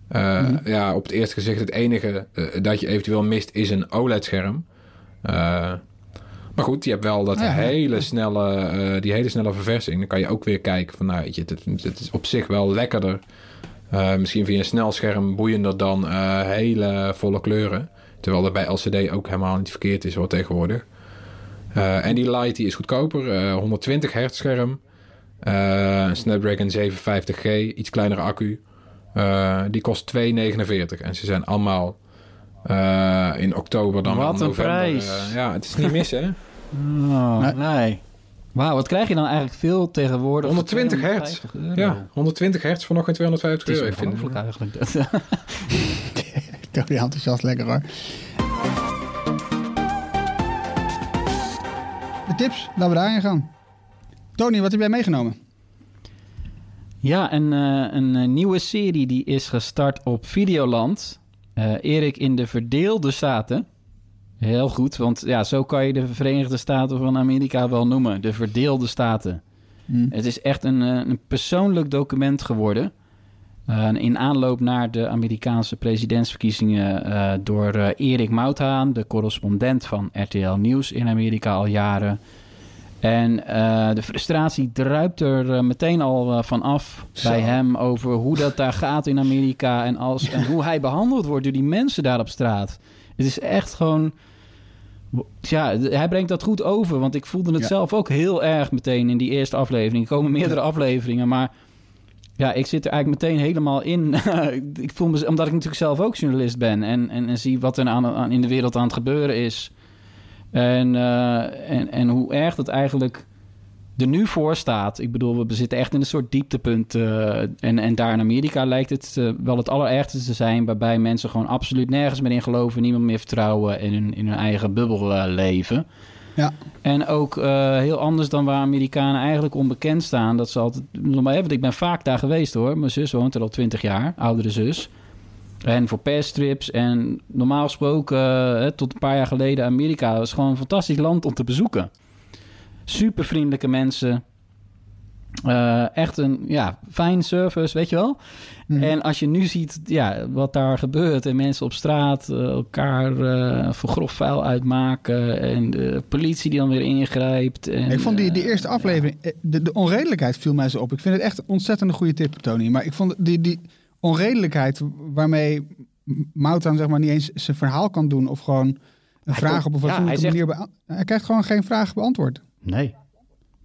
Eh, 0.09 0.49
Ja, 0.65 0.95
op 0.95 1.03
het 1.03 1.13
eerste 1.13 1.35
gezicht 1.35 1.61
het 1.61 1.71
enige 1.71 2.27
eh, 2.33 2.45
dat 2.63 2.81
je 2.81 2.87
eventueel 2.87 3.23
mist 3.23 3.51
is 3.53 3.71
een 3.71 3.91
OLED-scherm. 3.93 4.65
Maar 6.55 6.65
goed, 6.65 6.85
je 6.85 6.91
hebt 6.91 7.05
wel 7.05 7.25
dat 7.25 7.39
ja. 7.39 7.53
hele 7.53 8.01
snelle, 8.01 8.55
eh, 8.55 9.01
die 9.01 9.13
hele 9.13 9.29
snelle 9.29 9.53
verversing. 9.53 9.99
Dan 9.99 10.07
kan 10.07 10.21
je 10.21 10.29
ook 10.29 10.45
weer 10.45 10.61
kijken 10.61 10.97
van, 10.97 11.07
nou, 11.07 11.23
weet 11.23 11.35
je, 11.35 11.41
het, 11.47 11.65
het 11.83 12.01
is 12.01 12.11
op 12.11 12.27
zich 12.27 12.47
wel 12.47 12.73
lekkerder. 12.73 13.19
Eh, 13.95 14.17
misschien 14.17 14.45
je 14.47 14.59
een 14.59 14.65
snel 14.65 14.93
scherm 14.93 15.37
boeiender 15.37 15.77
dan 15.77 16.09
eh, 16.09 16.41
hele 16.43 17.13
volle 17.17 17.41
kleuren. 17.41 17.89
Terwijl 18.21 18.43
dat 18.43 18.53
bij 18.53 18.67
LCD 18.67 19.11
ook 19.11 19.27
helemaal 19.27 19.57
niet 19.57 19.71
verkeerd 19.71 20.05
is 20.05 20.15
hoor 20.15 20.29
tegenwoordig. 20.29 20.87
En 21.75 22.15
die 22.15 22.31
Lite 22.31 22.53
die 22.53 22.67
is 22.67 22.75
goedkoper. 22.75 23.33
eh, 23.33 23.55
120 23.55 24.13
hertz 24.13 24.37
scherm. 24.37 24.81
Snapdragon 26.13 26.71
750G, 26.71 27.75
iets 27.75 27.91
kleinere 27.91 28.21
accu. 28.21 28.61
Die 29.71 29.81
kost 29.81 30.13
2,49. 30.17 31.01
En 31.01 31.15
ze 31.15 31.27
zijn 31.27 31.45
allemaal 31.45 31.97
eh, 32.65 33.33
in 33.37 33.57
oktober 33.57 34.03
dan 34.03 34.17
Wat 34.17 34.41
een 34.41 34.47
november. 34.47 34.75
prijs. 34.75 35.09
eh, 35.29 35.35
ja, 35.35 35.53
het 35.53 35.65
is 35.65 35.77
niet 35.77 35.93
mis 35.93 36.11
hè. 36.11 36.31
Oh, 37.09 37.39
Nee. 37.41 37.55
nee. 37.55 38.01
Wauw, 38.53 38.75
wat 38.75 38.89
krijg 38.89 39.09
je 39.09 39.15
dan 39.15 39.25
eigenlijk 39.25 39.55
veel 39.55 39.91
tegenwoordig? 39.91 40.51
voor 40.51 40.59
120 40.59 41.01
hertz. 41.01 41.39
250 41.41 41.55
euro? 41.85 41.95
Ja, 41.95 42.07
120 42.13 42.63
hertz 42.63 42.85
voor 42.85 42.97
nog 42.97 43.05
geen 43.05 43.15
250 43.15 43.69
Het 43.69 43.77
is 43.77 43.83
euro. 43.83 43.93
Ik 43.93 43.99
vind 44.19 44.35
eigenlijk. 44.35 44.75
Enthousiast, 47.01 47.43
lekker 47.43 47.67
hoor. 47.67 47.81
De 52.29 52.35
tips, 52.37 52.69
laten 52.77 52.89
we 52.89 52.95
daarin 52.95 53.21
gaan. 53.21 53.51
Tony, 54.35 54.61
wat 54.61 54.71
heb 54.71 54.81
jij 54.81 54.89
meegenomen? 54.89 55.37
Ja, 56.99 57.33
een, 57.33 57.53
eh, 57.53 57.97
een 57.97 58.17
eh, 58.17 58.29
nieuwe 58.29 58.59
serie 58.59 59.07
die 59.07 59.25
is 59.25 59.49
gestart 59.49 60.01
op 60.05 60.27
Videoland. 60.27 61.21
Eh, 61.55 61.73
Erik 61.81 62.17
in 62.17 62.37
de 62.37 62.47
Verdeelde 62.47 63.11
Staten. 63.11 63.67
Heel 64.39 64.69
goed, 64.69 64.97
want 64.97 65.23
ja, 65.27 65.45
zo 65.45 65.65
kan 65.65 65.87
je 65.87 65.93
de 65.93 66.07
Verenigde 66.07 66.57
Staten 66.57 66.99
van 66.99 67.19
Amerika 67.19 67.69
wel 67.69 67.87
noemen. 67.87 68.21
De 68.21 68.33
Verdeelde 68.33 68.87
Staten. 68.87 69.43
Het 70.09 70.25
is 70.25 70.41
echt 70.41 70.65
een, 70.65 70.83
eh, 70.83 70.89
een 70.89 71.19
persoonlijk 71.29 71.91
document 71.91 72.43
geworden. 72.43 72.93
Eh, 73.67 73.89
in 73.93 74.19
aanloop 74.19 74.61
naar 74.61 74.91
de 74.91 75.09
Amerikaanse 75.09 75.77
presidentsverkiezingen 75.77 77.45
door 77.45 77.75
Erik 77.97 78.31
Mouthaan, 78.31 78.93
de 78.93 79.07
correspondent 79.07 79.87
van 79.87 80.11
RTL 80.13 80.55
Nieuws 80.55 80.93
in 80.93 81.09
Amerika 81.09 81.55
al 81.55 81.67
jaren. 81.67 82.21
En 83.05 83.47
eh, 83.47 83.95
de 83.95 84.03
frustratie 84.03 84.71
druipt 84.73 85.21
er 85.21 85.53
eh, 85.55 85.61
meteen 85.61 86.01
al 86.01 86.33
eh, 86.33 86.43
van 86.43 86.63
af 86.63 87.07
Zo. 87.13 87.29
bij 87.29 87.41
hem 87.41 87.77
over 87.77 88.13
hoe 88.13 88.37
dat 88.37 88.57
daar 88.57 88.73
gaat 88.73 89.07
in 89.07 89.19
Amerika 89.19 89.85
en, 89.85 89.97
als, 89.97 90.31
en 90.31 90.45
hoe 90.47 90.63
hij 90.65 90.81
behandeld 90.81 91.27
wordt 91.27 91.45
door 91.45 91.53
die 91.53 91.63
mensen 91.63 92.03
daar 92.03 92.21
op 92.21 92.29
straat. 92.29 92.79
Het 93.17 93.27
is 93.27 93.41
echt 93.41 93.75
gewoon. 93.75 94.13
Ja, 95.41 95.79
hij 95.79 96.09
brengt 96.09 96.29
dat 96.29 96.43
goed 96.43 96.63
over. 96.63 96.99
Want 96.99 97.15
ik 97.15 97.27
voelde 97.27 97.53
het 97.53 97.61
Ja. 97.61 97.67
zelf 97.67 97.93
ook 97.93 98.09
heel 98.09 98.45
erg 98.45 98.71
meteen 98.73 99.11
in 99.11 99.19
die 99.19 99.31
eerste 99.31 99.57
aflevering. 99.57 100.03
Er 100.09 100.17
komen 100.17 100.31
meerdere 100.33 100.61
afleveringen, 100.61 101.29
maar 101.29 101.51
ja, 102.37 102.53
ik 102.53 102.67
zit 102.67 102.85
er 102.85 102.91
eigenlijk 102.93 103.23
meteen 103.23 103.39
helemaal 103.39 103.83
in. 103.83 104.15
ik 104.81 104.93
voel 104.95 105.09
me, 105.09 105.27
omdat 105.29 105.47
ik 105.47 105.53
natuurlijk 105.53 105.81
zelf 105.81 106.01
ook 106.01 106.17
journalist 106.17 106.59
ben 106.59 106.83
en, 106.83 107.11
en, 107.11 107.29
en 107.29 107.39
zie 107.39 107.61
wat 107.61 107.79
er 107.79 107.87
aan, 107.89 108.07
aan, 108.07 108.33
in 108.33 108.41
de 108.41 108.49
wereld 108.49 108.77
aan 108.77 108.83
het 108.83 108.93
gebeuren 108.93 109.37
is. 109.37 109.71
En, 110.55 110.95
eh, 110.95 111.71
en, 111.71 111.93
en 111.93 112.09
hoe 112.09 112.35
erg 112.35 112.55
dat 112.55 112.69
eigenlijk 112.69 113.27
er 113.97 114.07
nu 114.07 114.27
voor 114.27 114.57
staat. 114.57 114.99
Ik 114.99 115.13
bedoel, 115.13 115.47
we 115.47 115.55
zitten 115.55 115.79
echt 115.79 115.95
in 115.95 116.01
een 116.01 116.07
soort 116.07 116.33
dieptepunt. 116.33 116.95
eh, 116.95 117.41
en, 117.41 117.79
en 117.79 117.95
daar 117.95 118.13
in 118.13 118.21
Amerika 118.21 118.65
lijkt 118.65 118.91
het 118.91 119.15
eh, 119.19 119.31
wel 119.45 119.57
het 119.57 119.69
allerergste 119.69 120.19
te 120.25 120.33
zijn... 120.33 120.65
waarbij 120.65 120.99
mensen 120.99 121.31
gewoon 121.31 121.47
absoluut 121.47 121.91
nergens 121.91 122.21
meer 122.21 122.33
in 122.33 122.43
geloven... 122.43 122.83
niemand 122.83 123.05
meer 123.05 123.19
vertrouwen 123.19 123.79
en 123.81 123.93
in, 123.93 124.03
hun- 124.03 124.15
in 124.15 124.29
hun 124.29 124.39
eigen 124.39 124.75
bubbel 124.75 125.29
leven. 125.29 125.87
Ja. 126.35 126.53
En 126.81 127.07
ook 127.07 127.35
heel 127.81 127.99
anders 127.99 128.29
dan 128.29 128.45
waar 128.45 128.61
Amerikanen 128.61 129.21
eigenlijk 129.21 129.55
onbekend 129.55 130.03
staan. 130.03 130.37
Dat 130.37 130.51
ze 130.51 130.59
altijd... 130.59 130.85
Want 131.03 131.53
ik 131.53 131.61
ben 131.61 131.73
vaak 131.73 132.05
daar 132.05 132.19
geweest 132.19 132.55
hoor. 132.55 132.79
Mijn 132.79 132.91
zus 132.91 133.13
woont 133.13 133.35
er 133.35 133.41
al 133.41 133.49
twintig 133.49 133.83
jaar, 133.83 134.15
oudere 134.17 134.51
zus. 134.51 134.91
En 135.65 135.89
voor 135.89 135.99
perstrips. 135.99 136.71
En 136.71 137.21
normaal 137.27 137.63
gesproken, 137.63 138.19
eh, 138.61 138.67
tot 138.67 138.93
een 138.93 138.99
paar 138.99 139.17
jaar 139.17 139.27
geleden, 139.27 139.65
Amerika 139.65 140.19
was 140.19 140.33
gewoon 140.33 140.51
een 140.51 140.57
fantastisch 140.57 140.99
land 140.99 141.25
om 141.25 141.35
te 141.35 141.45
bezoeken. 141.45 141.91
Super 142.85 143.25
vriendelijke 143.25 143.69
mensen. 143.69 144.25
Eh, 145.45 145.97
echt 145.97 146.19
een 146.19 146.45
ja, 146.47 146.79
fijn 146.91 147.23
service, 147.23 147.79
weet 147.79 147.89
je 147.89 147.97
wel. 147.97 148.17
Mhm. 148.67 148.83
En 148.83 149.03
als 149.03 149.19
je 149.19 149.27
nu 149.27 149.45
ziet 149.45 149.81
ja, 149.85 150.31
wat 150.31 150.53
daar 150.53 150.79
gebeurt 150.79 151.27
en 151.27 151.37
mensen 151.37 151.67
op 151.67 151.73
straat 151.73 152.29
eh, 152.29 152.39
elkaar 152.39 153.21
eh 153.21 153.73
voor 153.73 153.89
grof 153.89 154.13
vuil 154.13 154.45
uitmaken 154.45 155.41
en 155.41 155.71
de 155.71 156.03
politie 156.09 156.51
die 156.51 156.59
dan 156.59 156.69
weer 156.69 156.81
ingrijpt. 156.81 157.69
En, 157.69 157.91
ik 157.91 158.01
vond 158.01 158.17
die, 158.17 158.31
die 158.31 158.45
eerste 158.45 158.69
aflevering, 158.69 159.35
de, 159.41 159.63
de 159.63 159.73
onredelijkheid 159.73 160.39
viel 160.39 160.55
mij 160.55 160.69
zo 160.69 160.79
op. 160.79 160.93
Ik 160.93 161.01
vind 161.01 161.15
het 161.15 161.25
echt 161.25 161.39
een 161.39 161.45
ontzettend 161.47 161.93
goede 161.93 162.15
tip, 162.15 162.35
Tony. 162.35 162.69
Maar 162.69 162.85
ik 162.85 162.93
vond 162.93 163.15
die, 163.19 163.41
die 163.41 163.61
onredelijkheid 164.05 164.81
waarmee 165.15 165.67
Mouthaan 166.33 166.77
zeg 166.77 166.89
maar 166.89 166.99
niet 166.99 167.11
eens 167.11 167.29
zijn 167.35 167.57
verhaal 167.57 167.91
kan 167.91 168.09
doen... 168.09 168.27
of 168.27 168.41
gewoon 168.41 168.67
een 168.67 168.79
Hij 169.25 169.35
vraag 169.35 169.63
kon- 169.63 169.75
op 169.75 169.83
een 169.83 169.89
fatsoenlijke 169.89 170.27
manier... 170.27 170.69
Hij 170.87 171.05
krijgt 171.05 171.25
gewoon 171.25 171.45
geen 171.45 171.63
vraag 171.63 171.95
beantwoord. 171.95 172.43
Nee. 172.61 172.95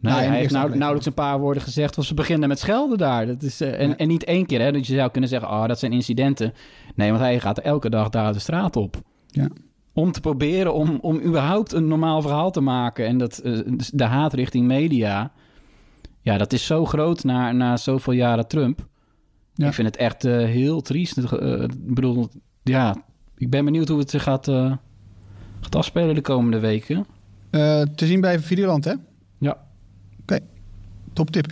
Nee, 0.01 0.13
hij 0.13 0.37
heeft 0.37 0.51
nou, 0.53 0.69
nauwelijks 0.69 1.05
een 1.05 1.13
paar 1.13 1.39
woorden 1.39 1.63
gezegd 1.63 1.97
of 1.97 2.05
ze 2.05 2.13
beginnen 2.13 2.49
met 2.49 2.59
schelden 2.59 2.97
daar. 2.97 3.25
Dat 3.25 3.41
is, 3.41 3.61
eh, 3.61 3.79
en, 3.79 3.89
Ja. 3.89 3.95
en 3.97 4.07
niet 4.07 4.23
één 4.23 4.45
keer, 4.45 4.61
hè. 4.61 4.71
Dat 4.71 4.87
je 4.87 4.95
zou 4.95 5.11
kunnen 5.11 5.29
zeggen, 5.29 5.49
oh, 5.49 5.65
dat 5.67 5.79
zijn 5.79 5.91
incidenten. 5.93 6.53
Nee, 6.95 7.09
want 7.09 7.21
hij 7.21 7.39
gaat 7.39 7.59
elke 7.59 7.89
dag 7.89 8.09
daar 8.09 8.33
de 8.33 8.39
straat 8.39 8.75
op. 8.75 9.01
Ja. 9.27 9.47
Om 9.93 10.11
te 10.11 10.21
proberen 10.21 10.73
om, 10.73 10.97
om 11.01 11.19
überhaupt 11.21 11.73
een 11.73 11.87
normaal 11.87 12.21
verhaal 12.21 12.51
te 12.51 12.61
maken. 12.61 13.05
En 13.05 13.17
dat, 13.17 13.37
eh, 13.37 13.59
de 13.91 14.03
haat 14.03 14.33
richting 14.33 14.67
media, 14.67 15.31
ja, 16.21 16.37
dat 16.37 16.53
is 16.53 16.65
zo 16.65 16.85
groot 16.85 17.23
na, 17.23 17.51
na 17.51 17.77
zoveel 17.77 18.13
jaren 18.13 18.47
Trump. 18.47 18.87
Ja. 19.59 19.67
Ik 19.67 19.73
vind 19.73 19.87
het 19.87 19.97
echt 19.97 20.25
eh, 20.25 20.37
heel 20.37 20.81
triest. 20.81 21.17
Eh, 21.17 21.61
ik 21.61 21.93
bedoel, 21.93 22.29
ja, 22.63 22.95
ik 23.37 23.49
ben 23.49 23.65
benieuwd 23.65 23.87
hoe 23.87 23.99
het 23.99 24.09
zich 24.09 24.23
gaat, 24.23 24.47
eh, 24.47 24.73
gaat 25.59 25.75
afspelen 25.75 26.15
de 26.15 26.21
komende 26.21 26.59
weken. 26.59 27.05
Te 27.95 28.05
zien 28.05 28.21
bij 28.21 28.39
Videoland, 28.39 28.85
hè? 28.85 28.93
Ja. 29.37 29.57
Oké, 30.21 30.39
top 31.13 31.31
tip. 31.31 31.45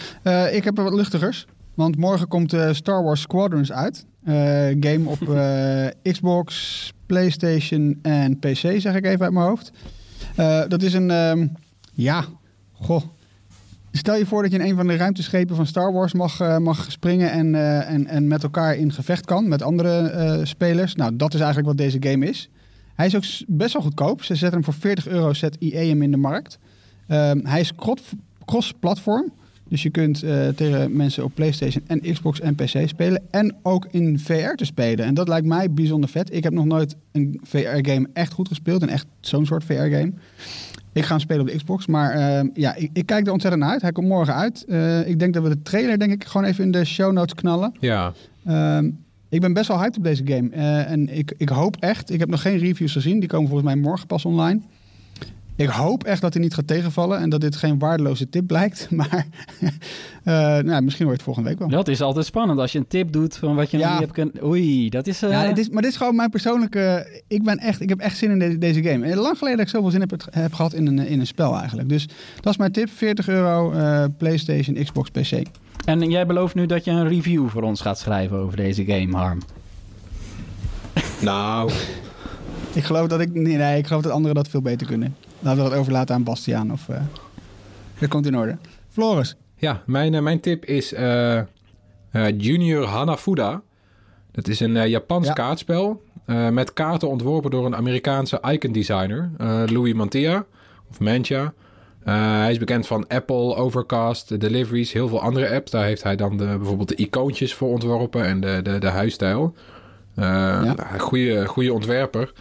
Ik 0.51 0.63
heb 0.63 0.77
er 0.77 0.83
wat 0.83 0.93
luchtigers. 0.93 1.45
Want 1.73 1.97
morgen 1.97 2.27
komt 2.27 2.55
Star 2.71 3.03
Wars 3.03 3.21
Squadrons 3.21 3.71
uit. 3.71 4.05
Game 4.79 5.01
op 5.03 5.19
Xbox, 6.11 6.93
PlayStation 7.05 7.99
en 8.01 8.39
PC, 8.39 8.55
zeg 8.55 8.95
ik 8.95 9.05
even 9.05 9.21
uit 9.21 9.33
mijn 9.33 9.45
hoofd. 9.45 9.71
Dat 10.69 10.81
is 10.81 10.93
een, 10.93 11.11
ehm, 11.11 11.47
ja, 11.93 12.25
goh. 12.73 13.03
Stel 13.97 14.15
je 14.15 14.25
voor 14.25 14.41
dat 14.41 14.51
je 14.51 14.57
in 14.57 14.69
een 14.69 14.75
van 14.75 14.87
de 14.87 14.95
ruimteschepen 14.95 15.55
van 15.55 15.65
Star 15.65 15.93
Wars 15.93 16.13
mag, 16.13 16.39
eh, 16.39 16.57
mag 16.57 16.91
springen 16.91 17.31
en, 17.31 17.55
eh, 17.55 17.89
en, 17.89 18.07
en 18.07 18.27
met 18.27 18.43
elkaar 18.43 18.75
in 18.75 18.93
gevecht 18.93 19.25
kan 19.25 19.47
met 19.47 19.61
andere 19.61 19.99
eh, 19.99 20.39
spelers. 20.43 20.95
Nou, 20.95 21.15
dat 21.15 21.33
is 21.33 21.39
eigenlijk 21.39 21.67
wat 21.67 21.77
deze 21.77 21.97
game 21.99 22.25
is. 22.25 22.49
Hij 22.95 23.05
is 23.05 23.15
ook 23.15 23.23
best 23.47 23.73
wel 23.73 23.81
goedkoop. 23.81 24.23
Ze 24.23 24.35
zetten 24.35 24.53
hem 24.53 24.63
voor 24.63 24.73
40 24.73 25.07
euro, 25.07 25.33
zet 25.33 25.57
EA 25.59 25.87
hem 25.87 26.01
in 26.01 26.11
de 26.11 26.17
markt. 26.17 26.57
Ehm, 27.07 27.39
hij 27.43 27.59
is 27.59 27.71
cross-platform. 28.45 29.31
Dus 29.69 29.83
je 29.83 29.89
kunt 29.89 30.19
tegen 30.55 30.95
mensen 30.95 31.23
op 31.23 31.31
PlayStation 31.33 31.83
en 31.87 32.01
Xbox 32.13 32.39
en 32.39 32.55
PC 32.55 32.81
spelen. 32.85 33.21
En 33.31 33.55
ook 33.61 33.87
in 33.91 34.19
VR 34.19 34.55
te 34.55 34.65
spelen. 34.65 35.05
En 35.05 35.13
dat 35.13 35.27
lijkt 35.27 35.47
mij 35.47 35.71
bijzonder 35.71 36.09
vet. 36.09 36.33
Ik 36.33 36.43
heb 36.43 36.53
nog 36.53 36.65
nooit 36.65 36.95
een 37.11 37.39
VR-game 37.43 38.09
echt 38.13 38.33
goed 38.33 38.47
gespeeld. 38.47 38.81
En 38.81 38.89
echt 38.89 39.05
zo'n 39.19 39.45
soort 39.45 39.63
VR-game. 39.63 40.11
Ik 40.97 41.03
ga 41.03 41.09
hem 41.09 41.19
spelen 41.19 41.41
op 41.41 41.47
de 41.47 41.55
Xbox. 41.55 41.87
Maar 41.87 42.11
ehm, 42.11 42.47
ja, 42.53 42.75
ik, 42.75 42.89
ik 42.93 43.05
kijk 43.05 43.25
er 43.25 43.31
ontzettend 43.31 43.63
naar 43.63 43.71
uit. 43.71 43.81
Hij 43.81 43.91
komt 43.91 44.07
morgen 44.07 44.33
uit. 44.33 44.65
Eh, 44.67 45.07
ik 45.07 45.19
denk 45.19 45.33
dat 45.33 45.43
we 45.43 45.49
de 45.49 45.61
trailer 45.61 45.99
denk 45.99 46.11
ik 46.11 46.23
gewoon 46.23 46.47
even 46.47 46.63
in 46.63 46.71
de 46.71 46.85
show 46.85 47.11
notes 47.11 47.33
knallen. 47.33 47.73
Ja, 47.79 48.13
Ehm, 48.47 48.89
ik 49.29 49.41
ben 49.41 49.53
best 49.53 49.67
wel 49.67 49.79
hyped 49.79 49.97
op 49.97 50.03
deze 50.03 50.21
game. 50.25 50.49
Eh, 50.49 50.91
en 50.91 51.17
ik, 51.17 51.33
ik 51.37 51.49
hoop 51.49 51.75
echt, 51.79 52.11
ik 52.11 52.19
heb 52.19 52.29
nog 52.29 52.41
geen 52.41 52.57
reviews 52.57 52.91
gezien. 52.91 53.19
Die 53.19 53.29
komen 53.29 53.49
volgens 53.49 53.73
mij 53.73 53.81
morgen 53.81 54.07
pas 54.07 54.25
online. 54.25 54.61
Ik 55.57 55.69
hoop 55.69 56.03
echt 56.03 56.21
dat 56.21 56.33
hij 56.33 56.41
niet 56.43 56.53
gaat 56.53 56.67
tegenvallen 56.67 57.19
en 57.19 57.29
dat 57.29 57.41
dit 57.41 57.55
geen 57.55 57.79
waardeloze 57.79 58.29
tip 58.29 58.47
blijkt. 58.47 58.87
Maar 58.97 59.25
eh, 60.23 60.33
nou, 60.57 60.81
misschien 60.81 61.05
wordt 61.05 61.21
het 61.21 61.21
volgende 61.23 61.49
week 61.49 61.59
wel. 61.59 61.67
Dat 61.67 61.87
is 61.87 62.01
altijd 62.01 62.25
spannend 62.25 62.59
als 62.59 62.71
je 62.71 62.77
een 62.79 62.87
tip 62.87 63.11
doet 63.11 63.37
van 63.37 63.55
wat 63.55 63.71
je 63.71 63.77
nog 63.77 63.89
niet 63.89 63.99
hebt 63.99 64.11
kunnen... 64.11 64.43
Oei, 64.43 64.89
dat 64.89 65.07
is... 65.07 65.21
eh, 65.23 65.29
Ja, 65.29 65.41
het 65.47 65.57
is, 65.57 65.69
maar 65.69 65.81
dit 65.81 65.91
is 65.91 65.97
gewoon 65.97 66.15
mijn 66.15 66.29
persoonlijke. 66.29 67.07
Ik, 67.27 67.43
ben 67.43 67.57
echt, 67.57 67.81
ik 67.81 67.89
heb 67.89 67.99
echt 67.99 68.17
zin 68.17 68.31
in 68.31 68.39
deze, 68.39 68.57
deze 68.57 68.83
game. 68.83 69.05
En 69.05 69.17
lang 69.17 69.37
geleden 69.37 69.57
dat 69.57 69.65
ik 69.67 69.71
zoveel 69.73 69.91
zin 69.91 69.99
heb, 69.99 70.13
heb 70.31 70.53
gehad 70.53 70.73
in 70.73 70.87
een, 70.87 70.99
in 70.99 71.19
een 71.19 71.27
spel 71.27 71.57
eigenlijk. 71.57 71.89
Dus 71.89 72.07
dat 72.41 72.51
is 72.53 72.57
mijn 72.57 72.71
tip: 72.71 72.89
40 72.89 73.27
euro, 73.27 73.71
eh, 73.71 74.03
PlayStation, 74.17 74.83
Xbox, 74.83 75.09
PC. 75.09 75.41
En 75.85 76.09
jij 76.09 76.25
belooft 76.25 76.55
nu 76.55 76.65
dat 76.65 76.83
je 76.83 76.91
een 76.91 77.07
review 77.07 77.49
voor 77.49 77.61
ons 77.63 77.81
gaat 77.81 77.99
schrijven 77.99 78.37
over 78.37 78.57
deze 78.57 78.85
game, 78.85 79.15
Harm. 79.17 79.39
nou, 81.21 81.71
Ik 82.73 82.83
geloof 82.83 83.07
dat 83.07 83.19
ik. 83.19 83.33
Nee, 83.33 83.57
nee, 83.57 83.77
ik 83.77 83.87
geloof 83.87 84.01
dat 84.01 84.11
anderen 84.11 84.35
dat 84.35 84.47
veel 84.49 84.61
beter 84.61 84.87
kunnen. 84.87 85.15
Laten 85.39 85.63
we 85.63 85.69
dat 85.69 85.79
overlaten 85.79 86.15
aan 86.15 86.23
Bastiaan. 86.23 86.71
Of, 86.71 86.89
eh 86.89 87.01
dat 87.99 88.09
komt 88.09 88.25
in 88.25 88.37
orde. 88.37 88.57
Floris. 88.89 89.35
ja, 89.55 89.81
mijn, 89.85 90.13
eh, 90.13 90.21
mijn 90.21 90.39
tip 90.39 90.65
is 90.65 90.93
eh, 90.93 91.41
Junior 92.37 92.85
Hanafuda. 92.85 93.61
Dat 94.31 94.47
is 94.47 94.59
een 94.59 94.89
Japans 94.89 95.27
Ja. 95.27 95.33
kaartspel 95.33 96.01
met 96.51 96.73
kaarten 96.73 97.09
ontworpen 97.09 97.51
door 97.51 97.65
een 97.65 97.75
Amerikaanse 97.75 98.39
icon 98.51 98.71
designer, 98.71 99.31
Louis 99.65 99.93
Mantia 99.93 100.45
of 100.89 100.99
Mantia. 100.99 101.53
Hij 102.03 102.51
is 102.51 102.57
bekend 102.57 102.87
van 102.87 103.07
Apple, 103.07 103.55
Overcast, 103.55 104.39
Deliveries, 104.39 104.93
heel 104.93 105.07
veel 105.07 105.21
andere 105.21 105.55
apps. 105.55 105.71
Daar 105.71 105.83
heeft 105.85 106.03
hij 106.03 106.15
dan 106.15 106.37
de, 106.37 106.45
bijvoorbeeld 106.45 106.87
de 106.89 106.95
icoontjes 106.95 107.53
voor 107.53 107.69
ontworpen 107.69 108.25
en 108.25 108.39
de, 108.39 108.59
de, 108.63 108.77
de 108.79 108.87
huisstijl. 108.89 109.53
Goede, 110.97 111.45
goede 111.45 111.73
ontwerper. 111.73 112.33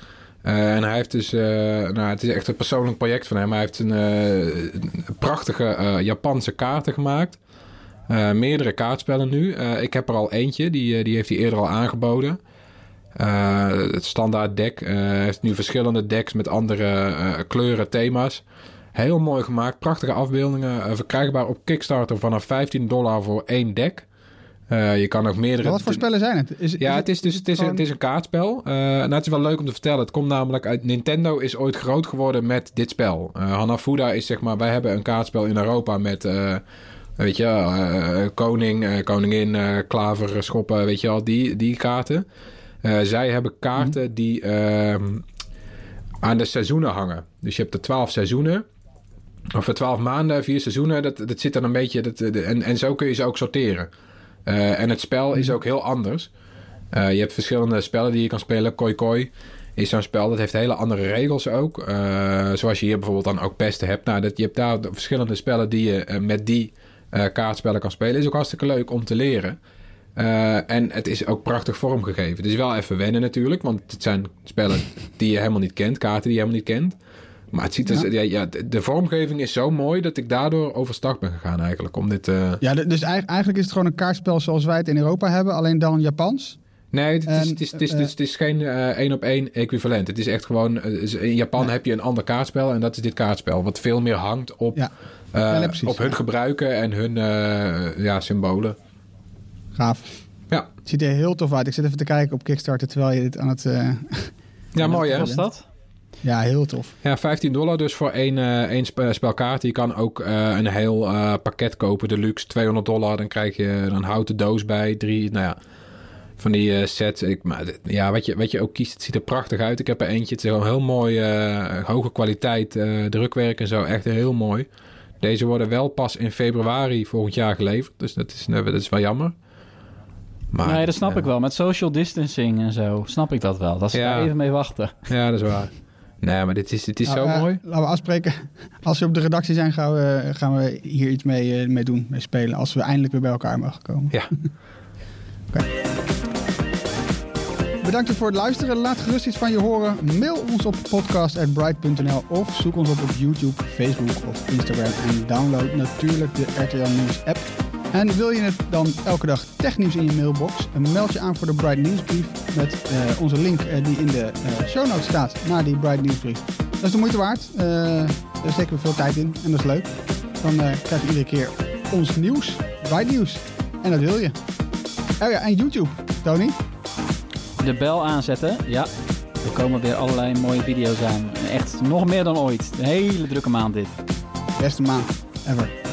Eh, 0.47 0.74
en 0.74 0.82
hij 0.82 0.94
heeft 0.94 1.11
dus, 1.11 1.32
eh, 1.32 1.40
nou, 1.88 2.01
het 2.01 2.22
is 2.22 2.28
echt 2.28 2.49
een 2.49 2.57
persoonlijk 2.57 2.99
project 2.99 3.26
van 3.26 3.36
hem. 3.36 3.51
Hij 3.51 3.61
heeft 3.61 3.78
een, 3.78 3.92
eh, 3.92 5.11
prachtige 5.18 5.99
Japanse 6.03 6.53
kaarten 6.53 6.92
gemaakt. 6.92 7.38
Meerdere 8.34 8.72
kaartspellen 8.72 9.28
nu. 9.28 9.55
Ik 9.80 9.92
heb 9.92 10.09
er 10.09 10.14
al 10.14 10.32
eentje, 10.32 10.70
die, 10.70 11.05
die 11.05 11.14
heeft 11.14 11.28
hij 11.28 11.38
eerder 11.38 11.59
al 11.59 11.68
aangeboden. 11.68 12.40
Het 13.92 14.05
standaard 14.05 14.57
deck. 14.57 14.80
Hij 14.80 15.24
heeft 15.24 15.42
nu 15.42 15.55
verschillende 15.55 16.07
decks 16.07 16.32
met 16.32 16.49
andere 16.49 17.44
kleuren, 17.49 17.88
thema's. 17.88 18.44
Heel 18.92 19.18
mooi 19.18 19.42
gemaakt, 19.42 19.78
prachtige 19.78 20.12
afbeeldingen. 20.12 20.97
verkrijgbaar 20.97 21.47
op 21.47 21.59
Kickstarter 21.64 22.18
vanaf 22.18 22.44
15 22.44 22.88
dollar 22.88 23.22
voor 23.22 23.42
één 23.47 23.74
deck. 23.74 24.05
Eh, 24.67 25.01
je 25.01 25.09
kan 25.09 25.27
ook 25.27 25.37
meerdere... 25.37 25.71
Wat 25.71 25.83
voor 25.83 25.93
spellen 25.93 26.19
zijn 26.19 26.37
het? 26.37 26.51
Is, 26.59 26.75
Ja, 26.79 26.95
het 26.95 27.09
is 27.09 27.21
dus 27.21 27.35
het 27.35 27.49
is, 27.49 27.57
gewoon- 27.57 27.71
het 27.71 27.81
is 27.81 27.91
een 27.91 27.99
kaartspel. 27.99 28.61
Eh, 28.64 28.73
nou, 28.75 29.12
het 29.14 29.25
is 29.25 29.29
wel 29.33 29.41
leuk 29.41 29.59
om 29.59 29.64
te 29.67 29.73
vertellen. 29.73 29.99
Het 29.99 30.11
komt 30.11 30.29
namelijk 30.29 30.67
uit 30.67 30.85
Nintendo 30.85 31.39
is 31.39 31.57
ooit 31.57 31.77
groot 31.77 32.07
geworden 32.07 32.47
met 32.47 32.71
dit 32.75 32.91
spel. 32.91 33.31
Eh 33.35 33.53
Hanafuda 33.53 34.12
is 34.12 34.27
zeg 34.27 34.41
maar, 34.41 34.57
wij 34.57 34.71
hebben 34.73 34.93
een 34.93 35.03
kaartspel 35.03 35.45
in 35.45 35.57
Europa 35.57 35.99
met, 35.99 36.29
weet 37.17 37.37
je, 37.37 38.31
koning, 38.35 39.03
koningin, 39.05 39.57
klaver, 39.89 40.43
schoppen, 40.43 40.85
weet 40.85 41.01
je 41.01 41.09
al, 41.09 41.25
die, 41.25 41.57
die 41.57 41.77
kaarten. 41.77 42.27
Zij 43.03 43.31
hebben 43.31 43.53
kaarten 43.59 44.14
die 44.14 44.41
ehm, 44.41 45.19
aan 46.21 46.39
de 46.39 46.45
seizoenen 46.45 46.91
hangen. 46.91 47.25
Dus 47.41 47.57
je 47.57 47.62
hebt 47.62 47.75
er 47.75 47.81
twaalf 47.81 48.11
seizoenen. 48.11 48.64
Of 49.57 49.64
twaalf 49.73 49.99
maanden, 49.99 50.45
vier 50.45 50.61
seizoenen. 50.61 51.03
Dat, 51.03 51.17
dat 51.17 51.41
zit 51.41 51.53
dan 51.53 51.64
een 51.64 51.73
beetje. 51.73 52.01
Dat, 52.01 52.21
en, 52.21 52.62
en 52.62 52.79
zo 52.79 52.95
kun 52.95 53.07
je 53.07 53.12
ze 53.14 53.25
ook 53.25 53.37
sorteren. 53.37 53.89
Eh, 54.47 54.80
en 54.80 54.90
het 54.90 55.01
spel 55.01 55.34
is 55.34 55.51
ook 55.51 55.64
heel 55.64 55.82
anders. 55.82 56.30
Eh, 56.90 57.12
je 57.12 57.18
hebt 57.18 57.32
verschillende 57.32 57.80
spellen 57.80 58.12
die 58.12 58.22
je 58.22 58.28
kan 58.28 58.38
spelen. 58.38 58.74
Koi 58.74 58.94
Koi 58.94 59.30
is 59.74 59.88
zo'n 59.88 60.03
spel. 60.03 60.28
Dat 60.28 60.38
heeft 60.38 60.53
hele 60.53 60.74
andere 60.74 61.07
regels 61.07 61.49
ook. 61.49 61.78
Eh, 61.78 62.53
zoals 62.53 62.80
je 62.80 62.86
hier 62.86 62.97
bijvoorbeeld 62.97 63.36
dan 63.36 63.44
ook 63.44 63.57
pesten 63.57 63.88
hebt. 63.88 64.05
Nou, 64.05 64.20
dat, 64.20 64.36
je 64.36 64.42
hebt 64.42 64.57
daar 64.57 64.80
de 64.80 64.88
verschillende 64.92 65.34
spellen 65.34 65.68
die 65.68 65.92
je 65.92 66.18
met 66.20 66.47
die 66.47 66.72
kaartspellen 67.32 67.80
kan 67.80 67.90
spelen. 67.90 68.20
Is 68.20 68.26
ook 68.26 68.32
hartstikke 68.32 68.66
leuk 68.66 68.90
om 68.90 69.05
te 69.05 69.14
leren. 69.14 69.61
En 70.66 70.90
het 70.92 71.07
is 71.07 71.26
ook 71.26 71.42
prachtig 71.42 71.76
vormgegeven. 71.76 72.36
Het 72.36 72.47
is 72.47 72.55
wel 72.55 72.76
even 72.76 72.97
wennen 72.97 73.20
natuurlijk. 73.20 73.62
Want 73.62 73.80
het 73.86 74.03
zijn 74.03 74.26
spellen 74.44 74.80
die 75.16 75.30
je 75.30 75.38
helemaal 75.38 75.61
niet 75.61 75.72
kent. 75.72 75.99
Kaarten 75.99 76.22
die 76.22 76.32
je 76.32 76.38
helemaal 76.38 76.59
niet 76.59 76.68
kent. 76.68 76.97
Maar 77.57 77.64
het 77.64 77.74
ziet 77.74 77.90
er, 77.90 78.12
ja. 78.12 78.20
Ja, 78.20 78.46
de, 78.46 78.68
de 78.68 78.82
vormgeving 78.82 79.40
is 79.40 79.52
zo 79.52 79.70
mooi 79.70 80.00
dat 80.00 80.16
ik 80.16 80.28
daardoor 80.28 80.74
overstag 80.74 81.18
ben 81.18 81.32
gegaan 81.32 81.61
eigenlijk. 81.61 81.96
Om 81.96 82.09
dit, 82.09 82.28
eh, 82.28 82.52
Ja, 82.61 82.74
dus 82.74 83.02
eigenlijk 83.02 83.59
is 83.59 83.64
het 83.64 83.72
gewoon 83.72 83.86
een 83.86 83.94
kaartspel 83.94 84.40
zoals 84.40 84.64
wij 84.64 84.76
het 84.76 84.88
in 84.88 84.96
Europa 84.96 85.30
hebben, 85.30 85.54
alleen 85.54 85.78
dan 85.78 86.00
Japans. 86.00 86.59
Nee, 86.90 87.12
het 87.12 87.22
is, 87.22 87.28
En, 87.28 87.48
het 87.48 87.61
is, 87.61 87.72
het 87.72 87.80
is, 87.80 87.90
eh, 87.92 87.96
het 87.96 88.04
is, 88.07 88.11
het 88.11 88.20
is 88.20 88.36
geen 88.36 88.61
eh, 88.61 88.88
één 88.88 89.12
op 89.12 89.22
één 89.22 89.52
equivalent. 89.52 90.07
Het 90.07 90.18
is 90.18 90.26
echt 90.26 90.44
gewoon... 90.46 90.82
is- 90.84 91.14
in 91.14 91.34
Japan 91.34 91.68
heb 91.68 91.84
je 91.84 91.92
een 91.92 92.00
ander 92.00 92.24
kaartspel 92.24 92.72
en 92.72 92.80
dat 92.80 92.96
is 92.96 93.02
dit 93.02 93.14
kaartspel. 93.14 93.62
Wat 93.62 93.80
veel 93.80 94.00
meer 94.00 94.14
hangt 94.14 94.57
op, 94.57 94.76
Ja. 94.76 94.90
eh, 95.30 95.40
Ja, 95.40 95.59
nee, 95.59 95.66
precies, 95.68 95.88
op 95.88 95.98
hun 95.98 96.09
ja. 96.11 96.14
gebruiken 96.14 96.76
en 96.76 96.92
hun 96.92 97.16
eh, 97.16 98.04
ja, 98.04 98.20
symbolen. 98.20 98.76
Gaaf. 99.72 100.24
Ja, 100.48 100.68
Het 100.78 100.88
ziet 100.88 101.02
er 101.02 101.11
heel 101.11 101.34
tof 101.34 101.52
uit. 101.52 101.66
Ik 101.66 101.72
zit 101.74 101.84
even 101.84 101.96
te 101.96 102.04
kijken 102.04 102.34
op 102.34 102.44
Kickstarter 102.44 102.88
terwijl 102.88 103.14
je 103.16 103.20
dit 103.22 103.38
aan 103.38 103.48
het... 103.48 103.62
ja 104.72 104.86
mooi 104.96 105.11
hè? 105.11 105.18
Was 105.18 105.34
dat? 105.34 105.66
Ja, 106.21 106.41
heel 106.41 106.64
tof. 106.67 106.95
Ja, 107.01 107.17
15 107.17 107.53
dollar 107.53 107.77
dus 107.77 107.95
voor 107.95 108.11
één, 108.11 108.39
eh, 108.39 108.62
één 108.62 108.85
spe- 108.85 109.12
spel 109.12 109.35
kaarten. 109.35 109.69
Je 109.69 109.75
kan 109.75 109.95
ook 109.95 110.21
eh, 110.21 110.57
een 110.57 110.67
heel 110.67 111.07
eh, 111.07 111.35
pakket 111.43 111.77
kopen, 111.77 112.09
deluxe, 112.09 112.47
200 112.47 112.87
dollar. 112.87 113.17
Dan 113.17 113.29
krijg 113.29 113.57
je 113.57 113.69
een 113.69 114.05
houten 114.05 114.37
doos 114.37 114.64
bij, 114.64 114.95
drie, 114.95 115.31
nou 115.31 115.45
ja, 115.45 115.59
van 116.37 116.53
die 116.53 116.79
eh, 116.81 116.87
sets. 116.87 117.23
Ik, 117.23 117.43
maar, 117.43 117.64
ja, 117.83 118.12
wat 118.12 118.27
je, 118.27 118.37
wat 118.37 118.51
je 118.51 118.61
ook 118.61 118.75
kiest, 118.75 118.93
het 118.93 119.03
ziet 119.03 119.14
er 119.14 119.21
prachtig 119.21 119.61
uit. 119.61 119.81
Ik 119.81 119.87
heb 119.87 120.01
er 120.01 120.07
eentje, 120.07 120.35
het 120.35 120.45
is 120.45 120.51
gewoon 120.51 120.67
heel 120.67 120.81
mooi, 120.81 121.19
eh, 121.19 121.85
hoge 121.85 122.12
kwaliteit, 122.12 122.77
eh, 122.77 123.05
drukwerk 123.05 123.61
en 123.61 123.67
zo, 123.69 123.83
echt 123.85 124.05
heel 124.05 124.33
mooi. 124.33 124.67
Deze 125.21 125.47
worden 125.47 125.69
wel 125.69 125.89
pas 125.89 126.17
in 126.17 126.31
februari 126.33 127.07
volgend 127.07 127.35
jaar 127.35 127.55
geleverd, 127.55 127.93
dus 127.97 128.14
dat 128.14 128.31
is, 128.31 128.47
dat 128.49 128.75
is 128.75 128.89
wel 128.89 129.01
jammer. 129.01 129.33
Maar, 130.51 130.73
nee, 130.73 130.87
dat 130.87 130.95
snap 130.95 131.12
ja. 131.12 131.19
ik 131.19 131.25
wel. 131.25 131.41
Met 131.41 131.53
social 131.53 131.93
distancing 131.93 132.59
en 132.61 132.73
zo 132.73 133.03
snap 133.07 133.33
ik 133.33 133.41
dat 133.41 133.59
wel. 133.59 133.79
Dat 133.79 133.91
ze 133.91 133.99
Ja. 133.99 134.14
daar 134.14 134.23
even 134.25 134.37
mee 134.37 134.51
wachten. 134.51 134.91
Ja, 135.09 135.31
dat 135.31 135.41
is 135.41 135.49
waar. 135.49 135.69
Nee, 136.21 136.45
maar 136.45 136.55
dit 136.55 136.73
is, 136.73 136.85
dit 136.85 137.01
is 137.01 137.07
Nou, 137.07 137.19
zo 137.19 137.27
eh, 137.27 137.41
mooi. 137.41 137.59
Laten 137.62 137.81
we 137.81 137.89
afspreken. 137.89 138.33
Als 138.83 138.99
we 138.99 139.07
op 139.07 139.14
de 139.14 139.21
redactie 139.21 139.55
zijn, 139.55 139.73
gaan 139.73 139.93
we, 139.93 140.31
gaan 140.33 140.57
we 140.57 140.79
hier 140.83 141.11
iets 141.11 141.25
mee, 141.25 141.61
eh, 141.61 141.69
mee 141.69 141.85
doen, 141.85 142.07
mee 142.11 142.21
spelen. 142.21 142.55
Als 142.59 142.75
we 142.75 142.81
eindelijk 142.81 143.12
weer 143.12 143.21
bij 143.21 143.31
elkaar 143.31 143.59
mogen 143.59 143.83
komen. 143.83 144.09
Ja. 144.11 144.29
Bedankt 147.85 148.11
voor 148.11 148.27
het 148.27 148.37
luisteren. 148.37 148.77
Laat 148.77 148.97
gerust 148.97 149.27
iets 149.27 149.37
van 149.37 149.51
je 149.51 149.59
horen. 149.59 149.97
Mail 150.19 150.45
ons 150.51 150.67
op 150.67 150.77
podcast.bright.nl 150.91 152.25
of 152.29 152.57
zoek 152.57 152.77
ons 152.77 152.91
op 152.91 153.03
op 153.03 153.11
YouTube, 153.19 153.62
Facebook 153.62 154.29
of 154.29 154.51
Instagram. 154.51 154.93
En 155.09 155.27
download 155.27 155.75
natuurlijk 155.75 156.35
de 156.35 156.47
RTL 156.59 156.91
Nieuws 156.91 157.25
app. 157.25 157.39
En 157.93 158.16
wil 158.16 158.30
je 158.30 158.41
het 158.41 158.55
dan 158.70 158.87
elke 159.05 159.26
dag 159.26 159.45
technieuws 159.57 159.97
in 159.97 160.05
je 160.05 160.12
mailbox? 160.12 160.68
Meld 160.93 161.12
je 161.12 161.20
aan 161.20 161.37
voor 161.37 161.47
de 161.47 161.55
Bright 161.55 161.78
Nieuwsbrief 161.78 162.26
met 162.57 162.82
eh, 162.82 163.20
onze 163.20 163.39
link 163.39 163.61
eh, 163.61 163.84
die 163.84 163.97
in 163.99 164.07
de 164.07 164.24
eh, 164.24 164.66
show 164.66 164.87
notes 164.87 165.05
staat 165.05 165.34
naar 165.49 165.64
die 165.64 165.76
Bright 165.76 166.03
Nieuwsbrief. 166.03 166.45
Dat 166.70 166.82
is 166.82 166.91
de 166.91 166.99
moeite 166.99 167.16
waard. 167.16 167.41
Daar 167.57 168.53
steken 168.53 168.74
we 168.74 168.80
veel 168.80 168.95
tijd 168.95 169.16
in 169.16 169.34
en 169.45 169.51
dat 169.51 169.61
is 169.61 169.66
leuk. 169.66 169.87
Dan 170.43 170.57
krijg 170.57 171.03
je 171.03 171.09
iedere 171.09 171.24
keer 171.24 171.49
ons 171.93 172.16
nieuws, 172.16 172.57
Bright 172.82 173.11
Nieuws. 173.11 173.37
En 173.82 173.91
dat 173.91 174.01
wil 174.01 174.18
je. 174.18 174.30
Oh 175.22 175.30
ja, 175.30 175.39
en 175.41 175.55
YouTube, 175.55 175.89
Tony. 176.22 176.51
De 177.64 177.74
bel 177.74 178.07
aanzetten, 178.07 178.57
ja. 178.66 178.87
Er 179.45 179.53
komen 179.53 179.80
weer 179.80 179.95
allerlei 179.95 180.41
mooie 180.41 180.62
video's 180.62 181.03
aan. 181.03 181.30
Echt 181.51 181.80
nog 181.82 182.07
meer 182.07 182.24
dan 182.24 182.39
ooit. 182.39 182.70
Een 182.78 182.84
hele 182.84 183.26
drukke 183.26 183.51
maand 183.51 183.74
dit. 183.74 183.87
Beste 184.61 184.82
maand 184.82 185.11
ever. 185.49 185.86